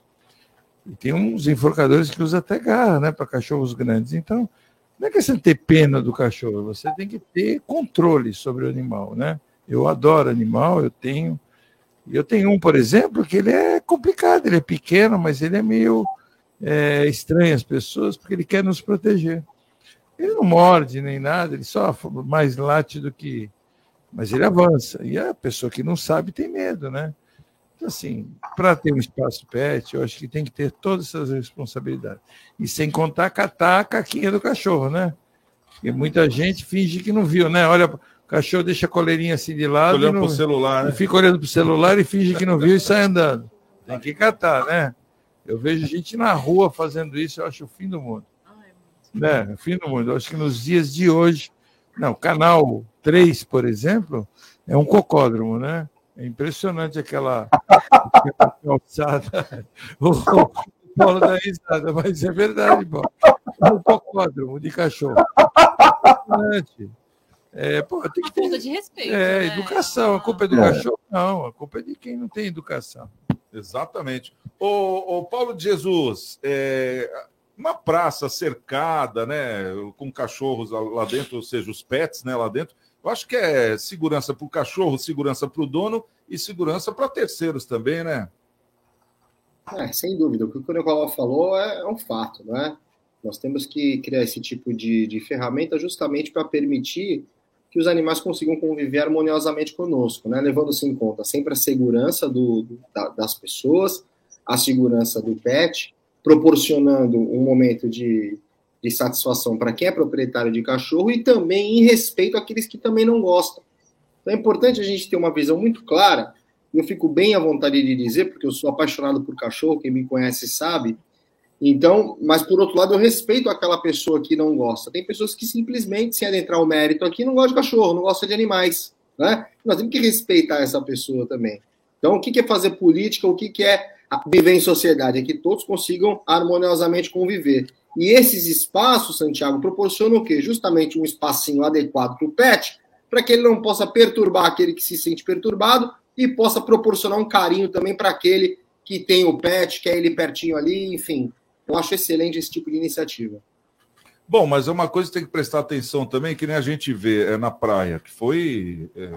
E 0.86 0.96
tem 0.96 1.12
uns 1.14 1.48
enforcadores 1.48 2.10
que 2.10 2.24
usam 2.24 2.40
até 2.40 2.58
garra, 2.58 3.00
né, 3.00 3.12
para 3.12 3.26
cachorros 3.26 3.74
grandes. 3.74 4.14
Então, 4.14 4.50
não 4.98 5.08
é 5.08 5.12
questão 5.12 5.36
de 5.36 5.42
ter 5.42 5.56
pena 5.56 6.02
do 6.02 6.14
cachorro, 6.14 6.64
você 6.64 6.94
tem 6.96 7.08
que 7.08 7.20
ter 7.20 7.62
controle 7.68 8.34
sobre 8.34 8.66
o 8.66 8.70
animal, 8.70 9.16
né? 9.16 9.40
Eu 9.68 9.88
adoro 9.88 10.30
animal, 10.30 10.82
eu 10.82 10.90
tenho. 10.90 11.40
Eu 12.12 12.24
tenho 12.24 12.52
um, 12.52 12.60
por 12.60 12.76
exemplo, 12.76 13.26
que 13.26 13.38
ele 13.38 13.52
é 13.52 13.80
complicado, 13.80 14.46
ele 14.46 14.58
é 14.58 14.62
pequeno, 14.62 15.18
mas 15.18 15.42
ele 15.42 15.58
é 15.58 15.62
meio 15.62 16.06
é, 16.62 17.06
estranho 17.08 17.56
às 17.56 17.64
pessoas, 17.64 18.18
porque 18.18 18.34
ele 18.34 18.44
quer 18.44 18.64
nos 18.64 18.82
proteger. 18.82 19.44
Ele 20.18 20.34
não 20.34 20.44
morde 20.44 21.02
nem 21.02 21.20
nada, 21.20 21.56
ele 21.56 21.64
só 21.64 21.96
mais 22.26 22.58
late 22.58 23.00
do 23.00 23.12
que. 23.12 23.50
Mas 24.12 24.32
ele 24.32 24.46
avança. 24.46 25.00
E 25.04 25.18
a 25.18 25.34
pessoa 25.34 25.72
que 25.72 25.82
não 25.82 25.96
sabe 25.96 26.32
tem 26.32 26.48
medo, 26.48 26.92
né? 26.92 27.14
Então, 27.76 27.88
assim, 27.88 28.32
para 28.56 28.76
ter 28.76 28.94
um 28.94 28.98
espaço 28.98 29.46
pet, 29.48 29.96
eu 29.96 30.04
acho 30.04 30.18
que 30.18 30.28
tem 30.28 30.46
que 30.46 30.52
ter 30.52 30.72
todas 30.72 31.08
essas 31.08 31.32
responsabilidades. 31.32 32.22
E 32.60 32.68
sem 32.68 32.92
contar 32.92 33.30
catar 33.32 33.80
a 33.80 33.84
caquinha 33.84 34.32
do 34.32 34.40
cachorro, 34.40 34.90
né? 34.90 35.14
Porque 35.74 35.92
muita 35.92 36.30
gente 36.30 36.64
finge 36.64 37.02
que 37.02 37.12
não 37.12 37.26
viu, 37.26 37.50
né? 37.50 37.68
Olha, 37.68 37.92
cachorro 38.34 38.64
deixa 38.64 38.88
a 38.88 38.90
coleirinha 38.90 39.36
assim 39.36 39.56
de 39.56 39.68
lado. 39.68 39.96
Olhando 39.96 40.18
para 40.18 40.26
o 40.26 40.30
celular, 40.30 40.86
né? 40.86 40.90
E 40.90 40.94
fica 40.94 41.16
olhando 41.16 41.38
para 41.38 41.46
o 41.46 41.48
celular 41.48 42.00
e 42.00 42.04
finge 42.04 42.34
que 42.34 42.48
não 42.48 42.58
viu 42.58 42.76
e 42.76 42.80
sai 42.80 43.04
andando. 43.04 43.50
Tem 43.86 44.00
que 44.00 44.14
catar, 44.16 44.66
né? 44.66 44.96
Eu 45.46 45.60
vejo 45.60 45.86
gente 45.86 46.18
na 46.18 46.34
rua 46.34 46.72
fazendo 46.72 47.20
isso, 47.20 47.42
eu 47.42 47.46
acho 47.46 47.66
o 47.66 47.68
fim 47.68 47.88
do 47.88 48.02
mundo. 48.02 48.26
Né? 49.14 49.44
O 49.54 49.58
fim 49.58 49.78
do 49.78 49.88
mundo. 49.88 50.12
Eu 50.12 50.16
acho 50.16 50.30
que 50.30 50.36
nos 50.36 50.64
dias 50.64 50.92
de 50.92 51.10
hoje. 51.10 51.52
Não, 51.96 52.16
canal 52.16 52.84
3, 53.04 53.44
por 53.44 53.66
exemplo, 53.66 54.28
é 54.68 54.76
um 54.76 54.86
cocódromo, 54.86 55.60
né? 55.60 55.88
É 56.18 56.26
impressionante 56.26 56.98
aquela, 56.98 57.48
aquela 57.52 58.58
calçada. 58.64 59.68
O, 60.00 60.12
Paulo 60.96 61.20
da 61.20 61.36
risada, 61.38 61.92
mas 61.92 62.24
é 62.24 62.32
verdade, 62.32 62.86
Paulo. 62.86 63.12
É 63.64 63.72
um 63.72 63.80
cocódromo 63.80 64.60
de 64.60 64.70
cachorro. 64.70 65.16
Impressionante. 65.40 66.90
É, 67.54 67.82
pô, 67.82 68.02
tem 68.10 68.24
que 68.24 68.32
ter... 68.32 68.42
Falta 68.42 68.60
de 68.60 68.70
respeito. 68.70 69.14
É, 69.14 69.40
né? 69.40 69.54
educação. 69.54 70.16
A 70.16 70.20
culpa 70.20 70.46
é 70.46 70.48
do 70.48 70.60
é. 70.60 70.72
cachorro? 70.72 71.00
Não, 71.10 71.46
a 71.46 71.54
culpa 71.54 71.80
é 71.80 71.82
de 71.84 71.96
quem 71.96 72.18
não 72.18 72.28
tem 72.28 72.48
educação. 72.48 73.10
Exatamente. 73.52 74.36
O, 74.60 75.20
o 75.20 75.26
Paulo 75.26 75.54
de 75.54 75.64
Jesus, 75.64 76.40
é, 76.42 77.10
uma 77.58 77.76
praça 77.76 78.28
cercada, 78.28 79.26
né, 79.26 79.66
com 79.96 80.12
cachorros 80.12 80.72
lá 80.72 81.06
dentro, 81.06 81.36
ou 81.36 81.42
seja, 81.44 81.70
os 81.70 81.84
pets, 81.84 82.24
né, 82.24 82.36
lá 82.36 82.50
dentro. 82.50 82.76
Eu 83.04 83.10
acho 83.10 83.28
que 83.28 83.36
é 83.36 83.78
segurança 83.78 84.34
para 84.34 84.46
o 84.46 84.50
cachorro, 84.50 84.98
segurança 84.98 85.48
para 85.48 85.62
o 85.62 85.68
dono 85.68 86.04
e 86.28 86.40
segurança 86.40 86.92
para 86.92 87.10
terceiros 87.10 87.66
também, 87.66 88.04
né? 88.04 88.30
É, 89.74 89.92
sem 89.92 90.18
dúvida. 90.18 90.46
O 90.46 90.52
que 90.52 90.58
o 90.58 90.74
Nicolau 90.74 91.10
falou 91.10 91.58
é, 91.58 91.82
é 91.82 91.86
um 91.86 91.98
fato, 91.98 92.44
né? 92.46 92.78
Nós 93.24 93.38
temos 93.38 93.66
que 93.66 94.00
criar 94.00 94.24
esse 94.24 94.42
tipo 94.42 94.74
de, 94.74 95.08
de 95.08 95.20
ferramenta 95.22 95.78
justamente 95.78 96.32
para 96.32 96.44
permitir 96.44 97.26
que 97.74 97.80
os 97.80 97.88
animais 97.88 98.20
consigam 98.22 98.56
conviver 98.56 99.00
harmoniosamente 99.00 99.74
conosco, 99.74 100.30
né? 100.30 100.40
levando-se 100.40 100.88
em 100.88 100.94
conta 100.94 101.24
sempre 101.24 101.54
a 101.54 101.56
segurança 101.56 102.30
do, 102.30 102.68
da, 102.94 103.10
das 103.10 103.34
pessoas, 103.34 104.06
a 104.46 104.56
segurança 104.58 105.20
do 105.20 105.36
pet, 105.38 105.92
proporcionando 106.24 107.18
um 107.18 107.42
momento 107.42 107.90
de, 107.90 108.38
de 108.82 108.92
satisfação 108.92 109.58
para 109.58 109.74
quem 109.74 109.88
é 109.88 109.92
proprietário 109.92 110.52
de 110.52 110.62
cachorro 110.62 111.10
e 111.10 111.24
também 111.24 111.80
em 111.80 111.84
respeito 111.84 112.38
àqueles 112.38 112.68
que 112.68 112.78
também 112.78 113.06
não 113.06 113.20
gostam. 113.20 113.64
Então 114.22 114.36
é 114.36 114.38
importante 114.38 114.80
a 114.80 114.84
gente 114.84 115.10
ter 115.10 115.16
uma 115.16 115.34
visão 115.34 115.58
muito 115.58 115.84
clara. 115.84 116.32
Eu 116.72 116.84
fico 116.84 117.10
bem 117.10 117.34
à 117.34 117.40
vontade 117.40 117.82
de 117.82 117.96
dizer, 117.96 118.26
porque 118.26 118.46
eu 118.46 118.52
sou 118.52 118.70
apaixonado 118.70 119.22
por 119.22 119.36
cachorro, 119.36 119.80
quem 119.80 119.90
me 119.90 120.06
conhece 120.06 120.48
sabe, 120.48 120.96
então, 121.70 122.18
mas 122.22 122.42
por 122.44 122.60
outro 122.60 122.78
lado, 122.78 122.94
eu 122.94 122.98
respeito 122.98 123.50
aquela 123.50 123.78
pessoa 123.78 124.22
que 124.22 124.36
não 124.36 124.56
gosta. 124.56 124.92
Tem 124.92 125.06
pessoas 125.06 125.36
que 125.36 125.46
simplesmente, 125.46 126.16
sem 126.16 126.28
adentrar 126.28 126.62
o 126.62 126.66
mérito 126.66 127.06
aqui, 127.06 127.24
não 127.24 127.36
gostam 127.36 127.56
de 127.56 127.62
cachorro, 127.62 127.94
não 127.94 128.02
gostam 128.02 128.28
de 128.28 128.34
animais. 128.34 128.94
Né? 129.18 129.46
Nós 129.64 129.78
temos 129.78 129.92
que 129.92 130.00
respeitar 130.00 130.58
essa 130.62 130.82
pessoa 130.82 131.26
também. 131.26 131.62
Então, 132.00 132.16
o 132.16 132.20
que 132.20 132.38
é 132.38 132.44
fazer 132.44 132.72
política? 132.72 133.28
O 133.28 133.36
que 133.36 133.64
é 133.64 133.94
viver 134.28 134.54
em 134.54 134.60
sociedade? 134.60 135.20
É 135.20 135.22
que 135.22 135.36
todos 135.36 135.64
consigam 135.64 136.22
harmoniosamente 136.28 137.10
conviver. 137.10 137.68
E 137.96 138.10
esses 138.10 138.48
espaços, 138.48 139.18
Santiago, 139.18 139.62
proporcionam 139.62 140.18
o 140.18 140.24
quê? 140.24 140.42
Justamente 140.42 141.00
um 141.00 141.06
espacinho 141.06 141.64
adequado 141.64 142.18
para 142.18 142.28
o 142.28 142.32
pet, 142.32 142.80
para 143.10 143.22
que 143.22 143.32
ele 143.32 143.44
não 143.44 143.62
possa 143.62 143.86
perturbar 143.86 144.46
aquele 144.46 144.74
que 144.74 144.84
se 144.84 144.98
sente 144.98 145.24
perturbado 145.24 145.94
e 146.18 146.28
possa 146.28 146.60
proporcionar 146.60 147.20
um 147.20 147.28
carinho 147.28 147.70
também 147.70 147.96
para 147.96 148.10
aquele 148.10 148.58
que 148.84 149.00
tem 149.00 149.24
o 149.24 149.38
pet, 149.38 149.82
quer 149.82 149.98
ele 149.98 150.12
pertinho 150.12 150.58
ali, 150.58 150.94
enfim. 150.94 151.32
Eu 151.68 151.78
acho 151.78 151.96
excelente 151.96 152.38
esse 152.38 152.52
tipo 152.52 152.70
de 152.70 152.78
iniciativa. 152.78 153.42
Bom, 154.28 154.48
mas 154.48 154.68
é 154.68 154.72
uma 154.72 154.88
coisa 154.88 155.10
que 155.10 155.14
tem 155.16 155.26
que 155.26 155.32
prestar 155.32 155.60
atenção 155.60 156.06
também, 156.06 156.36
que 156.36 156.48
nem 156.48 156.56
a 156.56 156.62
gente 156.62 156.94
vê 156.94 157.34
é, 157.34 157.38
na 157.38 157.52
praia, 157.52 158.00
que 158.00 158.10
foi. 158.10 158.90
É, 158.96 159.10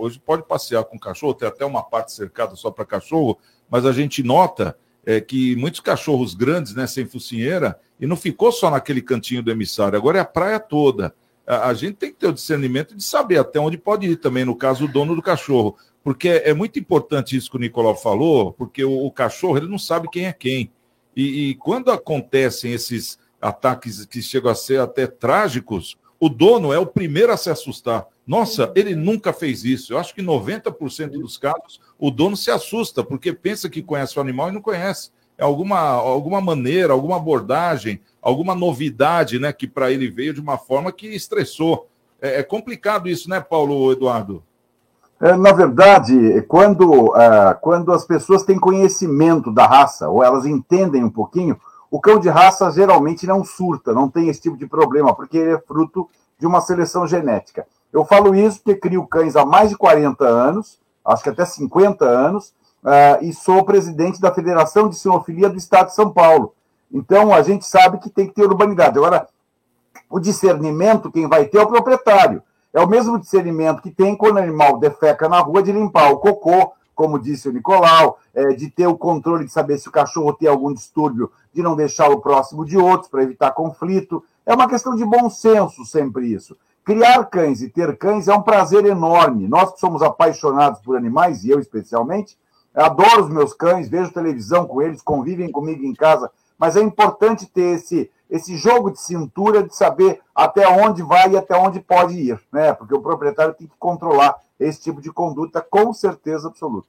hoje 0.00 0.18
pode 0.18 0.44
passear 0.44 0.82
com 0.84 0.98
cachorro, 0.98 1.34
tem 1.34 1.46
até 1.46 1.64
uma 1.64 1.82
parte 1.82 2.12
cercada 2.12 2.56
só 2.56 2.70
para 2.70 2.84
cachorro, 2.84 3.38
mas 3.70 3.84
a 3.84 3.92
gente 3.92 4.22
nota 4.22 4.76
é, 5.04 5.20
que 5.20 5.54
muitos 5.56 5.80
cachorros 5.80 6.34
grandes, 6.34 6.74
né, 6.74 6.86
sem 6.86 7.06
focinheira, 7.06 7.78
e 8.00 8.06
não 8.06 8.16
ficou 8.16 8.50
só 8.50 8.70
naquele 8.70 9.02
cantinho 9.02 9.42
do 9.42 9.50
emissário, 9.50 9.96
agora 9.96 10.18
é 10.18 10.20
a 10.20 10.24
praia 10.24 10.58
toda. 10.58 11.14
A, 11.46 11.68
a 11.68 11.74
gente 11.74 11.94
tem 11.94 12.10
que 12.10 12.18
ter 12.18 12.26
o 12.26 12.32
discernimento 12.32 12.96
de 12.96 13.04
saber 13.04 13.38
até 13.38 13.60
onde 13.60 13.76
pode 13.76 14.06
ir 14.06 14.16
também, 14.16 14.44
no 14.44 14.56
caso, 14.56 14.86
o 14.86 14.88
dono 14.88 15.14
do 15.14 15.22
cachorro. 15.22 15.76
Porque 16.02 16.28
é, 16.28 16.50
é 16.50 16.54
muito 16.54 16.78
importante 16.78 17.36
isso 17.36 17.50
que 17.50 17.56
o 17.56 17.60
Nicolau 17.60 17.94
falou, 17.94 18.52
porque 18.52 18.84
o, 18.84 19.04
o 19.04 19.10
cachorro 19.10 19.58
ele 19.58 19.68
não 19.68 19.78
sabe 19.78 20.08
quem 20.10 20.26
é 20.26 20.32
quem. 20.32 20.70
E, 21.16 21.50
e, 21.50 21.54
quando 21.54 21.90
acontecem 21.90 22.72
esses 22.72 23.18
ataques 23.40 24.04
que 24.04 24.20
chegam 24.20 24.50
a 24.50 24.54
ser 24.54 24.80
até 24.80 25.06
trágicos, 25.06 25.96
o 26.20 26.28
dono 26.28 26.72
é 26.72 26.78
o 26.78 26.86
primeiro 26.86 27.32
a 27.32 27.36
se 27.36 27.48
assustar. 27.48 28.06
Nossa, 28.26 28.72
ele 28.74 28.94
nunca 28.94 29.32
fez 29.32 29.64
isso. 29.64 29.92
Eu 29.92 29.98
acho 29.98 30.14
que 30.14 30.22
90% 30.22 31.10
dos 31.10 31.38
casos 31.38 31.80
o 31.98 32.10
dono 32.10 32.36
se 32.36 32.50
assusta 32.50 33.02
porque 33.02 33.32
pensa 33.32 33.70
que 33.70 33.82
conhece 33.82 34.18
o 34.18 34.20
animal 34.20 34.48
e 34.48 34.52
não 34.52 34.60
conhece. 34.60 35.10
É 35.38 35.44
alguma, 35.44 35.78
alguma 35.78 36.40
maneira, 36.40 36.92
alguma 36.92 37.16
abordagem, 37.16 38.00
alguma 38.20 38.54
novidade, 38.54 39.38
né, 39.38 39.52
que 39.52 39.66
para 39.66 39.90
ele 39.90 40.10
veio 40.10 40.34
de 40.34 40.40
uma 40.40 40.58
forma 40.58 40.90
que 40.90 41.06
estressou. 41.08 41.88
É, 42.20 42.40
é 42.40 42.42
complicado 42.42 43.08
isso, 43.08 43.28
né, 43.28 43.40
Paulo 43.40 43.92
Eduardo? 43.92 44.42
É, 45.20 45.34
na 45.34 45.52
verdade, 45.52 46.42
quando, 46.42 47.06
uh, 47.06 47.58
quando 47.62 47.92
as 47.92 48.04
pessoas 48.04 48.42
têm 48.42 48.58
conhecimento 48.58 49.50
da 49.50 49.66
raça, 49.66 50.08
ou 50.08 50.22
elas 50.22 50.44
entendem 50.44 51.02
um 51.02 51.10
pouquinho, 51.10 51.58
o 51.90 52.00
cão 52.00 52.18
de 52.18 52.28
raça 52.28 52.70
geralmente 52.70 53.26
não 53.26 53.42
surta, 53.42 53.94
não 53.94 54.10
tem 54.10 54.28
esse 54.28 54.42
tipo 54.42 54.56
de 54.56 54.66
problema, 54.66 55.14
porque 55.14 55.38
ele 55.38 55.54
é 55.54 55.58
fruto 55.58 56.08
de 56.38 56.46
uma 56.46 56.60
seleção 56.60 57.06
genética. 57.06 57.66
Eu 57.90 58.04
falo 58.04 58.34
isso 58.34 58.60
porque 58.62 58.78
crio 58.78 59.06
cães 59.06 59.36
há 59.36 59.44
mais 59.44 59.70
de 59.70 59.76
40 59.76 60.24
anos, 60.24 60.78
acho 61.02 61.22
que 61.22 61.30
até 61.30 61.46
50 61.46 62.04
anos, 62.04 62.48
uh, 62.84 63.22
e 63.22 63.32
sou 63.32 63.64
presidente 63.64 64.20
da 64.20 64.34
Federação 64.34 64.88
de 64.88 64.96
Sinofilia 64.96 65.48
do 65.48 65.56
Estado 65.56 65.86
de 65.86 65.94
São 65.94 66.10
Paulo. 66.10 66.52
Então, 66.92 67.32
a 67.32 67.40
gente 67.40 67.64
sabe 67.64 67.98
que 67.98 68.10
tem 68.10 68.26
que 68.26 68.34
ter 68.34 68.44
urbanidade. 68.44 68.98
Agora, 68.98 69.26
o 70.10 70.20
discernimento, 70.20 71.10
quem 71.10 71.26
vai 71.26 71.46
ter 71.46 71.58
é 71.58 71.62
o 71.62 71.66
proprietário. 71.66 72.42
É 72.76 72.80
o 72.82 72.86
mesmo 72.86 73.18
discernimento 73.18 73.80
que 73.80 73.90
tem 73.90 74.14
quando 74.14 74.36
o 74.36 74.38
animal 74.38 74.78
defeca 74.78 75.30
na 75.30 75.40
rua 75.40 75.62
de 75.62 75.72
limpar 75.72 76.12
o 76.12 76.18
cocô, 76.18 76.74
como 76.94 77.18
disse 77.18 77.48
o 77.48 77.52
Nicolau, 77.52 78.18
é, 78.34 78.48
de 78.48 78.68
ter 78.68 78.86
o 78.86 78.98
controle 78.98 79.46
de 79.46 79.50
saber 79.50 79.78
se 79.78 79.88
o 79.88 79.90
cachorro 79.90 80.34
tem 80.34 80.46
algum 80.46 80.74
distúrbio, 80.74 81.32
de 81.54 81.62
não 81.62 81.74
deixá-lo 81.74 82.20
próximo 82.20 82.66
de 82.66 82.76
outros 82.76 83.08
para 83.08 83.22
evitar 83.22 83.52
conflito. 83.52 84.22
É 84.44 84.52
uma 84.52 84.68
questão 84.68 84.94
de 84.94 85.06
bom 85.06 85.30
senso 85.30 85.86
sempre 85.86 86.26
isso. 86.26 86.54
Criar 86.84 87.24
cães 87.24 87.62
e 87.62 87.70
ter 87.70 87.96
cães 87.96 88.28
é 88.28 88.34
um 88.34 88.42
prazer 88.42 88.84
enorme. 88.84 89.48
Nós 89.48 89.72
que 89.72 89.80
somos 89.80 90.02
apaixonados 90.02 90.78
por 90.82 90.98
animais, 90.98 91.44
e 91.44 91.50
eu 91.50 91.58
especialmente, 91.58 92.36
adoro 92.74 93.24
os 93.24 93.30
meus 93.30 93.54
cães, 93.54 93.88
vejo 93.88 94.12
televisão 94.12 94.66
com 94.66 94.82
eles, 94.82 95.00
convivem 95.00 95.50
comigo 95.50 95.82
em 95.82 95.94
casa, 95.94 96.30
mas 96.58 96.76
é 96.76 96.82
importante 96.82 97.46
ter 97.46 97.76
esse, 97.76 98.10
esse 98.30 98.56
jogo 98.56 98.90
de 98.90 99.00
cintura 99.00 99.62
de 99.62 99.74
saber 99.74 100.20
até 100.34 100.68
onde 100.68 101.02
vai 101.02 101.32
e 101.32 101.36
até 101.36 101.56
onde 101.56 101.80
pode 101.80 102.14
ir, 102.14 102.40
né? 102.52 102.72
Porque 102.72 102.94
o 102.94 103.00
proprietário 103.00 103.54
tem 103.54 103.66
que 103.66 103.74
controlar 103.78 104.36
esse 104.58 104.82
tipo 104.82 105.00
de 105.00 105.12
conduta 105.12 105.60
com 105.60 105.92
certeza 105.92 106.48
absoluta. 106.48 106.88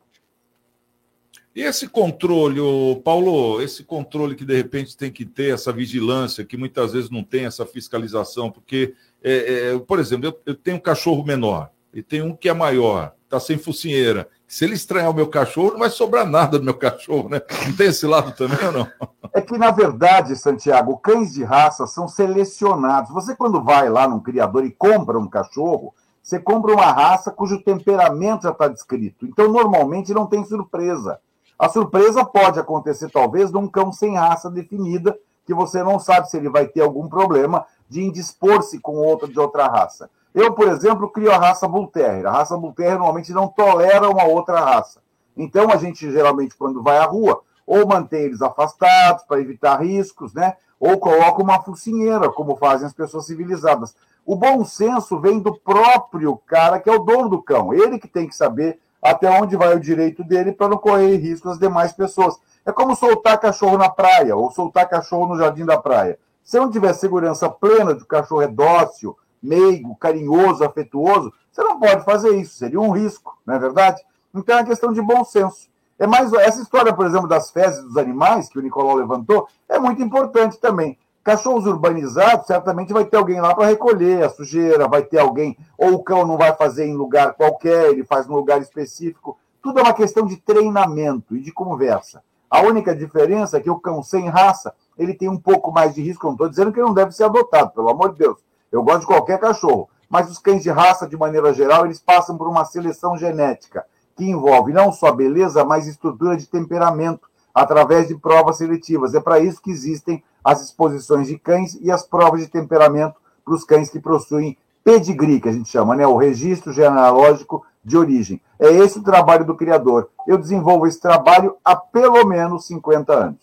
E 1.58 1.64
esse 1.64 1.88
controle, 1.88 2.60
Paulo, 3.04 3.60
esse 3.64 3.84
controle 3.84 4.36
que 4.36 4.46
de 4.46 4.56
repente 4.56 4.96
tem 4.96 5.12
que 5.12 5.26
ter, 5.26 5.56
essa 5.56 5.74
vigilância, 5.74 6.46
que 6.46 6.56
muitas 6.56 6.94
vezes 6.94 7.10
não 7.10 7.24
tem 7.24 7.46
essa 7.46 7.66
fiscalização, 7.66 8.52
porque, 8.52 8.94
é, 9.24 9.72
é, 9.74 9.80
por 9.80 9.98
exemplo, 9.98 10.28
eu, 10.28 10.40
eu, 10.46 10.54
tenho 10.54 10.78
um 10.78 10.80
cachorro 10.80 11.26
menor 11.26 11.72
e 11.92 12.04
tem 12.04 12.22
um 12.22 12.36
que 12.36 12.48
é 12.48 12.54
maior, 12.54 13.16
está 13.28 13.40
sem 13.40 13.58
focinheira. 13.58 14.28
Se 14.48 14.64
ele 14.64 14.74
estranhar 14.74 15.12
o 15.12 15.14
meu 15.14 15.28
cachorro, 15.28 15.72
não 15.72 15.80
vai 15.80 15.90
sobrar 15.90 16.26
nada 16.26 16.58
do 16.58 16.64
meu 16.64 16.74
cachorro, 16.74 17.28
né? 17.28 17.42
Não 17.66 17.76
tem 17.76 17.88
esse 17.88 18.08
lado 18.08 18.32
também 18.32 18.58
ou 18.66 18.72
não? 18.72 18.88
É 19.34 19.42
que, 19.42 19.58
na 19.58 19.72
verdade, 19.72 20.36
Santiago, 20.38 20.98
cães 20.98 21.34
de 21.34 21.44
raça 21.44 21.86
são 21.86 22.08
selecionados. 22.08 23.12
Você, 23.12 23.36
quando 23.36 23.62
vai 23.62 23.90
lá 23.90 24.08
num 24.08 24.22
criador 24.22 24.66
e 24.66 24.72
compra 24.72 25.20
um 25.20 25.28
cachorro, 25.28 25.94
você 26.24 26.40
compra 26.40 26.74
uma 26.74 26.92
raça 26.92 27.30
cujo 27.30 27.62
temperamento 27.62 28.44
já 28.44 28.52
está 28.52 28.70
descrito. 28.70 29.26
Então, 29.26 29.52
normalmente, 29.52 30.14
não 30.14 30.26
tem 30.26 30.46
surpresa. 30.46 31.20
A 31.60 31.68
surpresa 31.68 32.24
pode 32.24 32.60
acontecer, 32.60 33.10
talvez, 33.10 33.52
num 33.52 33.68
cão 33.68 33.92
sem 33.92 34.16
raça 34.16 34.50
definida, 34.50 35.18
que 35.46 35.54
você 35.54 35.84
não 35.84 36.00
sabe 36.00 36.30
se 36.30 36.38
ele 36.38 36.50
vai 36.50 36.68
ter 36.68 36.82
algum 36.82 37.10
problema 37.10 37.66
de 37.90 38.02
indispor-se 38.02 38.80
com 38.80 38.96
outro 38.96 39.28
de 39.28 39.40
outra 39.40 39.68
raça. 39.68 40.10
Eu, 40.38 40.54
por 40.54 40.68
exemplo, 40.68 41.10
crio 41.10 41.32
a 41.32 41.38
raça 41.38 41.68
Bull 41.68 41.88
Terrier. 41.88 42.28
A 42.28 42.32
raça 42.32 42.56
Bull 42.56 42.72
Terrier 42.72 43.00
normalmente 43.00 43.34
não 43.34 43.48
tolera 43.48 44.08
uma 44.08 44.24
outra 44.26 44.60
raça. 44.60 45.02
Então, 45.36 45.72
a 45.72 45.78
gente, 45.78 46.12
geralmente, 46.12 46.56
quando 46.56 46.84
vai 46.84 47.00
à 47.00 47.06
rua, 47.06 47.42
ou 47.66 47.88
mantém 47.88 48.22
eles 48.22 48.44
afastados 48.44 49.24
para 49.24 49.42
evitar 49.42 49.82
riscos, 49.82 50.36
né? 50.36 50.56
ou 50.80 51.00
coloca 51.00 51.42
uma 51.42 51.60
focinheira, 51.64 52.30
como 52.30 52.56
fazem 52.56 52.86
as 52.86 52.94
pessoas 52.94 53.26
civilizadas. 53.26 53.96
O 54.24 54.36
bom 54.36 54.64
senso 54.64 55.20
vem 55.20 55.40
do 55.40 55.58
próprio 55.58 56.38
cara 56.46 56.80
que 56.80 56.88
é 56.88 56.94
o 56.94 57.00
dono 57.00 57.30
do 57.30 57.42
cão. 57.42 57.74
Ele 57.74 57.98
que 57.98 58.08
tem 58.08 58.28
que 58.28 58.36
saber 58.36 58.80
até 59.02 59.28
onde 59.42 59.56
vai 59.56 59.76
o 59.76 59.80
direito 59.80 60.24
dele 60.24 60.52
para 60.52 60.68
não 60.68 60.78
correr 60.78 61.18
risco 61.18 61.50
às 61.50 61.58
demais 61.58 61.94
pessoas. 61.94 62.36
É 62.64 62.72
como 62.72 62.96
soltar 62.96 63.40
cachorro 63.40 63.76
na 63.76 63.90
praia 63.90 64.36
ou 64.36 64.52
soltar 64.52 64.88
cachorro 64.88 65.28
no 65.28 65.40
jardim 65.40 65.66
da 65.66 65.78
praia. 65.78 66.20
Se 66.44 66.60
não 66.60 66.70
tiver 66.70 66.94
segurança 66.94 67.50
plena 67.50 67.94
de 67.94 68.02
que 68.02 68.06
o 68.06 68.08
cachorro 68.08 68.44
é 68.44 68.48
dócil, 68.48 69.18
meigo, 69.48 69.96
carinhoso, 69.96 70.64
afetuoso, 70.64 71.32
você 71.52 71.64
não 71.64 71.80
pode 71.80 72.04
fazer 72.04 72.36
isso, 72.36 72.56
seria 72.56 72.80
um 72.80 72.92
risco, 72.92 73.38
não 73.46 73.56
é 73.56 73.60
verdade? 73.60 74.02
Então 74.34 74.58
é 74.58 74.60
uma 74.60 74.68
questão 74.68 74.94
de 74.94 75.02
bom 75.02 75.24
senso. 75.24 75.68
É 75.98 76.06
mais 76.06 76.32
essa 76.34 76.62
história, 76.62 76.94
por 76.94 77.06
exemplo, 77.06 77.28
das 77.28 77.50
fezes 77.50 77.84
dos 77.84 77.98
animais 77.98 78.50
que 78.50 78.60
o 78.60 78.62
Nicolau 78.62 78.96
levantou, 78.96 79.48
é 79.68 79.80
muito 79.80 80.02
importante 80.02 80.60
também. 80.60 80.98
Cachorros 81.24 81.66
urbanizados, 81.66 82.46
certamente 82.46 82.94
vai 82.94 83.04
ter 83.04 83.18
alguém 83.18 83.42
lá 83.42 83.54
para 83.56 83.66
recolher 83.66 84.24
a 84.24 84.30
sujeira, 84.30 84.88
vai 84.88 85.02
ter 85.02 85.20
alguém, 85.20 85.58
ou 85.78 85.96
o 85.96 86.04
cão 86.04 86.26
não 86.26 86.38
vai 86.38 86.56
fazer 86.56 86.86
em 86.86 86.96
lugar 86.96 87.34
qualquer, 87.34 87.90
ele 87.90 88.06
faz 88.06 88.28
num 88.28 88.36
lugar 88.36 88.62
específico. 88.62 89.38
Tudo 89.62 89.80
é 89.80 89.84
uma 89.84 89.94
questão 89.94 90.26
de 90.26 90.38
treinamento 90.38 91.36
e 91.36 91.42
de 91.42 91.52
conversa. 91.52 92.22
A 92.50 92.62
única 92.62 92.96
diferença 92.96 93.58
é 93.58 93.60
que 93.60 93.70
o 93.70 93.80
cão 93.80 94.02
sem 94.02 94.30
raça, 94.30 94.74
ele 94.98 95.14
tem 95.14 95.28
um 95.28 95.38
pouco 95.38 95.72
mais 95.72 95.94
de 95.94 96.02
risco. 96.02 96.28
Não 96.28 96.34
estou 96.34 96.48
dizendo 96.48 96.72
que 96.72 96.80
ele 96.80 96.88
não 96.88 96.94
deve 96.94 97.12
ser 97.12 97.26
adotado, 97.26 97.72
pelo 97.72 97.90
amor 97.90 98.14
de 98.14 98.20
Deus. 98.20 98.38
Eu 98.72 98.84
gosto 98.84 99.02
de 99.02 99.08
qualquer 99.08 99.40
cachorro. 99.40 99.90
Mas 100.10 100.30
os 100.32 100.40
cães 100.40 100.64
de 100.64 100.70
raça, 100.70 101.08
de 101.08 101.18
maneira 101.18 101.54
geral, 101.54 101.86
eles 101.86 102.00
passam 102.00 102.38
por 102.38 102.48
uma 102.48 102.64
seleção 102.66 103.18
genética 103.18 103.86
que 104.16 104.26
envolve 104.26 104.74
não 104.74 104.92
só 104.92 105.12
beleza, 105.12 105.64
mas 105.64 105.88
estrutura 105.88 106.36
de 106.36 106.48
temperamento 106.48 107.28
através 107.54 108.08
de 108.08 108.16
provas 108.16 108.58
seletivas. 108.58 109.14
É 109.14 109.20
para 109.20 109.40
isso 109.40 109.62
que 109.62 109.70
existem 109.70 110.24
as 110.44 110.64
exposições 110.64 111.28
de 111.28 111.38
cães 111.38 111.78
e 111.82 111.92
as 111.92 112.04
provas 112.04 112.42
de 112.42 112.48
temperamento 112.48 113.16
para 113.46 113.54
os 113.54 113.64
cães 113.64 113.90
que 113.90 114.00
possuem 114.00 114.58
pedigree, 114.84 115.40
que 115.40 115.50
a 115.50 115.52
gente 115.52 115.70
chama, 115.70 115.96
né? 115.96 116.08
o 116.08 116.18
registro 116.18 116.74
genealógico 116.74 117.66
de 117.84 117.98
origem. 117.98 118.42
É 118.60 118.72
esse 118.72 119.00
o 119.00 119.04
trabalho 119.04 119.46
do 119.46 119.56
criador. 119.56 120.10
Eu 120.28 120.38
desenvolvo 120.38 120.88
esse 120.88 121.00
trabalho 121.00 121.56
há 121.64 121.76
pelo 121.76 122.26
menos 122.26 122.66
50 122.66 123.14
anos. 123.14 123.42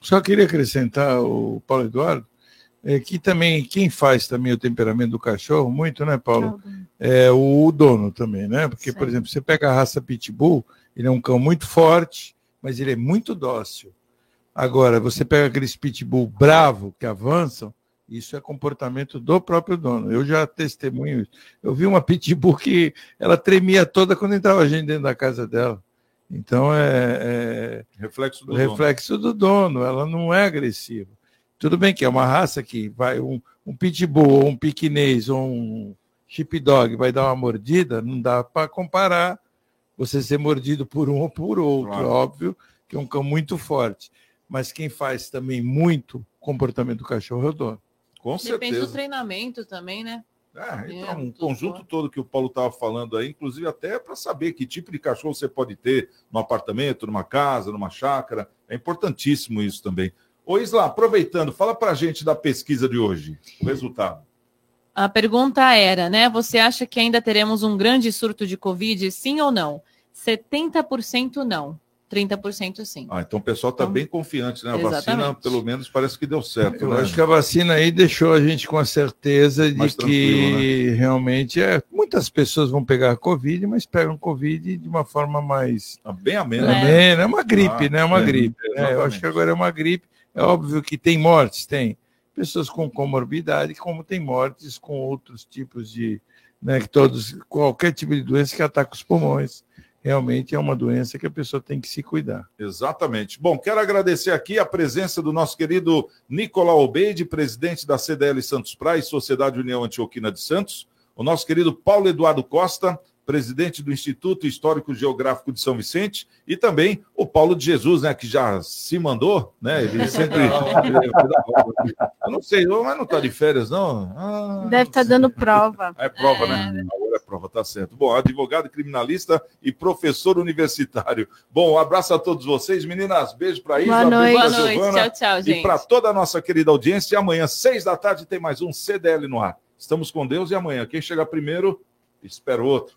Só 0.00 0.20
queria 0.20 0.44
acrescentar 0.44 1.20
o 1.20 1.62
Paulo 1.66 1.84
Eduardo, 1.84 2.26
é, 2.86 3.00
que 3.00 3.18
também 3.18 3.64
quem 3.64 3.90
faz 3.90 4.28
também 4.28 4.52
o 4.52 4.56
temperamento 4.56 5.10
do 5.10 5.18
cachorro, 5.18 5.68
muito, 5.68 6.06
né, 6.06 6.16
Paulo? 6.16 6.62
É 7.00 7.28
o 7.32 7.72
dono 7.72 8.12
também, 8.12 8.46
né? 8.46 8.68
Porque, 8.68 8.92
por 8.92 9.08
exemplo, 9.08 9.28
você 9.28 9.40
pega 9.40 9.68
a 9.68 9.74
raça 9.74 10.00
Pitbull, 10.00 10.64
ele 10.96 11.08
é 11.08 11.10
um 11.10 11.20
cão 11.20 11.36
muito 11.36 11.66
forte, 11.66 12.36
mas 12.62 12.78
ele 12.78 12.92
é 12.92 12.96
muito 12.96 13.34
dócil. 13.34 13.92
Agora, 14.54 15.00
você 15.00 15.24
pega 15.24 15.48
aqueles 15.48 15.74
pitbull 15.74 16.28
bravo 16.28 16.94
que 16.98 17.04
avançam, 17.04 17.74
isso 18.08 18.36
é 18.36 18.40
comportamento 18.40 19.18
do 19.18 19.40
próprio 19.40 19.76
dono. 19.76 20.12
Eu 20.12 20.24
já 20.24 20.46
testemunho 20.46 21.22
isso. 21.22 21.30
Eu 21.60 21.74
vi 21.74 21.86
uma 21.86 22.00
pitbull 22.00 22.56
que 22.56 22.94
ela 23.18 23.36
tremia 23.36 23.84
toda 23.84 24.14
quando 24.14 24.36
entrava 24.36 24.66
gente 24.68 24.86
dentro 24.86 25.02
da 25.02 25.14
casa 25.14 25.44
dela. 25.46 25.82
Então 26.30 26.72
é, 26.72 27.18
é 27.20 27.84
reflexo, 27.98 28.46
do, 28.46 28.54
reflexo 28.54 29.18
dono. 29.18 29.34
do 29.34 29.38
dono. 29.38 29.82
Ela 29.82 30.06
não 30.06 30.32
é 30.32 30.44
agressiva. 30.44 31.15
Tudo 31.58 31.78
bem 31.78 31.94
que 31.94 32.04
é 32.04 32.08
uma 32.08 32.26
raça 32.26 32.62
que 32.62 32.88
vai 32.88 33.20
um, 33.20 33.40
um 33.64 33.76
pitbull 33.76 34.44
ou 34.44 34.46
um 34.48 34.56
piquinês 34.56 35.28
ou 35.28 35.46
um 35.46 35.94
sheepdog 36.28 36.96
vai 36.96 37.12
dar 37.12 37.26
uma 37.26 37.36
mordida, 37.36 38.02
não 38.02 38.20
dá 38.20 38.42
para 38.42 38.68
comparar 38.68 39.38
você 39.96 40.22
ser 40.22 40.38
mordido 40.38 40.84
por 40.84 41.08
um 41.08 41.20
ou 41.20 41.30
por 41.30 41.58
outro. 41.58 41.92
Claro. 41.92 42.08
Óbvio 42.08 42.56
que 42.88 42.96
é 42.96 42.98
um 42.98 43.06
cão 43.06 43.22
muito 43.22 43.56
forte 43.56 44.10
mas 44.48 44.72
quem 44.72 44.88
faz 44.88 45.28
também 45.28 45.62
muito 45.62 46.24
comportamento 46.38 46.98
do 46.98 47.04
cachorro 47.04 47.46
é 47.46 47.50
o 47.50 47.52
dono. 47.52 47.82
Com 48.20 48.36
Depende 48.36 48.48
certeza. 48.48 48.86
do 48.86 48.92
treinamento 48.92 49.64
também, 49.64 50.02
né? 50.04 50.24
É, 50.54 50.90
então, 50.90 51.20
um 51.20 51.30
conjunto 51.30 51.84
todo 51.84 52.08
que 52.08 52.18
o 52.18 52.24
Paulo 52.24 52.46
estava 52.46 52.72
falando 52.72 53.16
aí, 53.18 53.28
inclusive 53.28 53.66
até 53.66 53.98
para 53.98 54.16
saber 54.16 54.52
que 54.54 54.64
tipo 54.66 54.90
de 54.90 54.98
cachorro 54.98 55.34
você 55.34 55.46
pode 55.46 55.76
ter 55.76 56.08
no 56.32 56.38
apartamento, 56.38 57.06
numa 57.06 57.22
casa, 57.22 57.70
numa 57.70 57.90
chácara. 57.90 58.48
É 58.66 58.74
importantíssimo 58.74 59.60
isso 59.60 59.82
também. 59.82 60.12
Ô 60.46 60.58
Isla, 60.58 60.84
aproveitando, 60.84 61.52
fala 61.52 61.74
para 61.74 61.90
a 61.90 61.94
gente 61.94 62.24
da 62.24 62.32
pesquisa 62.32 62.88
de 62.88 62.96
hoje, 62.96 63.36
o 63.60 63.66
resultado. 63.66 64.24
A 64.94 65.08
pergunta 65.08 65.74
era, 65.74 66.08
né? 66.08 66.30
Você 66.30 66.58
acha 66.58 66.86
que 66.86 67.00
ainda 67.00 67.20
teremos 67.20 67.64
um 67.64 67.76
grande 67.76 68.12
surto 68.12 68.46
de 68.46 68.56
Covid, 68.56 69.10
sim 69.10 69.40
ou 69.40 69.50
não? 69.50 69.82
70% 70.14 71.44
não. 71.44 71.78
30% 72.08 72.84
sim. 72.84 73.08
Ah, 73.10 73.20
então 73.20 73.40
o 73.40 73.42
pessoal 73.42 73.72
está 73.72 73.82
então, 73.82 73.92
bem 73.92 74.06
confiante, 74.06 74.64
né? 74.64 74.70
A 74.70 74.76
exatamente. 74.76 75.06
vacina, 75.06 75.34
pelo 75.34 75.62
menos, 75.62 75.88
parece 75.88 76.16
que 76.16 76.24
deu 76.24 76.40
certo. 76.40 76.82
Eu 76.82 76.90
né? 76.90 77.00
acho 77.00 77.12
que 77.12 77.20
a 77.20 77.26
vacina 77.26 77.74
aí 77.74 77.90
deixou 77.90 78.32
a 78.32 78.40
gente 78.40 78.68
com 78.68 78.78
a 78.78 78.84
certeza 78.84 79.70
de 79.70 79.96
que 79.96 80.90
né? 80.90 80.94
realmente 80.94 81.60
é. 81.60 81.82
Muitas 81.90 82.30
pessoas 82.30 82.70
vão 82.70 82.84
pegar 82.84 83.10
a 83.10 83.16
Covid, 83.16 83.66
mas 83.66 83.84
pegam 83.84 84.16
Covid 84.16 84.76
de 84.76 84.88
uma 84.88 85.04
forma 85.04 85.42
mais. 85.42 85.98
Tá 86.02 86.12
bem 86.12 86.36
amena. 86.36 86.72
É, 86.88 87.14
é 87.14 87.26
uma 87.26 87.42
gripe, 87.42 87.86
ah, 87.86 87.90
né? 87.90 87.98
É 87.98 88.04
uma 88.04 88.20
é, 88.20 88.24
gripe. 88.24 88.68
Né? 88.76 88.94
Eu 88.94 89.02
acho 89.02 89.18
que 89.18 89.26
agora 89.26 89.50
é 89.50 89.54
uma 89.54 89.70
gripe. 89.72 90.06
É 90.36 90.42
óbvio 90.42 90.82
que 90.82 90.98
tem 90.98 91.16
mortes, 91.16 91.64
tem. 91.64 91.96
Pessoas 92.34 92.68
com 92.68 92.90
comorbidade, 92.90 93.74
como 93.74 94.04
tem 94.04 94.20
mortes 94.20 94.76
com 94.76 95.00
outros 95.00 95.46
tipos 95.46 95.90
de. 95.90 96.20
Né, 96.60 96.80
que 96.80 96.88
todos, 96.88 97.38
qualquer 97.48 97.92
tipo 97.92 98.14
de 98.14 98.22
doença 98.22 98.54
que 98.54 98.62
ataca 98.62 98.94
os 98.94 99.02
pulmões 99.02 99.64
realmente 100.02 100.54
é 100.54 100.58
uma 100.58 100.76
doença 100.76 101.18
que 101.18 101.26
a 101.26 101.30
pessoa 101.30 101.60
tem 101.60 101.80
que 101.80 101.88
se 101.88 102.02
cuidar. 102.02 102.48
Exatamente. 102.58 103.40
Bom, 103.40 103.58
quero 103.58 103.80
agradecer 103.80 104.30
aqui 104.30 104.58
a 104.58 104.64
presença 104.64 105.20
do 105.20 105.32
nosso 105.32 105.56
querido 105.56 106.08
Nicolau 106.28 106.80
Obeide, 106.80 107.24
presidente 107.24 107.86
da 107.86 107.98
CDL 107.98 108.40
Santos 108.42 108.74
Praia, 108.74 109.02
Sociedade 109.02 109.58
União 109.58 109.82
Antioquina 109.82 110.30
de 110.30 110.40
Santos, 110.40 110.86
o 111.16 111.24
nosso 111.24 111.44
querido 111.46 111.74
Paulo 111.74 112.08
Eduardo 112.08 112.44
Costa, 112.44 112.98
presidente 113.26 113.82
do 113.82 113.92
Instituto 113.92 114.46
Histórico 114.46 114.94
Geográfico 114.94 115.52
de 115.52 115.60
São 115.60 115.76
Vicente, 115.76 116.28
e 116.46 116.56
também 116.56 117.04
o 117.14 117.26
Paulo 117.26 117.56
de 117.56 117.64
Jesus, 117.64 118.02
né, 118.02 118.14
que 118.14 118.26
já 118.26 118.62
se 118.62 118.96
mandou, 118.98 119.52
né? 119.60 119.82
Ele 119.82 120.06
sempre. 120.06 120.38
Eu 122.24 122.30
não 122.30 122.40
sei, 122.40 122.64
mas 122.66 122.96
não 122.96 123.02
está 123.04 123.18
de 123.18 123.30
férias, 123.30 123.68
não? 123.68 124.12
Ah, 124.16 124.66
Deve 124.68 124.90
estar 124.90 125.02
tá 125.02 125.08
dando 125.08 125.28
prova. 125.28 125.94
É 125.98 126.08
prova, 126.08 126.44
é. 126.44 126.48
né? 126.72 126.84
Agora 126.94 127.16
é 127.16 127.18
prova, 127.18 127.48
tá 127.48 127.64
certo. 127.64 127.96
Bom, 127.96 128.14
advogado 128.14 128.68
criminalista 128.68 129.42
e 129.60 129.72
professor 129.72 130.38
universitário. 130.38 131.26
Bom, 131.50 131.72
um 131.72 131.78
abraço 131.78 132.14
a 132.14 132.18
todos 132.18 132.44
vocês, 132.44 132.84
meninas. 132.84 133.32
Beijo 133.32 133.62
para 133.62 133.80
Isa, 133.80 133.90
Boa 133.90 134.04
noite. 134.04 134.32
Boa 134.34 134.50
noite. 134.50 134.74
Giovana, 134.74 135.10
tchau, 135.10 135.10
tchau, 135.10 135.42
gente. 135.42 135.58
E 135.58 135.62
para 135.62 135.78
toda 135.78 136.10
a 136.10 136.12
nossa 136.12 136.40
querida 136.40 136.70
audiência, 136.70 137.18
amanhã, 137.18 137.46
seis 137.46 137.82
da 137.82 137.96
tarde, 137.96 138.26
tem 138.26 138.38
mais 138.38 138.60
um 138.60 138.72
CDL 138.72 139.26
no 139.26 139.40
ar. 139.40 139.58
Estamos 139.78 140.10
com 140.10 140.26
Deus 140.26 140.50
e 140.50 140.54
amanhã, 140.54 140.86
quem 140.86 141.00
chegar 141.00 141.26
primeiro, 141.26 141.80
espera 142.22 142.62
outro. 142.62 142.96